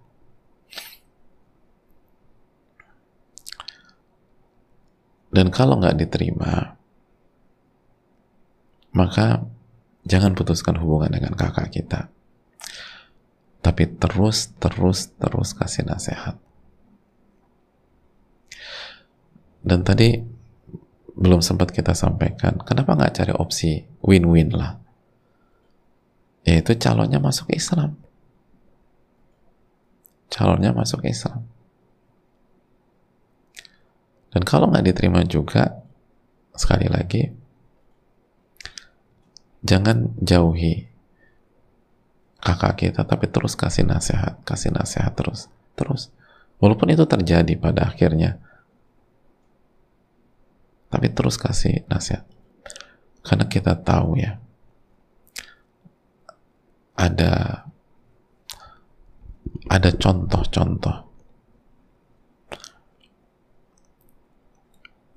Dan 5.37 5.53
kalau 5.53 5.77
nggak 5.77 6.01
diterima, 6.01 6.73
maka 8.97 9.45
jangan 10.01 10.33
putuskan 10.33 10.81
hubungan 10.81 11.13
dengan 11.13 11.37
kakak 11.37 11.69
kita. 11.69 12.09
Tapi 13.61 13.85
terus, 14.01 14.49
terus, 14.57 15.13
terus 15.13 15.53
kasih 15.53 15.85
nasihat. 15.85 16.41
Dan 19.61 19.85
tadi 19.85 20.25
belum 21.13 21.45
sempat 21.45 21.69
kita 21.69 21.93
sampaikan 21.93 22.57
kenapa 22.65 22.97
nggak 22.97 23.21
cari 23.21 23.33
opsi 23.37 23.85
win-win 24.01 24.57
lah? 24.57 24.81
Yaitu 26.49 26.73
calonnya 26.81 27.21
masuk 27.21 27.53
Islam. 27.53 27.93
Calonnya 30.33 30.73
masuk 30.73 31.05
Islam 31.05 31.45
dan 34.37 34.45
kalau 34.45 34.69
nggak 34.69 34.85
diterima 34.85 35.25
juga 35.25 35.81
sekali 36.53 36.85
lagi 36.85 37.33
jangan 39.65 40.13
jauhi 40.21 40.85
kakak 42.37 42.85
kita 42.85 43.01
tapi 43.01 43.25
terus 43.25 43.57
kasih 43.57 43.89
nasihat 43.89 44.37
kasih 44.45 44.69
nasihat 44.69 45.17
terus 45.17 45.49
terus. 45.73 46.09
Walaupun 46.57 46.89
itu 46.89 47.05
terjadi 47.05 47.53
pada 47.57 47.89
akhirnya 47.89 48.41
tapi 50.89 51.13
terus 51.13 51.37
kasih 51.37 51.85
nasihat. 51.85 52.25
Karena 53.21 53.45
kita 53.45 53.77
tahu 53.77 54.21
ya 54.21 54.37
ada 56.97 57.65
ada 59.67 59.89
contoh-contoh 59.93 61.06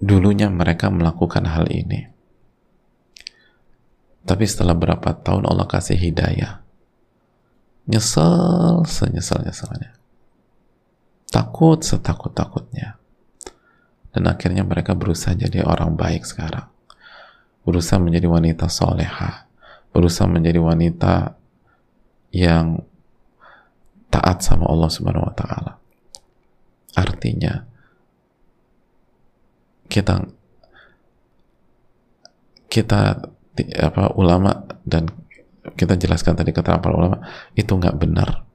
dulunya 0.01 0.49
mereka 0.49 0.89
melakukan 0.89 1.45
hal 1.47 1.69
ini. 1.69 2.09
Tapi 4.25 4.45
setelah 4.45 4.77
berapa 4.77 5.17
tahun 5.21 5.49
Allah 5.49 5.69
kasih 5.69 5.97
hidayah 5.97 6.61
nyesel 7.91 8.87
senyesal 8.87 9.43
nyesalnya 9.43 9.97
takut 11.33 11.83
setakut 11.83 12.31
takutnya 12.31 13.01
dan 14.11 14.27
akhirnya 14.27 14.67
mereka 14.67 14.99
berusaha 14.99 15.35
jadi 15.39 15.63
orang 15.63 15.95
baik 15.95 16.27
sekarang. 16.27 16.67
Berusaha 17.63 18.03
menjadi 18.03 18.27
wanita 18.27 18.67
soleha. 18.67 19.47
Berusaha 19.95 20.27
menjadi 20.27 20.59
wanita 20.59 21.39
yang 22.35 22.83
taat 24.11 24.43
sama 24.43 24.67
Allah 24.67 24.91
Subhanahu 24.91 25.31
wa 25.31 25.35
taala. 25.35 25.73
Artinya 26.99 27.70
kita 29.91 30.31
kita 32.71 33.01
apa 33.83 34.15
ulama 34.15 34.63
dan 34.87 35.11
kita 35.75 35.99
jelaskan 35.99 36.39
tadi 36.39 36.55
kata 36.55 36.79
para 36.79 36.95
ulama 36.95 37.19
itu 37.59 37.75
nggak 37.75 37.99
benar. 37.99 38.47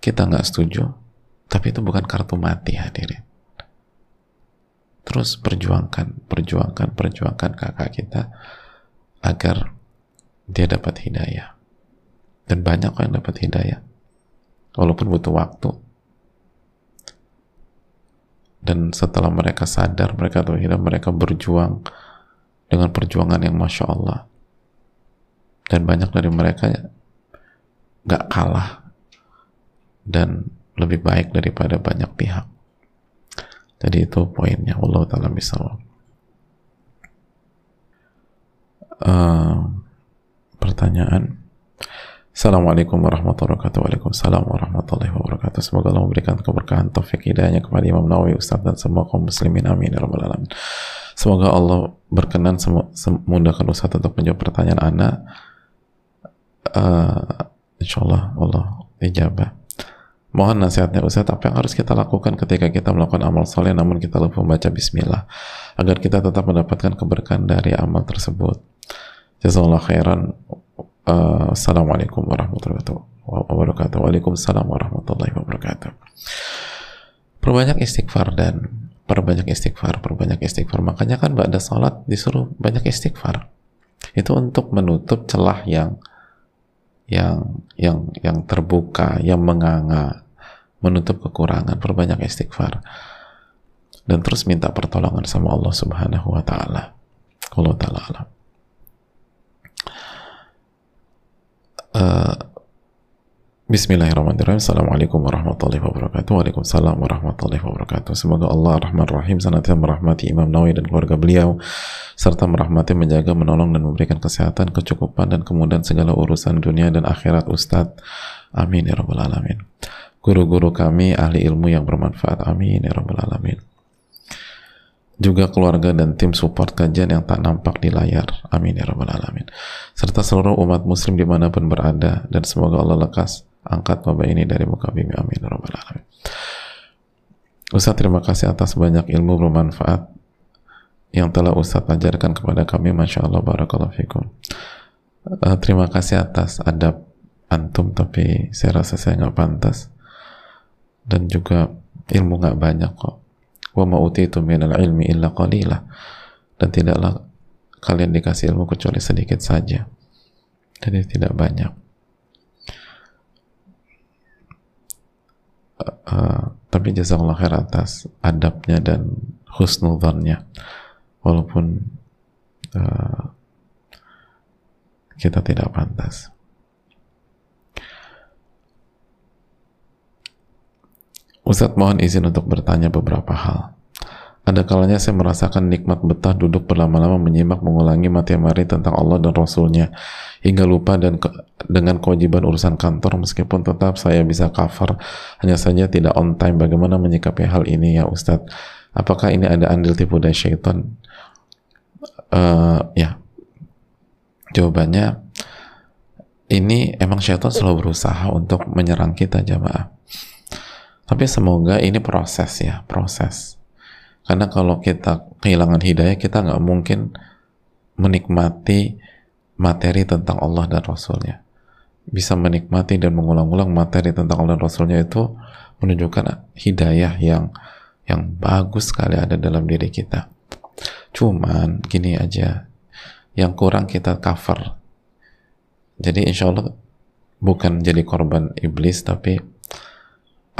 Kita 0.00 0.28
nggak 0.28 0.46
setuju, 0.46 0.84
tapi 1.48 1.72
itu 1.72 1.80
bukan 1.80 2.04
kartu 2.04 2.36
mati 2.36 2.76
hadirin 2.76 3.30
terus 5.10 5.34
perjuangkan, 5.42 6.30
perjuangkan, 6.30 6.94
perjuangkan 6.94 7.50
kakak 7.58 7.90
kita 7.90 8.30
agar 9.26 9.74
dia 10.46 10.70
dapat 10.70 11.02
hidayah. 11.02 11.58
Dan 12.46 12.62
banyak 12.62 12.94
yang 12.94 13.18
dapat 13.18 13.42
hidayah. 13.42 13.82
Walaupun 14.78 15.10
butuh 15.10 15.34
waktu. 15.34 15.70
Dan 18.60 18.92
setelah 18.92 19.32
mereka 19.32 19.64
sadar, 19.64 20.12
mereka 20.12 20.44
tahu 20.44 20.60
mereka 20.60 21.08
berjuang 21.08 21.80
dengan 22.68 22.92
perjuangan 22.92 23.40
yang 23.40 23.56
Masya 23.56 23.84
Allah. 23.88 24.28
Dan 25.64 25.88
banyak 25.88 26.12
dari 26.12 26.28
mereka 26.28 26.68
gak 28.04 28.28
kalah 28.28 28.90
dan 30.04 30.48
lebih 30.76 31.00
baik 31.04 31.32
daripada 31.32 31.76
banyak 31.76 32.10
pihak. 32.16 32.46
Jadi 33.80 34.04
itu 34.04 34.20
poinnya. 34.28 34.76
Allah 34.76 35.02
taala 35.08 35.32
bisa. 35.32 35.56
Uh, 39.00 39.56
pertanyaan. 40.60 41.40
Assalamualaikum 42.40 42.96
warahmatullahi 43.04 43.52
wabarakatuh. 43.52 43.78
Waalaikumsalam 43.84 44.48
warahmatullahi 44.48 45.12
wabarakatuh. 45.12 45.60
Semoga 45.60 45.92
Allah 45.92 46.08
memberikan 46.08 46.40
keberkahan 46.40 46.88
taufik 46.88 47.28
hidayahnya 47.28 47.60
kepada 47.60 47.84
Imam 47.84 48.08
Nawawi, 48.08 48.32
Ustaz 48.32 48.64
dan 48.64 48.80
semua 48.80 49.04
kaum 49.04 49.28
muslimin. 49.28 49.68
Amin. 49.68 49.92
Ya. 49.92 50.00
Semoga 51.12 51.52
Allah 51.52 51.92
berkenan 52.08 52.56
memudahkan 53.28 53.66
Ustaz 53.68 53.92
untuk 53.92 54.16
menjawab 54.16 54.40
pertanyaan 54.40 54.80
Anda. 54.80 55.08
Uh, 56.72 57.44
insya 57.76 58.08
Allah 58.08 58.32
Allah 58.32 58.88
ijabah. 59.04 59.52
Mohon 60.32 60.64
nasihatnya 60.64 61.04
Ustaz, 61.04 61.28
apa 61.28 61.44
yang 61.52 61.60
harus 61.60 61.76
kita 61.76 61.92
lakukan 61.92 62.40
ketika 62.40 62.72
kita 62.72 62.88
melakukan 62.96 63.20
amal 63.20 63.44
soleh 63.44 63.76
namun 63.76 64.00
kita 64.00 64.16
lupa 64.16 64.40
membaca 64.40 64.72
bismillah 64.72 65.28
agar 65.76 66.00
kita 66.00 66.24
tetap 66.24 66.48
mendapatkan 66.48 66.96
keberkahan 66.96 67.44
dari 67.44 67.76
amal 67.76 68.00
tersebut. 68.08 68.64
Jazakallah 69.44 69.82
khairan. 69.84 70.32
Uh, 71.10 71.50
Assalamualaikum 71.58 72.22
warahmatullahi 72.22 72.86
wabarakatuh. 73.26 73.98
Waalaikumsalam 73.98 74.62
warahmatullahi 74.62 75.34
wabarakatuh. 75.34 75.90
Perbanyak 77.42 77.82
istighfar 77.82 78.30
dan 78.38 78.70
perbanyak 79.10 79.50
istighfar, 79.50 79.98
perbanyak 79.98 80.38
istighfar. 80.38 80.78
Makanya 80.78 81.18
kan 81.18 81.34
ada 81.34 81.58
salat 81.58 82.06
disuruh 82.06 82.54
banyak 82.62 82.86
istighfar. 82.86 83.50
Itu 84.14 84.38
untuk 84.38 84.70
menutup 84.70 85.26
celah 85.26 85.66
yang 85.66 85.98
yang 87.10 87.58
yang 87.74 88.14
yang 88.22 88.46
terbuka, 88.46 89.18
yang 89.18 89.42
menganga, 89.42 90.22
menutup 90.78 91.26
kekurangan, 91.26 91.74
perbanyak 91.82 92.22
istighfar. 92.22 92.86
Dan 94.06 94.22
terus 94.22 94.46
minta 94.46 94.70
pertolongan 94.70 95.26
sama 95.26 95.58
Allah 95.58 95.74
Subhanahu 95.74 96.38
wa 96.38 96.42
taala. 96.46 96.94
Allah 97.58 97.74
taala 97.74 97.98
alam. 97.98 98.39
Uh, 101.90 102.38
Bismillahirrahmanirrahim. 103.70 104.58
Assalamualaikum 104.58 105.22
warahmatullahi 105.22 105.78
wabarakatuh. 105.78 106.42
Waalaikumsalam 106.42 106.98
warahmatullahi 106.98 107.62
wabarakatuh. 107.62 108.18
Semoga 108.18 108.50
Allah 108.50 108.82
Rahman 108.82 109.06
Rahim 109.06 109.38
senantiasa 109.38 109.78
merahmati 109.78 110.26
Imam 110.26 110.50
Nawawi 110.50 110.74
dan 110.74 110.90
keluarga 110.90 111.14
beliau 111.14 111.58
serta 112.18 112.50
merahmati, 112.50 112.98
menjaga, 112.98 113.30
menolong 113.34 113.70
dan 113.74 113.86
memberikan 113.86 114.18
kesehatan, 114.18 114.74
kecukupan 114.74 115.34
dan 115.34 115.46
kemudahan 115.46 115.86
segala 115.86 116.14
urusan 116.14 116.58
dunia 116.58 116.90
dan 116.90 117.06
akhirat 117.06 117.46
Ustadz. 117.46 117.98
Amin 118.50 118.90
ya 118.90 118.98
rabbal 118.98 119.22
alamin. 119.22 119.62
Guru-guru 120.18 120.74
kami 120.74 121.14
ahli 121.14 121.42
ilmu 121.46 121.70
yang 121.70 121.86
bermanfaat. 121.86 122.42
Amin 122.46 122.86
ya 122.86 122.90
rabbal 122.90 123.22
alamin. 123.22 123.58
Juga 125.20 125.52
keluarga 125.52 125.92
dan 125.92 126.16
tim 126.16 126.32
support 126.32 126.72
kajian 126.72 127.12
yang 127.12 127.28
tak 127.28 127.44
nampak 127.44 127.76
di 127.84 127.92
layar. 127.92 128.24
Amin 128.48 128.80
ya 128.80 128.88
rabbal 128.88 129.12
alamin. 129.12 129.44
Serta 129.92 130.24
seluruh 130.24 130.56
umat 130.64 130.88
muslim 130.88 131.20
di 131.20 131.28
mana 131.28 131.52
pun 131.52 131.68
berada. 131.68 132.24
Dan 132.32 132.40
semoga 132.48 132.80
Allah 132.80 133.04
lekas 133.04 133.44
angkat 133.68 134.00
wabah 134.00 134.24
ini 134.24 134.48
dari 134.48 134.64
muka 134.64 134.88
bumi. 134.88 135.12
Amin 135.12 135.36
ya 135.36 135.52
rabbal 135.52 135.76
alamin. 135.76 136.04
Ustaz 137.76 138.00
terima 138.00 138.24
kasih 138.24 138.48
atas 138.48 138.72
banyak 138.80 139.12
ilmu 139.12 139.36
bermanfaat 139.36 140.08
yang 141.12 141.28
telah 141.28 141.52
Ustaz 141.52 141.84
ajarkan 141.84 142.32
kepada 142.32 142.64
kami. 142.64 142.96
Masya 142.96 143.28
Allah 143.28 143.44
Barakallahu 143.44 143.92
Fikum. 143.92 144.24
Uh, 145.28 145.56
terima 145.60 145.84
kasih 145.92 146.24
atas 146.24 146.64
adab 146.64 147.04
antum 147.52 147.92
tapi 147.92 148.48
saya 148.56 148.80
rasa 148.80 148.96
saya 148.96 149.20
nggak 149.20 149.36
pantas. 149.36 149.92
Dan 151.04 151.28
juga 151.28 151.68
ilmu 152.08 152.40
nggak 152.40 152.56
banyak 152.56 152.92
kok 152.96 153.29
wa 153.76 153.84
ma'utitu 153.86 154.42
minal 154.42 154.74
ilmi 154.78 155.06
illa 155.10 155.30
qalila. 155.30 155.78
Dan 156.60 156.68
tidaklah 156.68 157.20
kalian 157.80 158.12
dikasih 158.12 158.52
ilmu 158.52 158.68
kecuali 158.68 159.00
sedikit 159.00 159.40
saja. 159.40 159.86
Jadi 160.80 160.98
tidak 161.08 161.32
banyak. 161.36 161.72
Uh, 165.80 166.52
tapi 166.68 166.92
jazakallah 166.92 167.38
khair 167.40 167.56
atas 167.56 168.04
adabnya 168.20 168.82
dan 168.84 169.16
husnudhannya. 169.48 170.44
Walaupun 171.24 171.64
uh, 172.76 173.22
kita 175.20 175.44
tidak 175.44 175.68
pantas 175.72 176.32
Ustadz 181.50 181.74
mohon 181.74 181.98
izin 181.98 182.30
untuk 182.30 182.46
bertanya 182.46 182.94
beberapa 182.94 183.34
hal. 183.34 183.74
Ada 184.46 184.62
kalanya 184.62 185.02
saya 185.02 185.18
merasakan 185.18 185.66
nikmat 185.66 185.98
betah 186.00 186.30
duduk 186.32 186.64
berlama-lama 186.70 187.18
menyimak 187.18 187.58
mengulangi 187.58 188.06
materi 188.06 188.64
tentang 188.70 188.94
Allah 188.94 189.18
dan 189.18 189.34
Rasulnya 189.34 189.90
hingga 190.46 190.64
lupa 190.64 190.94
dan 190.96 191.18
ke, 191.18 191.28
dengan 191.66 191.98
kewajiban 191.98 192.46
urusan 192.46 192.78
kantor 192.78 193.26
meskipun 193.26 193.66
tetap 193.66 193.98
saya 193.98 194.22
bisa 194.22 194.48
cover. 194.54 194.94
Hanya 195.42 195.58
saja 195.58 195.90
tidak 195.90 196.14
on 196.14 196.38
time. 196.38 196.56
Bagaimana 196.56 197.02
menyikapi 197.02 197.44
hal 197.50 197.66
ini 197.66 197.98
ya 197.98 198.06
Ustadz? 198.06 198.46
Apakah 198.94 199.34
ini 199.34 199.50
ada 199.50 199.74
andil 199.74 199.98
tipu 199.98 200.22
daya 200.22 200.32
syaitan? 200.32 200.86
Uh, 202.30 202.94
ya. 202.94 203.18
Jawabannya 204.54 205.18
ini 206.46 206.94
emang 206.98 207.18
syaitan 207.18 207.50
selalu 207.50 207.86
berusaha 207.90 208.30
untuk 208.30 208.66
menyerang 208.70 209.18
kita 209.18 209.42
jamaah 209.42 210.00
tapi 211.10 211.26
semoga 211.26 211.82
ini 211.82 211.98
proses 211.98 212.62
ya 212.62 212.86
proses 212.86 213.60
karena 214.30 214.46
kalau 214.46 214.78
kita 214.78 215.26
kehilangan 215.42 215.82
hidayah, 215.82 216.14
kita 216.14 216.44
nggak 216.46 216.62
mungkin 216.62 217.16
menikmati 217.98 218.94
materi 219.58 220.06
tentang 220.06 220.38
Allah 220.38 220.70
dan 220.70 220.86
Rasulnya. 220.86 221.42
Bisa 222.06 222.38
menikmati 222.38 222.94
dan 222.94 223.18
mengulang-ulang 223.18 223.74
materi 223.74 224.14
tentang 224.14 224.44
Allah 224.44 224.54
dan 224.54 224.62
Rasulnya 224.62 225.02
itu 225.02 225.34
menunjukkan 225.82 226.54
hidayah 226.54 227.18
yang 227.18 227.50
yang 228.06 228.30
bagus 228.38 228.94
sekali 228.94 229.18
ada 229.18 229.34
dalam 229.34 229.66
diri 229.66 229.90
kita. 229.90 230.30
Cuman 231.10 231.82
gini 231.82 232.14
aja, 232.14 232.70
yang 233.34 233.58
kurang 233.58 233.90
kita 233.90 234.22
cover. 234.22 234.78
Jadi 235.98 236.22
insya 236.22 236.54
Allah 236.54 236.70
bukan 237.42 237.82
jadi 237.82 238.06
korban 238.06 238.54
iblis, 238.62 239.02
tapi 239.02 239.42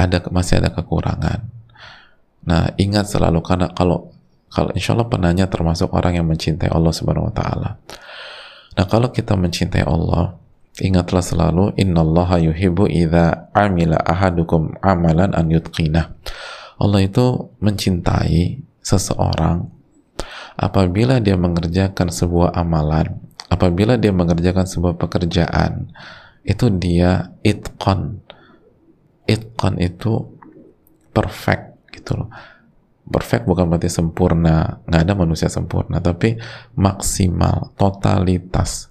ada 0.01 0.17
masih 0.33 0.57
ada 0.57 0.73
kekurangan 0.73 1.61
Nah, 2.41 2.73
ingat 2.77 3.09
selalu 3.09 3.39
karena 3.45 3.69
kalau 3.69 4.09
kalau 4.51 4.73
insya 4.75 4.97
Allah 4.97 5.07
penanya 5.07 5.45
termasuk 5.47 5.93
orang 5.93 6.17
yang 6.19 6.27
mencintai 6.27 6.67
Allah 6.73 6.91
Subhanahu 6.91 7.31
Wa 7.31 7.33
Taala. 7.37 7.69
Nah, 8.75 8.85
kalau 8.89 9.13
kita 9.13 9.37
mencintai 9.37 9.85
Allah, 9.85 10.35
ingatlah 10.81 11.23
selalu 11.23 11.77
innallaha 11.77 12.41
yuhibbu 12.41 12.89
idza 12.89 13.51
amila 13.53 14.01
ahadukum 14.01 14.75
amalan 14.81 15.31
an 15.37 15.47
yutqinah. 15.53 16.11
Allah 16.81 16.99
itu 17.05 17.53
mencintai 17.61 18.59
seseorang 18.81 19.69
apabila 20.57 21.21
dia 21.21 21.37
mengerjakan 21.37 22.09
sebuah 22.09 22.57
amalan, 22.57 23.21
apabila 23.53 23.95
dia 24.01 24.09
mengerjakan 24.09 24.65
sebuah 24.65 24.97
pekerjaan, 24.97 25.93
itu 26.41 26.65
dia 26.73 27.37
itqan. 27.45 28.19
Itqan 29.27 29.77
itu 29.77 30.37
perfect 31.11 31.91
gitu 31.91 32.17
loh. 32.17 32.29
Perfect 33.11 33.43
bukan 33.43 33.67
berarti 33.67 33.91
sempurna 33.91 34.79
nggak 34.87 35.01
ada 35.03 35.13
manusia 35.17 35.51
sempurna 35.51 35.99
tapi 35.99 36.39
maksimal 36.77 37.75
totalitas. 37.75 38.87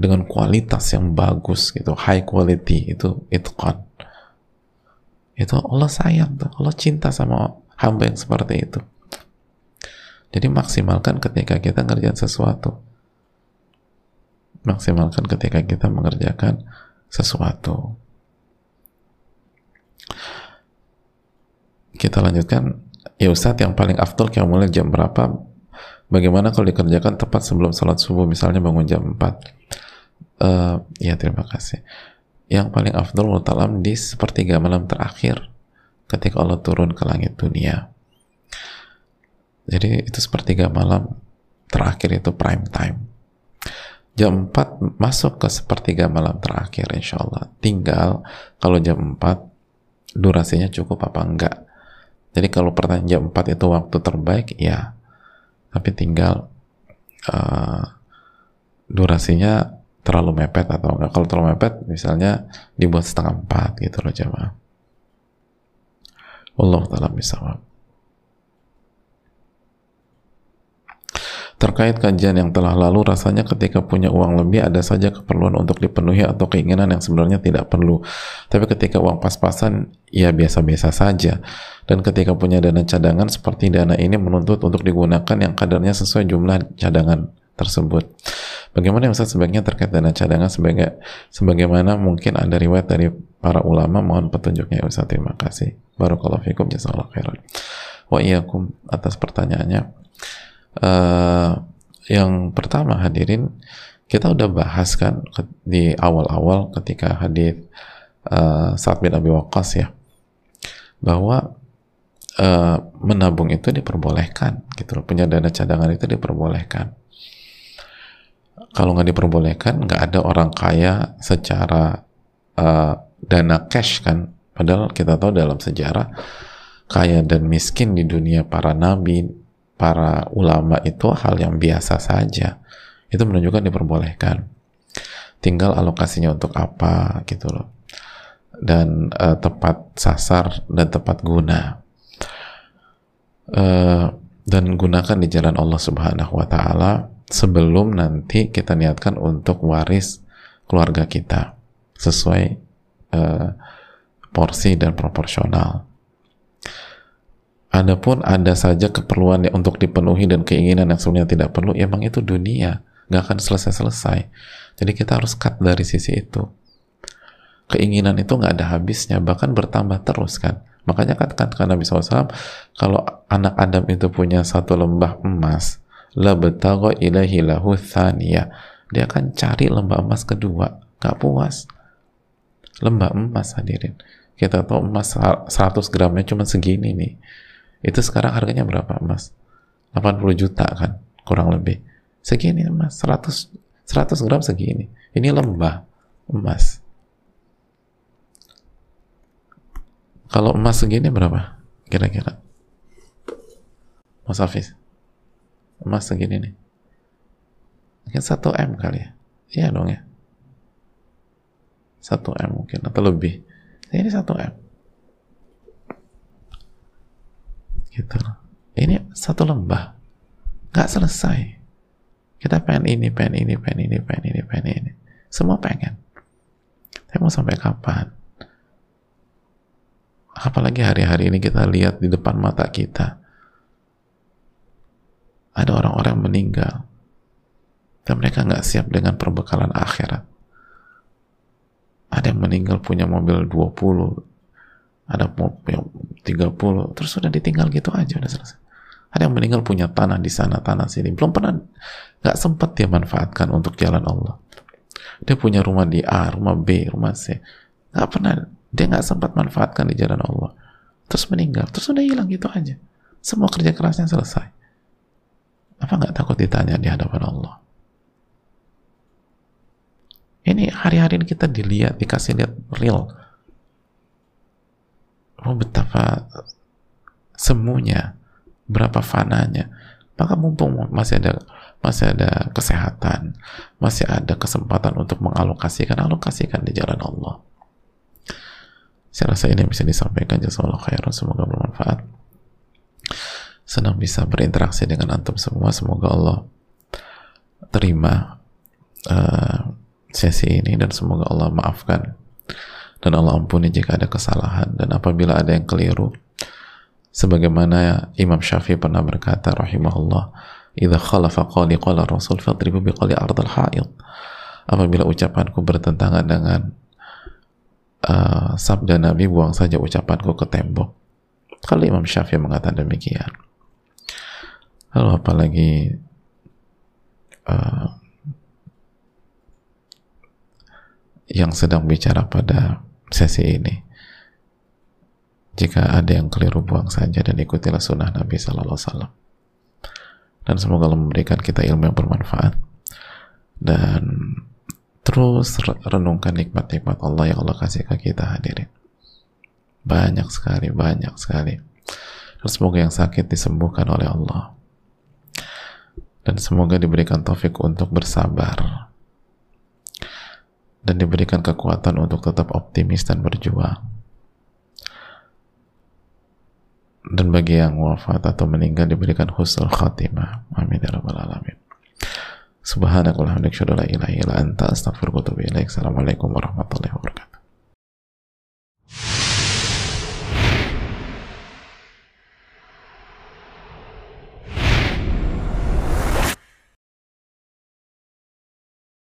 Dengan 0.00 0.24
kualitas 0.24 0.96
yang 0.96 1.12
bagus 1.12 1.76
gitu 1.76 1.92
high 1.92 2.24
quality 2.24 2.96
itu 2.96 3.50
kan. 3.52 3.84
Itu 5.36 5.60
Allah 5.60 5.92
sayang 5.92 6.40
tuh 6.40 6.48
Allah 6.56 6.72
cinta 6.72 7.12
sama 7.12 7.52
hamba 7.76 8.08
yang 8.08 8.16
seperti 8.16 8.64
itu. 8.64 8.80
Jadi 10.30 10.46
maksimalkan 10.48 11.20
ketika 11.20 11.60
kita 11.60 11.84
ngerjain 11.84 12.16
sesuatu. 12.16 12.80
Maksimalkan 14.64 15.24
ketika 15.28 15.60
kita 15.64 15.88
mengerjakan 15.92 16.64
sesuatu 17.12 17.99
kita 22.00 22.24
lanjutkan. 22.24 22.80
Ya 23.20 23.28
Ustadz 23.28 23.60
yang 23.60 23.76
paling 23.76 24.00
afdol 24.00 24.32
mulai 24.48 24.72
jam 24.72 24.88
berapa? 24.88 25.28
Bagaimana 26.10 26.50
kalau 26.50 26.66
dikerjakan 26.66 27.20
tepat 27.20 27.44
sebelum 27.44 27.70
sholat 27.70 28.00
subuh 28.00 28.26
misalnya 28.26 28.58
bangun 28.58 28.82
jam 28.82 29.14
4 29.14 29.14
uh, 29.14 29.30
eh, 30.42 30.76
ya 30.98 31.14
terima 31.20 31.46
kasih. 31.46 31.84
Yang 32.50 32.74
paling 32.74 32.94
afdol 32.96 33.30
menurut 33.30 33.46
di 33.84 33.94
sepertiga 33.94 34.58
malam 34.58 34.90
terakhir 34.90 35.52
ketika 36.10 36.42
Allah 36.42 36.58
turun 36.58 36.90
ke 36.90 37.06
langit 37.06 37.38
dunia. 37.38 37.94
Jadi 39.70 40.02
itu 40.02 40.18
sepertiga 40.18 40.66
malam 40.66 41.14
terakhir 41.70 42.10
itu 42.10 42.34
prime 42.34 42.66
time. 42.66 43.06
Jam 44.18 44.50
4 44.50 44.98
masuk 44.98 45.38
ke 45.38 45.46
sepertiga 45.46 46.10
malam 46.10 46.42
terakhir 46.42 46.90
insya 46.90 47.22
Allah. 47.22 47.46
Tinggal 47.62 48.26
kalau 48.58 48.82
jam 48.82 49.14
4 49.14 49.49
durasinya 50.14 50.68
cukup 50.70 51.06
apa 51.06 51.20
enggak 51.22 51.56
jadi 52.30 52.46
kalau 52.46 52.70
pertanyaan 52.70 53.08
jam 53.10 53.22
4 53.30 53.54
itu 53.58 53.64
waktu 53.66 53.96
terbaik, 53.98 54.46
ya. 54.58 54.94
Tapi 55.70 55.88
tinggal 55.94 56.46
uh, 57.26 57.84
durasinya 58.86 59.82
terlalu 60.06 60.46
mepet 60.46 60.66
atau 60.70 60.94
enggak. 60.94 61.10
Kalau 61.10 61.26
terlalu 61.26 61.46
mepet, 61.54 61.74
misalnya 61.90 62.46
dibuat 62.78 63.02
setengah 63.06 63.34
4 63.50 63.82
gitu 63.82 63.98
loh 64.02 64.14
jamaah. 64.14 64.50
Allah 66.60 66.82
ta'ala 66.86 67.08
bisa 67.10 67.40
Terkait 71.60 71.92
kajian 71.92 72.40
yang 72.40 72.56
telah 72.56 72.72
lalu, 72.72 73.04
rasanya 73.04 73.44
ketika 73.44 73.84
punya 73.84 74.08
uang 74.08 74.40
lebih 74.40 74.64
ada 74.64 74.80
saja 74.80 75.12
keperluan 75.12 75.60
untuk 75.60 75.76
dipenuhi 75.76 76.24
atau 76.24 76.48
keinginan 76.48 76.88
yang 76.88 77.04
sebenarnya 77.04 77.36
tidak 77.36 77.68
perlu. 77.68 78.00
Tapi 78.48 78.64
ketika 78.64 78.96
uang 78.96 79.20
pas-pasan, 79.20 79.92
ya 80.08 80.32
biasa-biasa 80.32 80.88
saja. 80.88 81.44
Dan 81.84 82.00
ketika 82.00 82.32
punya 82.32 82.64
dana 82.64 82.80
cadangan, 82.80 83.28
seperti 83.28 83.68
dana 83.68 83.92
ini 83.92 84.16
menuntut 84.16 84.56
untuk 84.64 84.80
digunakan 84.80 85.36
yang 85.36 85.52
kadarnya 85.52 85.92
sesuai 85.92 86.32
jumlah 86.32 86.80
cadangan 86.80 87.28
tersebut. 87.60 88.08
Bagaimana 88.72 89.12
Ustaz 89.12 89.36
sebaiknya 89.36 89.60
terkait 89.60 89.92
dana 89.92 90.16
cadangan 90.16 90.48
sebagai 90.48 90.96
sebagaimana 91.28 92.00
mungkin 92.00 92.40
ada 92.40 92.56
riwayat 92.56 92.88
dari 92.88 93.12
para 93.36 93.60
ulama 93.60 94.00
mohon 94.00 94.32
petunjuknya 94.32 94.80
Ustaz 94.88 95.12
terima 95.12 95.36
kasih. 95.36 95.76
Barakallahu 96.00 96.40
fikum 96.40 96.72
jazakallahu 96.72 97.12
khairan. 97.12 97.36
Wa 98.08 98.24
atas 98.96 99.20
pertanyaannya 99.20 100.00
uh, 100.78 101.58
yang 102.06 102.54
pertama 102.54 102.98
hadirin 103.02 103.50
kita 104.10 104.30
udah 104.30 104.50
bahas 104.50 104.98
kan 104.98 105.22
di 105.62 105.94
awal-awal 105.94 106.74
ketika 106.74 107.14
hadir 107.22 107.66
uh, 108.26 108.74
Sa'ad 108.74 108.98
bin 109.02 109.14
Abi 109.14 109.30
Waqqas 109.30 109.78
ya 109.78 109.94
bahwa 110.98 111.54
uh, 112.42 112.78
menabung 113.00 113.54
itu 113.54 113.70
diperbolehkan 113.70 114.66
gitu 114.74 114.98
loh 114.98 115.04
punya 115.06 115.30
dana 115.30 115.48
cadangan 115.48 115.90
itu 115.94 116.10
diperbolehkan. 116.10 116.92
Kalau 118.70 118.94
nggak 118.94 119.08
diperbolehkan 119.14 119.88
nggak 119.88 120.00
ada 120.10 120.18
orang 120.22 120.50
kaya 120.52 121.16
secara 121.18 122.04
uh, 122.58 122.94
dana 123.22 123.56
cash 123.66 124.04
kan. 124.04 124.30
Padahal 124.52 124.92
kita 124.92 125.16
tahu 125.16 125.32
dalam 125.32 125.56
sejarah 125.56 126.12
kaya 126.90 127.22
dan 127.24 127.46
miskin 127.46 127.96
di 127.96 128.04
dunia 128.04 128.44
para 128.44 128.76
nabi 128.76 129.39
para 129.80 130.28
ulama 130.36 130.76
itu 130.84 131.08
hal 131.16 131.40
yang 131.40 131.56
biasa 131.56 131.96
saja. 131.96 132.60
Itu 133.08 133.24
menunjukkan 133.24 133.64
diperbolehkan. 133.64 134.44
Tinggal 135.40 135.72
alokasinya 135.72 136.36
untuk 136.36 136.52
apa 136.52 137.24
gitu 137.24 137.48
loh. 137.48 137.72
Dan 138.60 139.08
uh, 139.16 139.40
tepat 139.40 139.96
sasar 139.96 140.68
dan 140.68 140.92
tepat 140.92 141.24
guna. 141.24 141.80
Uh, 143.48 144.12
dan 144.44 144.76
gunakan 144.76 145.16
di 145.16 145.26
jalan 145.32 145.56
Allah 145.56 145.80
Subhanahu 145.80 146.36
wa 146.36 146.46
taala 146.46 147.08
sebelum 147.26 147.96
nanti 147.96 148.52
kita 148.52 148.76
niatkan 148.76 149.16
untuk 149.16 149.62
waris 149.64 150.20
keluarga 150.68 151.08
kita 151.08 151.56
sesuai 151.98 152.44
uh, 153.16 153.48
porsi 154.30 154.78
dan 154.78 154.94
proporsional. 154.94 155.89
Adapun 157.70 158.18
ada 158.26 158.58
saja 158.58 158.90
keperluan 158.90 159.46
yang 159.46 159.62
untuk 159.62 159.78
dipenuhi 159.78 160.26
dan 160.26 160.42
keinginan 160.42 160.90
yang 160.90 160.98
sebenarnya 160.98 161.30
tidak 161.30 161.48
perlu, 161.54 161.70
ya 161.70 161.86
emang 161.86 162.02
itu 162.02 162.18
dunia, 162.18 162.82
nggak 163.06 163.30
akan 163.30 163.38
selesai-selesai. 163.38 164.26
Jadi 164.74 164.90
kita 164.90 165.22
harus 165.22 165.38
cut 165.38 165.54
dari 165.62 165.86
sisi 165.86 166.18
itu. 166.18 166.50
Keinginan 167.70 168.18
itu 168.18 168.34
nggak 168.34 168.58
ada 168.58 168.74
habisnya, 168.74 169.22
bahkan 169.22 169.54
bertambah 169.54 170.02
terus 170.02 170.42
kan. 170.42 170.66
Makanya 170.82 171.14
katakan 171.14 171.70
Nabi 171.70 171.86
SAW, 171.86 172.34
kalau 172.74 173.06
anak 173.30 173.54
Adam 173.54 173.86
itu 173.86 174.10
punya 174.10 174.42
satu 174.42 174.74
lembah 174.74 175.22
emas, 175.22 175.78
la 176.18 176.34
betago 176.34 176.90
ilahi 176.90 177.38
lahu 177.38 177.78
thaniya. 177.78 178.50
Dia 178.90 179.06
akan 179.06 179.30
cari 179.38 179.70
lembah 179.70 180.02
emas 180.02 180.26
kedua, 180.26 180.82
nggak 180.98 181.16
puas. 181.22 181.70
Lembah 182.82 183.14
emas 183.14 183.54
hadirin. 183.54 183.94
Kita 184.34 184.66
tahu 184.66 184.82
emas 184.82 185.14
100 185.14 185.46
gramnya 185.86 186.26
cuma 186.26 186.42
segini 186.42 186.90
nih 186.90 187.14
itu 187.80 188.00
sekarang 188.04 188.36
harganya 188.36 188.64
berapa 188.68 189.00
emas? 189.00 189.32
80 189.96 190.20
juta 190.36 190.66
kan, 190.68 191.00
kurang 191.24 191.50
lebih. 191.50 191.80
Segini 192.20 192.68
emas, 192.68 193.00
100 193.00 193.50
100 193.90 194.22
gram 194.22 194.38
segini. 194.38 194.86
Ini 195.10 195.34
lembah 195.34 195.82
emas. 196.30 196.78
Kalau 200.30 200.54
emas 200.54 200.78
segini 200.78 201.10
berapa? 201.10 201.58
Kira-kira. 201.90 202.38
Mas 204.22 204.38
Hafiz. 204.38 204.78
Emas 205.82 206.06
segini 206.06 206.38
nih. 206.38 206.54
Mungkin 208.06 208.22
1 208.22 208.62
M 208.62 208.70
kali 208.78 208.98
ya. 209.02 209.10
Iya 209.50 209.66
dong 209.74 209.90
ya. 209.90 210.06
1 212.06 212.46
M 212.46 212.50
mungkin 212.62 212.78
atau 212.86 213.02
lebih. 213.02 213.42
Ini 213.90 214.06
1 214.06 214.22
gitu. 218.00 218.16
Ini 218.80 219.12
satu 219.12 219.44
lembah. 219.44 219.92
Nggak 220.72 220.88
selesai. 220.88 221.38
Kita 222.40 222.64
pengen 222.64 222.88
ini 222.88 223.12
pengen 223.12 223.44
ini 223.44 223.54
pengen 223.60 223.90
ini 223.90 223.96
pengen 224.00 224.24
ini 224.32 224.40
pengen 224.48 224.66
ini. 224.72 224.92
Semua 225.28 225.60
pengen. 225.60 226.00
Tapi 226.90 227.20
mau 227.20 227.28
sampai 227.28 227.60
kapan? 227.60 228.08
Apalagi 230.32 230.80
hari-hari 230.80 231.28
ini 231.28 231.36
kita 231.36 231.68
lihat 231.68 232.00
di 232.00 232.08
depan 232.08 232.40
mata 232.40 232.64
kita. 232.72 233.20
Ada 235.52 235.70
orang-orang 235.74 236.16
meninggal. 236.16 236.88
Dan 238.06 238.16
mereka 238.16 238.48
nggak 238.48 238.64
siap 238.64 238.88
dengan 238.88 239.20
perbekalan 239.20 239.74
akhirat. 239.76 240.24
Ada 242.10 242.32
yang 242.32 242.40
meninggal 242.40 242.80
punya 242.80 243.04
mobil 243.04 243.44
20 243.44 244.29
ada 245.10 245.26
yang 245.66 245.90
30 246.22 246.94
terus 246.94 247.10
sudah 247.10 247.26
ditinggal 247.26 247.66
gitu 247.74 247.90
aja 247.90 248.22
udah 248.22 248.30
selesai. 248.30 248.58
Ada 249.10 249.26
yang 249.26 249.34
meninggal 249.34 249.66
punya 249.66 249.90
tanah 249.90 250.22
di 250.22 250.30
sana 250.30 250.62
tanah 250.62 250.86
sini. 250.86 251.10
Belum 251.10 251.34
pernah 251.34 251.50
nggak 252.22 252.36
sempat 252.38 252.78
dia 252.78 252.86
manfaatkan 252.86 253.50
untuk 253.50 253.74
jalan 253.74 254.06
Allah. 254.06 254.38
Dia 255.26 255.34
punya 255.34 255.66
rumah 255.66 255.82
di 255.82 255.98
A 256.06 256.30
rumah 256.30 256.54
B 256.54 256.86
rumah 256.86 257.10
C. 257.18 257.42
Nggak 257.90 258.08
pernah 258.08 258.38
dia 258.70 258.86
nggak 258.86 259.02
sempat 259.02 259.34
manfaatkan 259.34 259.90
di 259.90 259.98
jalan 259.98 260.22
Allah. 260.22 260.54
Terus 261.10 261.26
meninggal 261.26 261.66
terus 261.74 261.90
udah 261.90 262.06
hilang 262.06 262.30
gitu 262.30 262.46
aja. 262.46 262.78
Semua 263.18 263.50
kerja 263.50 263.74
kerasnya 263.74 264.06
selesai. 264.06 264.46
Apa 265.82 265.92
nggak 265.98 266.14
takut 266.14 266.38
ditanya 266.38 266.78
di 266.78 266.86
hadapan 266.86 267.26
Allah? 267.26 267.58
Ini 270.46 270.70
hari-hari 270.70 271.20
kita 271.26 271.50
dilihat 271.50 271.98
dikasih 271.98 272.38
lihat 272.38 272.52
real 272.78 273.10
oh 275.44 275.56
betapa 275.56 276.28
semuanya 277.36 278.16
berapa 278.70 279.00
fananya. 279.00 279.68
Maka 280.20 280.36
mumpung 280.36 280.76
masih 280.92 281.16
ada 281.16 281.40
masih 281.80 282.12
ada 282.12 282.52
kesehatan 282.52 283.40
masih 283.80 284.04
ada 284.04 284.36
kesempatan 284.36 284.92
untuk 285.00 285.24
mengalokasikan 285.24 285.96
alokasikan 285.96 286.60
di 286.60 286.76
jalan 286.76 287.00
Allah. 287.00 287.40
Saya 289.10 289.34
rasa 289.34 289.50
ini 289.50 289.66
bisa 289.66 289.82
disampaikan. 289.82 290.38
Jazakallah 290.38 290.78
khairan. 290.78 291.10
Semoga 291.10 291.42
bermanfaat. 291.42 292.06
Senang 293.66 293.98
bisa 293.98 294.22
berinteraksi 294.22 294.86
dengan 294.86 295.18
antum 295.18 295.34
semua. 295.34 295.74
Semoga 295.74 296.14
Allah 296.14 296.38
terima 297.74 298.38
uh, 299.10 299.58
sesi 300.10 300.62
ini 300.62 300.74
dan 300.78 300.90
semoga 300.90 301.26
Allah 301.30 301.50
maafkan 301.54 302.18
dan 303.00 303.12
Allah 303.16 303.40
ampuni 303.40 303.72
jika 303.72 303.96
ada 303.96 304.06
kesalahan. 304.06 304.76
Dan 304.76 304.92
apabila 304.92 305.40
ada 305.40 305.56
yang 305.56 305.64
keliru 305.64 306.12
sebagaimana 307.10 308.12
Imam 308.20 308.38
Syafi'i 308.38 308.78
pernah 308.78 309.02
berkata 309.02 309.50
rahimahullah 309.56 310.30
idza 310.78 310.98
khalafa 311.00 311.48
qali 311.50 311.74
qala 311.80 312.06
rasul 312.06 312.38
fadribu 312.38 312.84
biqali 312.84 313.16
ardal 313.16 313.48
ha'id. 313.48 313.88
Apabila 314.70 315.02
ucapanku 315.08 315.64
bertentangan 315.66 316.22
dengan 316.22 316.70
uh, 318.06 318.54
sabda 318.54 319.02
Nabi 319.02 319.26
buang 319.26 319.50
saja 319.50 319.80
ucapanku 319.80 320.36
ke 320.38 320.46
tembok. 320.46 320.94
Kalau 321.64 321.82
Imam 321.82 322.06
Syafi'i 322.06 322.38
mengatakan 322.38 322.84
demikian. 322.84 323.32
Lalu 324.94 325.10
apalagi 325.10 325.72
uh, 327.48 327.86
yang 331.30 331.54
sedang 331.54 331.86
bicara 331.86 332.26
pada 332.26 332.82
sesi 333.10 333.44
ini. 333.58 333.74
Jika 335.58 335.92
ada 335.92 336.16
yang 336.16 336.32
keliru 336.32 336.64
buang 336.64 336.88
saja 336.88 337.20
dan 337.20 337.36
ikutilah 337.36 337.82
sunnah 337.82 338.08
Nabi 338.14 338.40
Sallallahu 338.40 338.78
Alaihi 338.78 338.86
Wasallam. 338.86 339.10
Dan 340.46 340.56
semoga 340.56 340.88
Allah 340.88 341.00
memberikan 341.04 341.36
kita 341.36 341.60
ilmu 341.66 341.90
yang 341.90 341.96
bermanfaat 341.98 342.56
dan 343.60 344.02
terus 345.04 345.60
renungkan 345.84 346.32
nikmat-nikmat 346.32 346.96
Allah 347.04 347.34
yang 347.34 347.44
Allah 347.44 347.60
kasih 347.60 347.84
ke 347.84 348.10
kita 348.10 348.24
hadirin. 348.24 348.72
Banyak 349.84 350.28
sekali, 350.32 350.72
banyak 350.72 351.12
sekali. 351.20 351.60
Dan 352.40 352.48
semoga 352.48 352.80
yang 352.80 352.92
sakit 352.92 353.28
disembuhkan 353.28 353.84
oleh 353.84 354.08
Allah. 354.08 354.56
Dan 356.24 356.40
semoga 356.40 356.80
diberikan 356.80 357.20
taufik 357.20 357.56
untuk 357.60 357.92
bersabar 357.92 358.89
dan 360.80 360.96
diberikan 360.96 361.44
kekuatan 361.44 362.00
untuk 362.00 362.24
tetap 362.24 362.52
optimis 362.56 363.04
dan 363.04 363.20
berjuang. 363.20 363.80
Dan 367.00 367.32
bagi 367.32 367.56
yang 367.56 367.80
wafat 367.80 368.22
atau 368.22 368.44
meninggal 368.44 368.86
diberikan 368.86 369.32
husnul 369.32 369.72
khatimah. 369.72 370.44
Amin 370.54 370.84
ya 370.84 370.92
rabbal 370.92 371.16
alamin. 371.16 371.56
Subhanakallahumma 372.60 373.48
wa 373.48 373.88
ilaha 373.88 374.12
illa. 374.12 374.34
Assalamualaikum 374.68 376.28
warahmatullahi 376.28 376.92
wabarakatuh. 376.92 377.38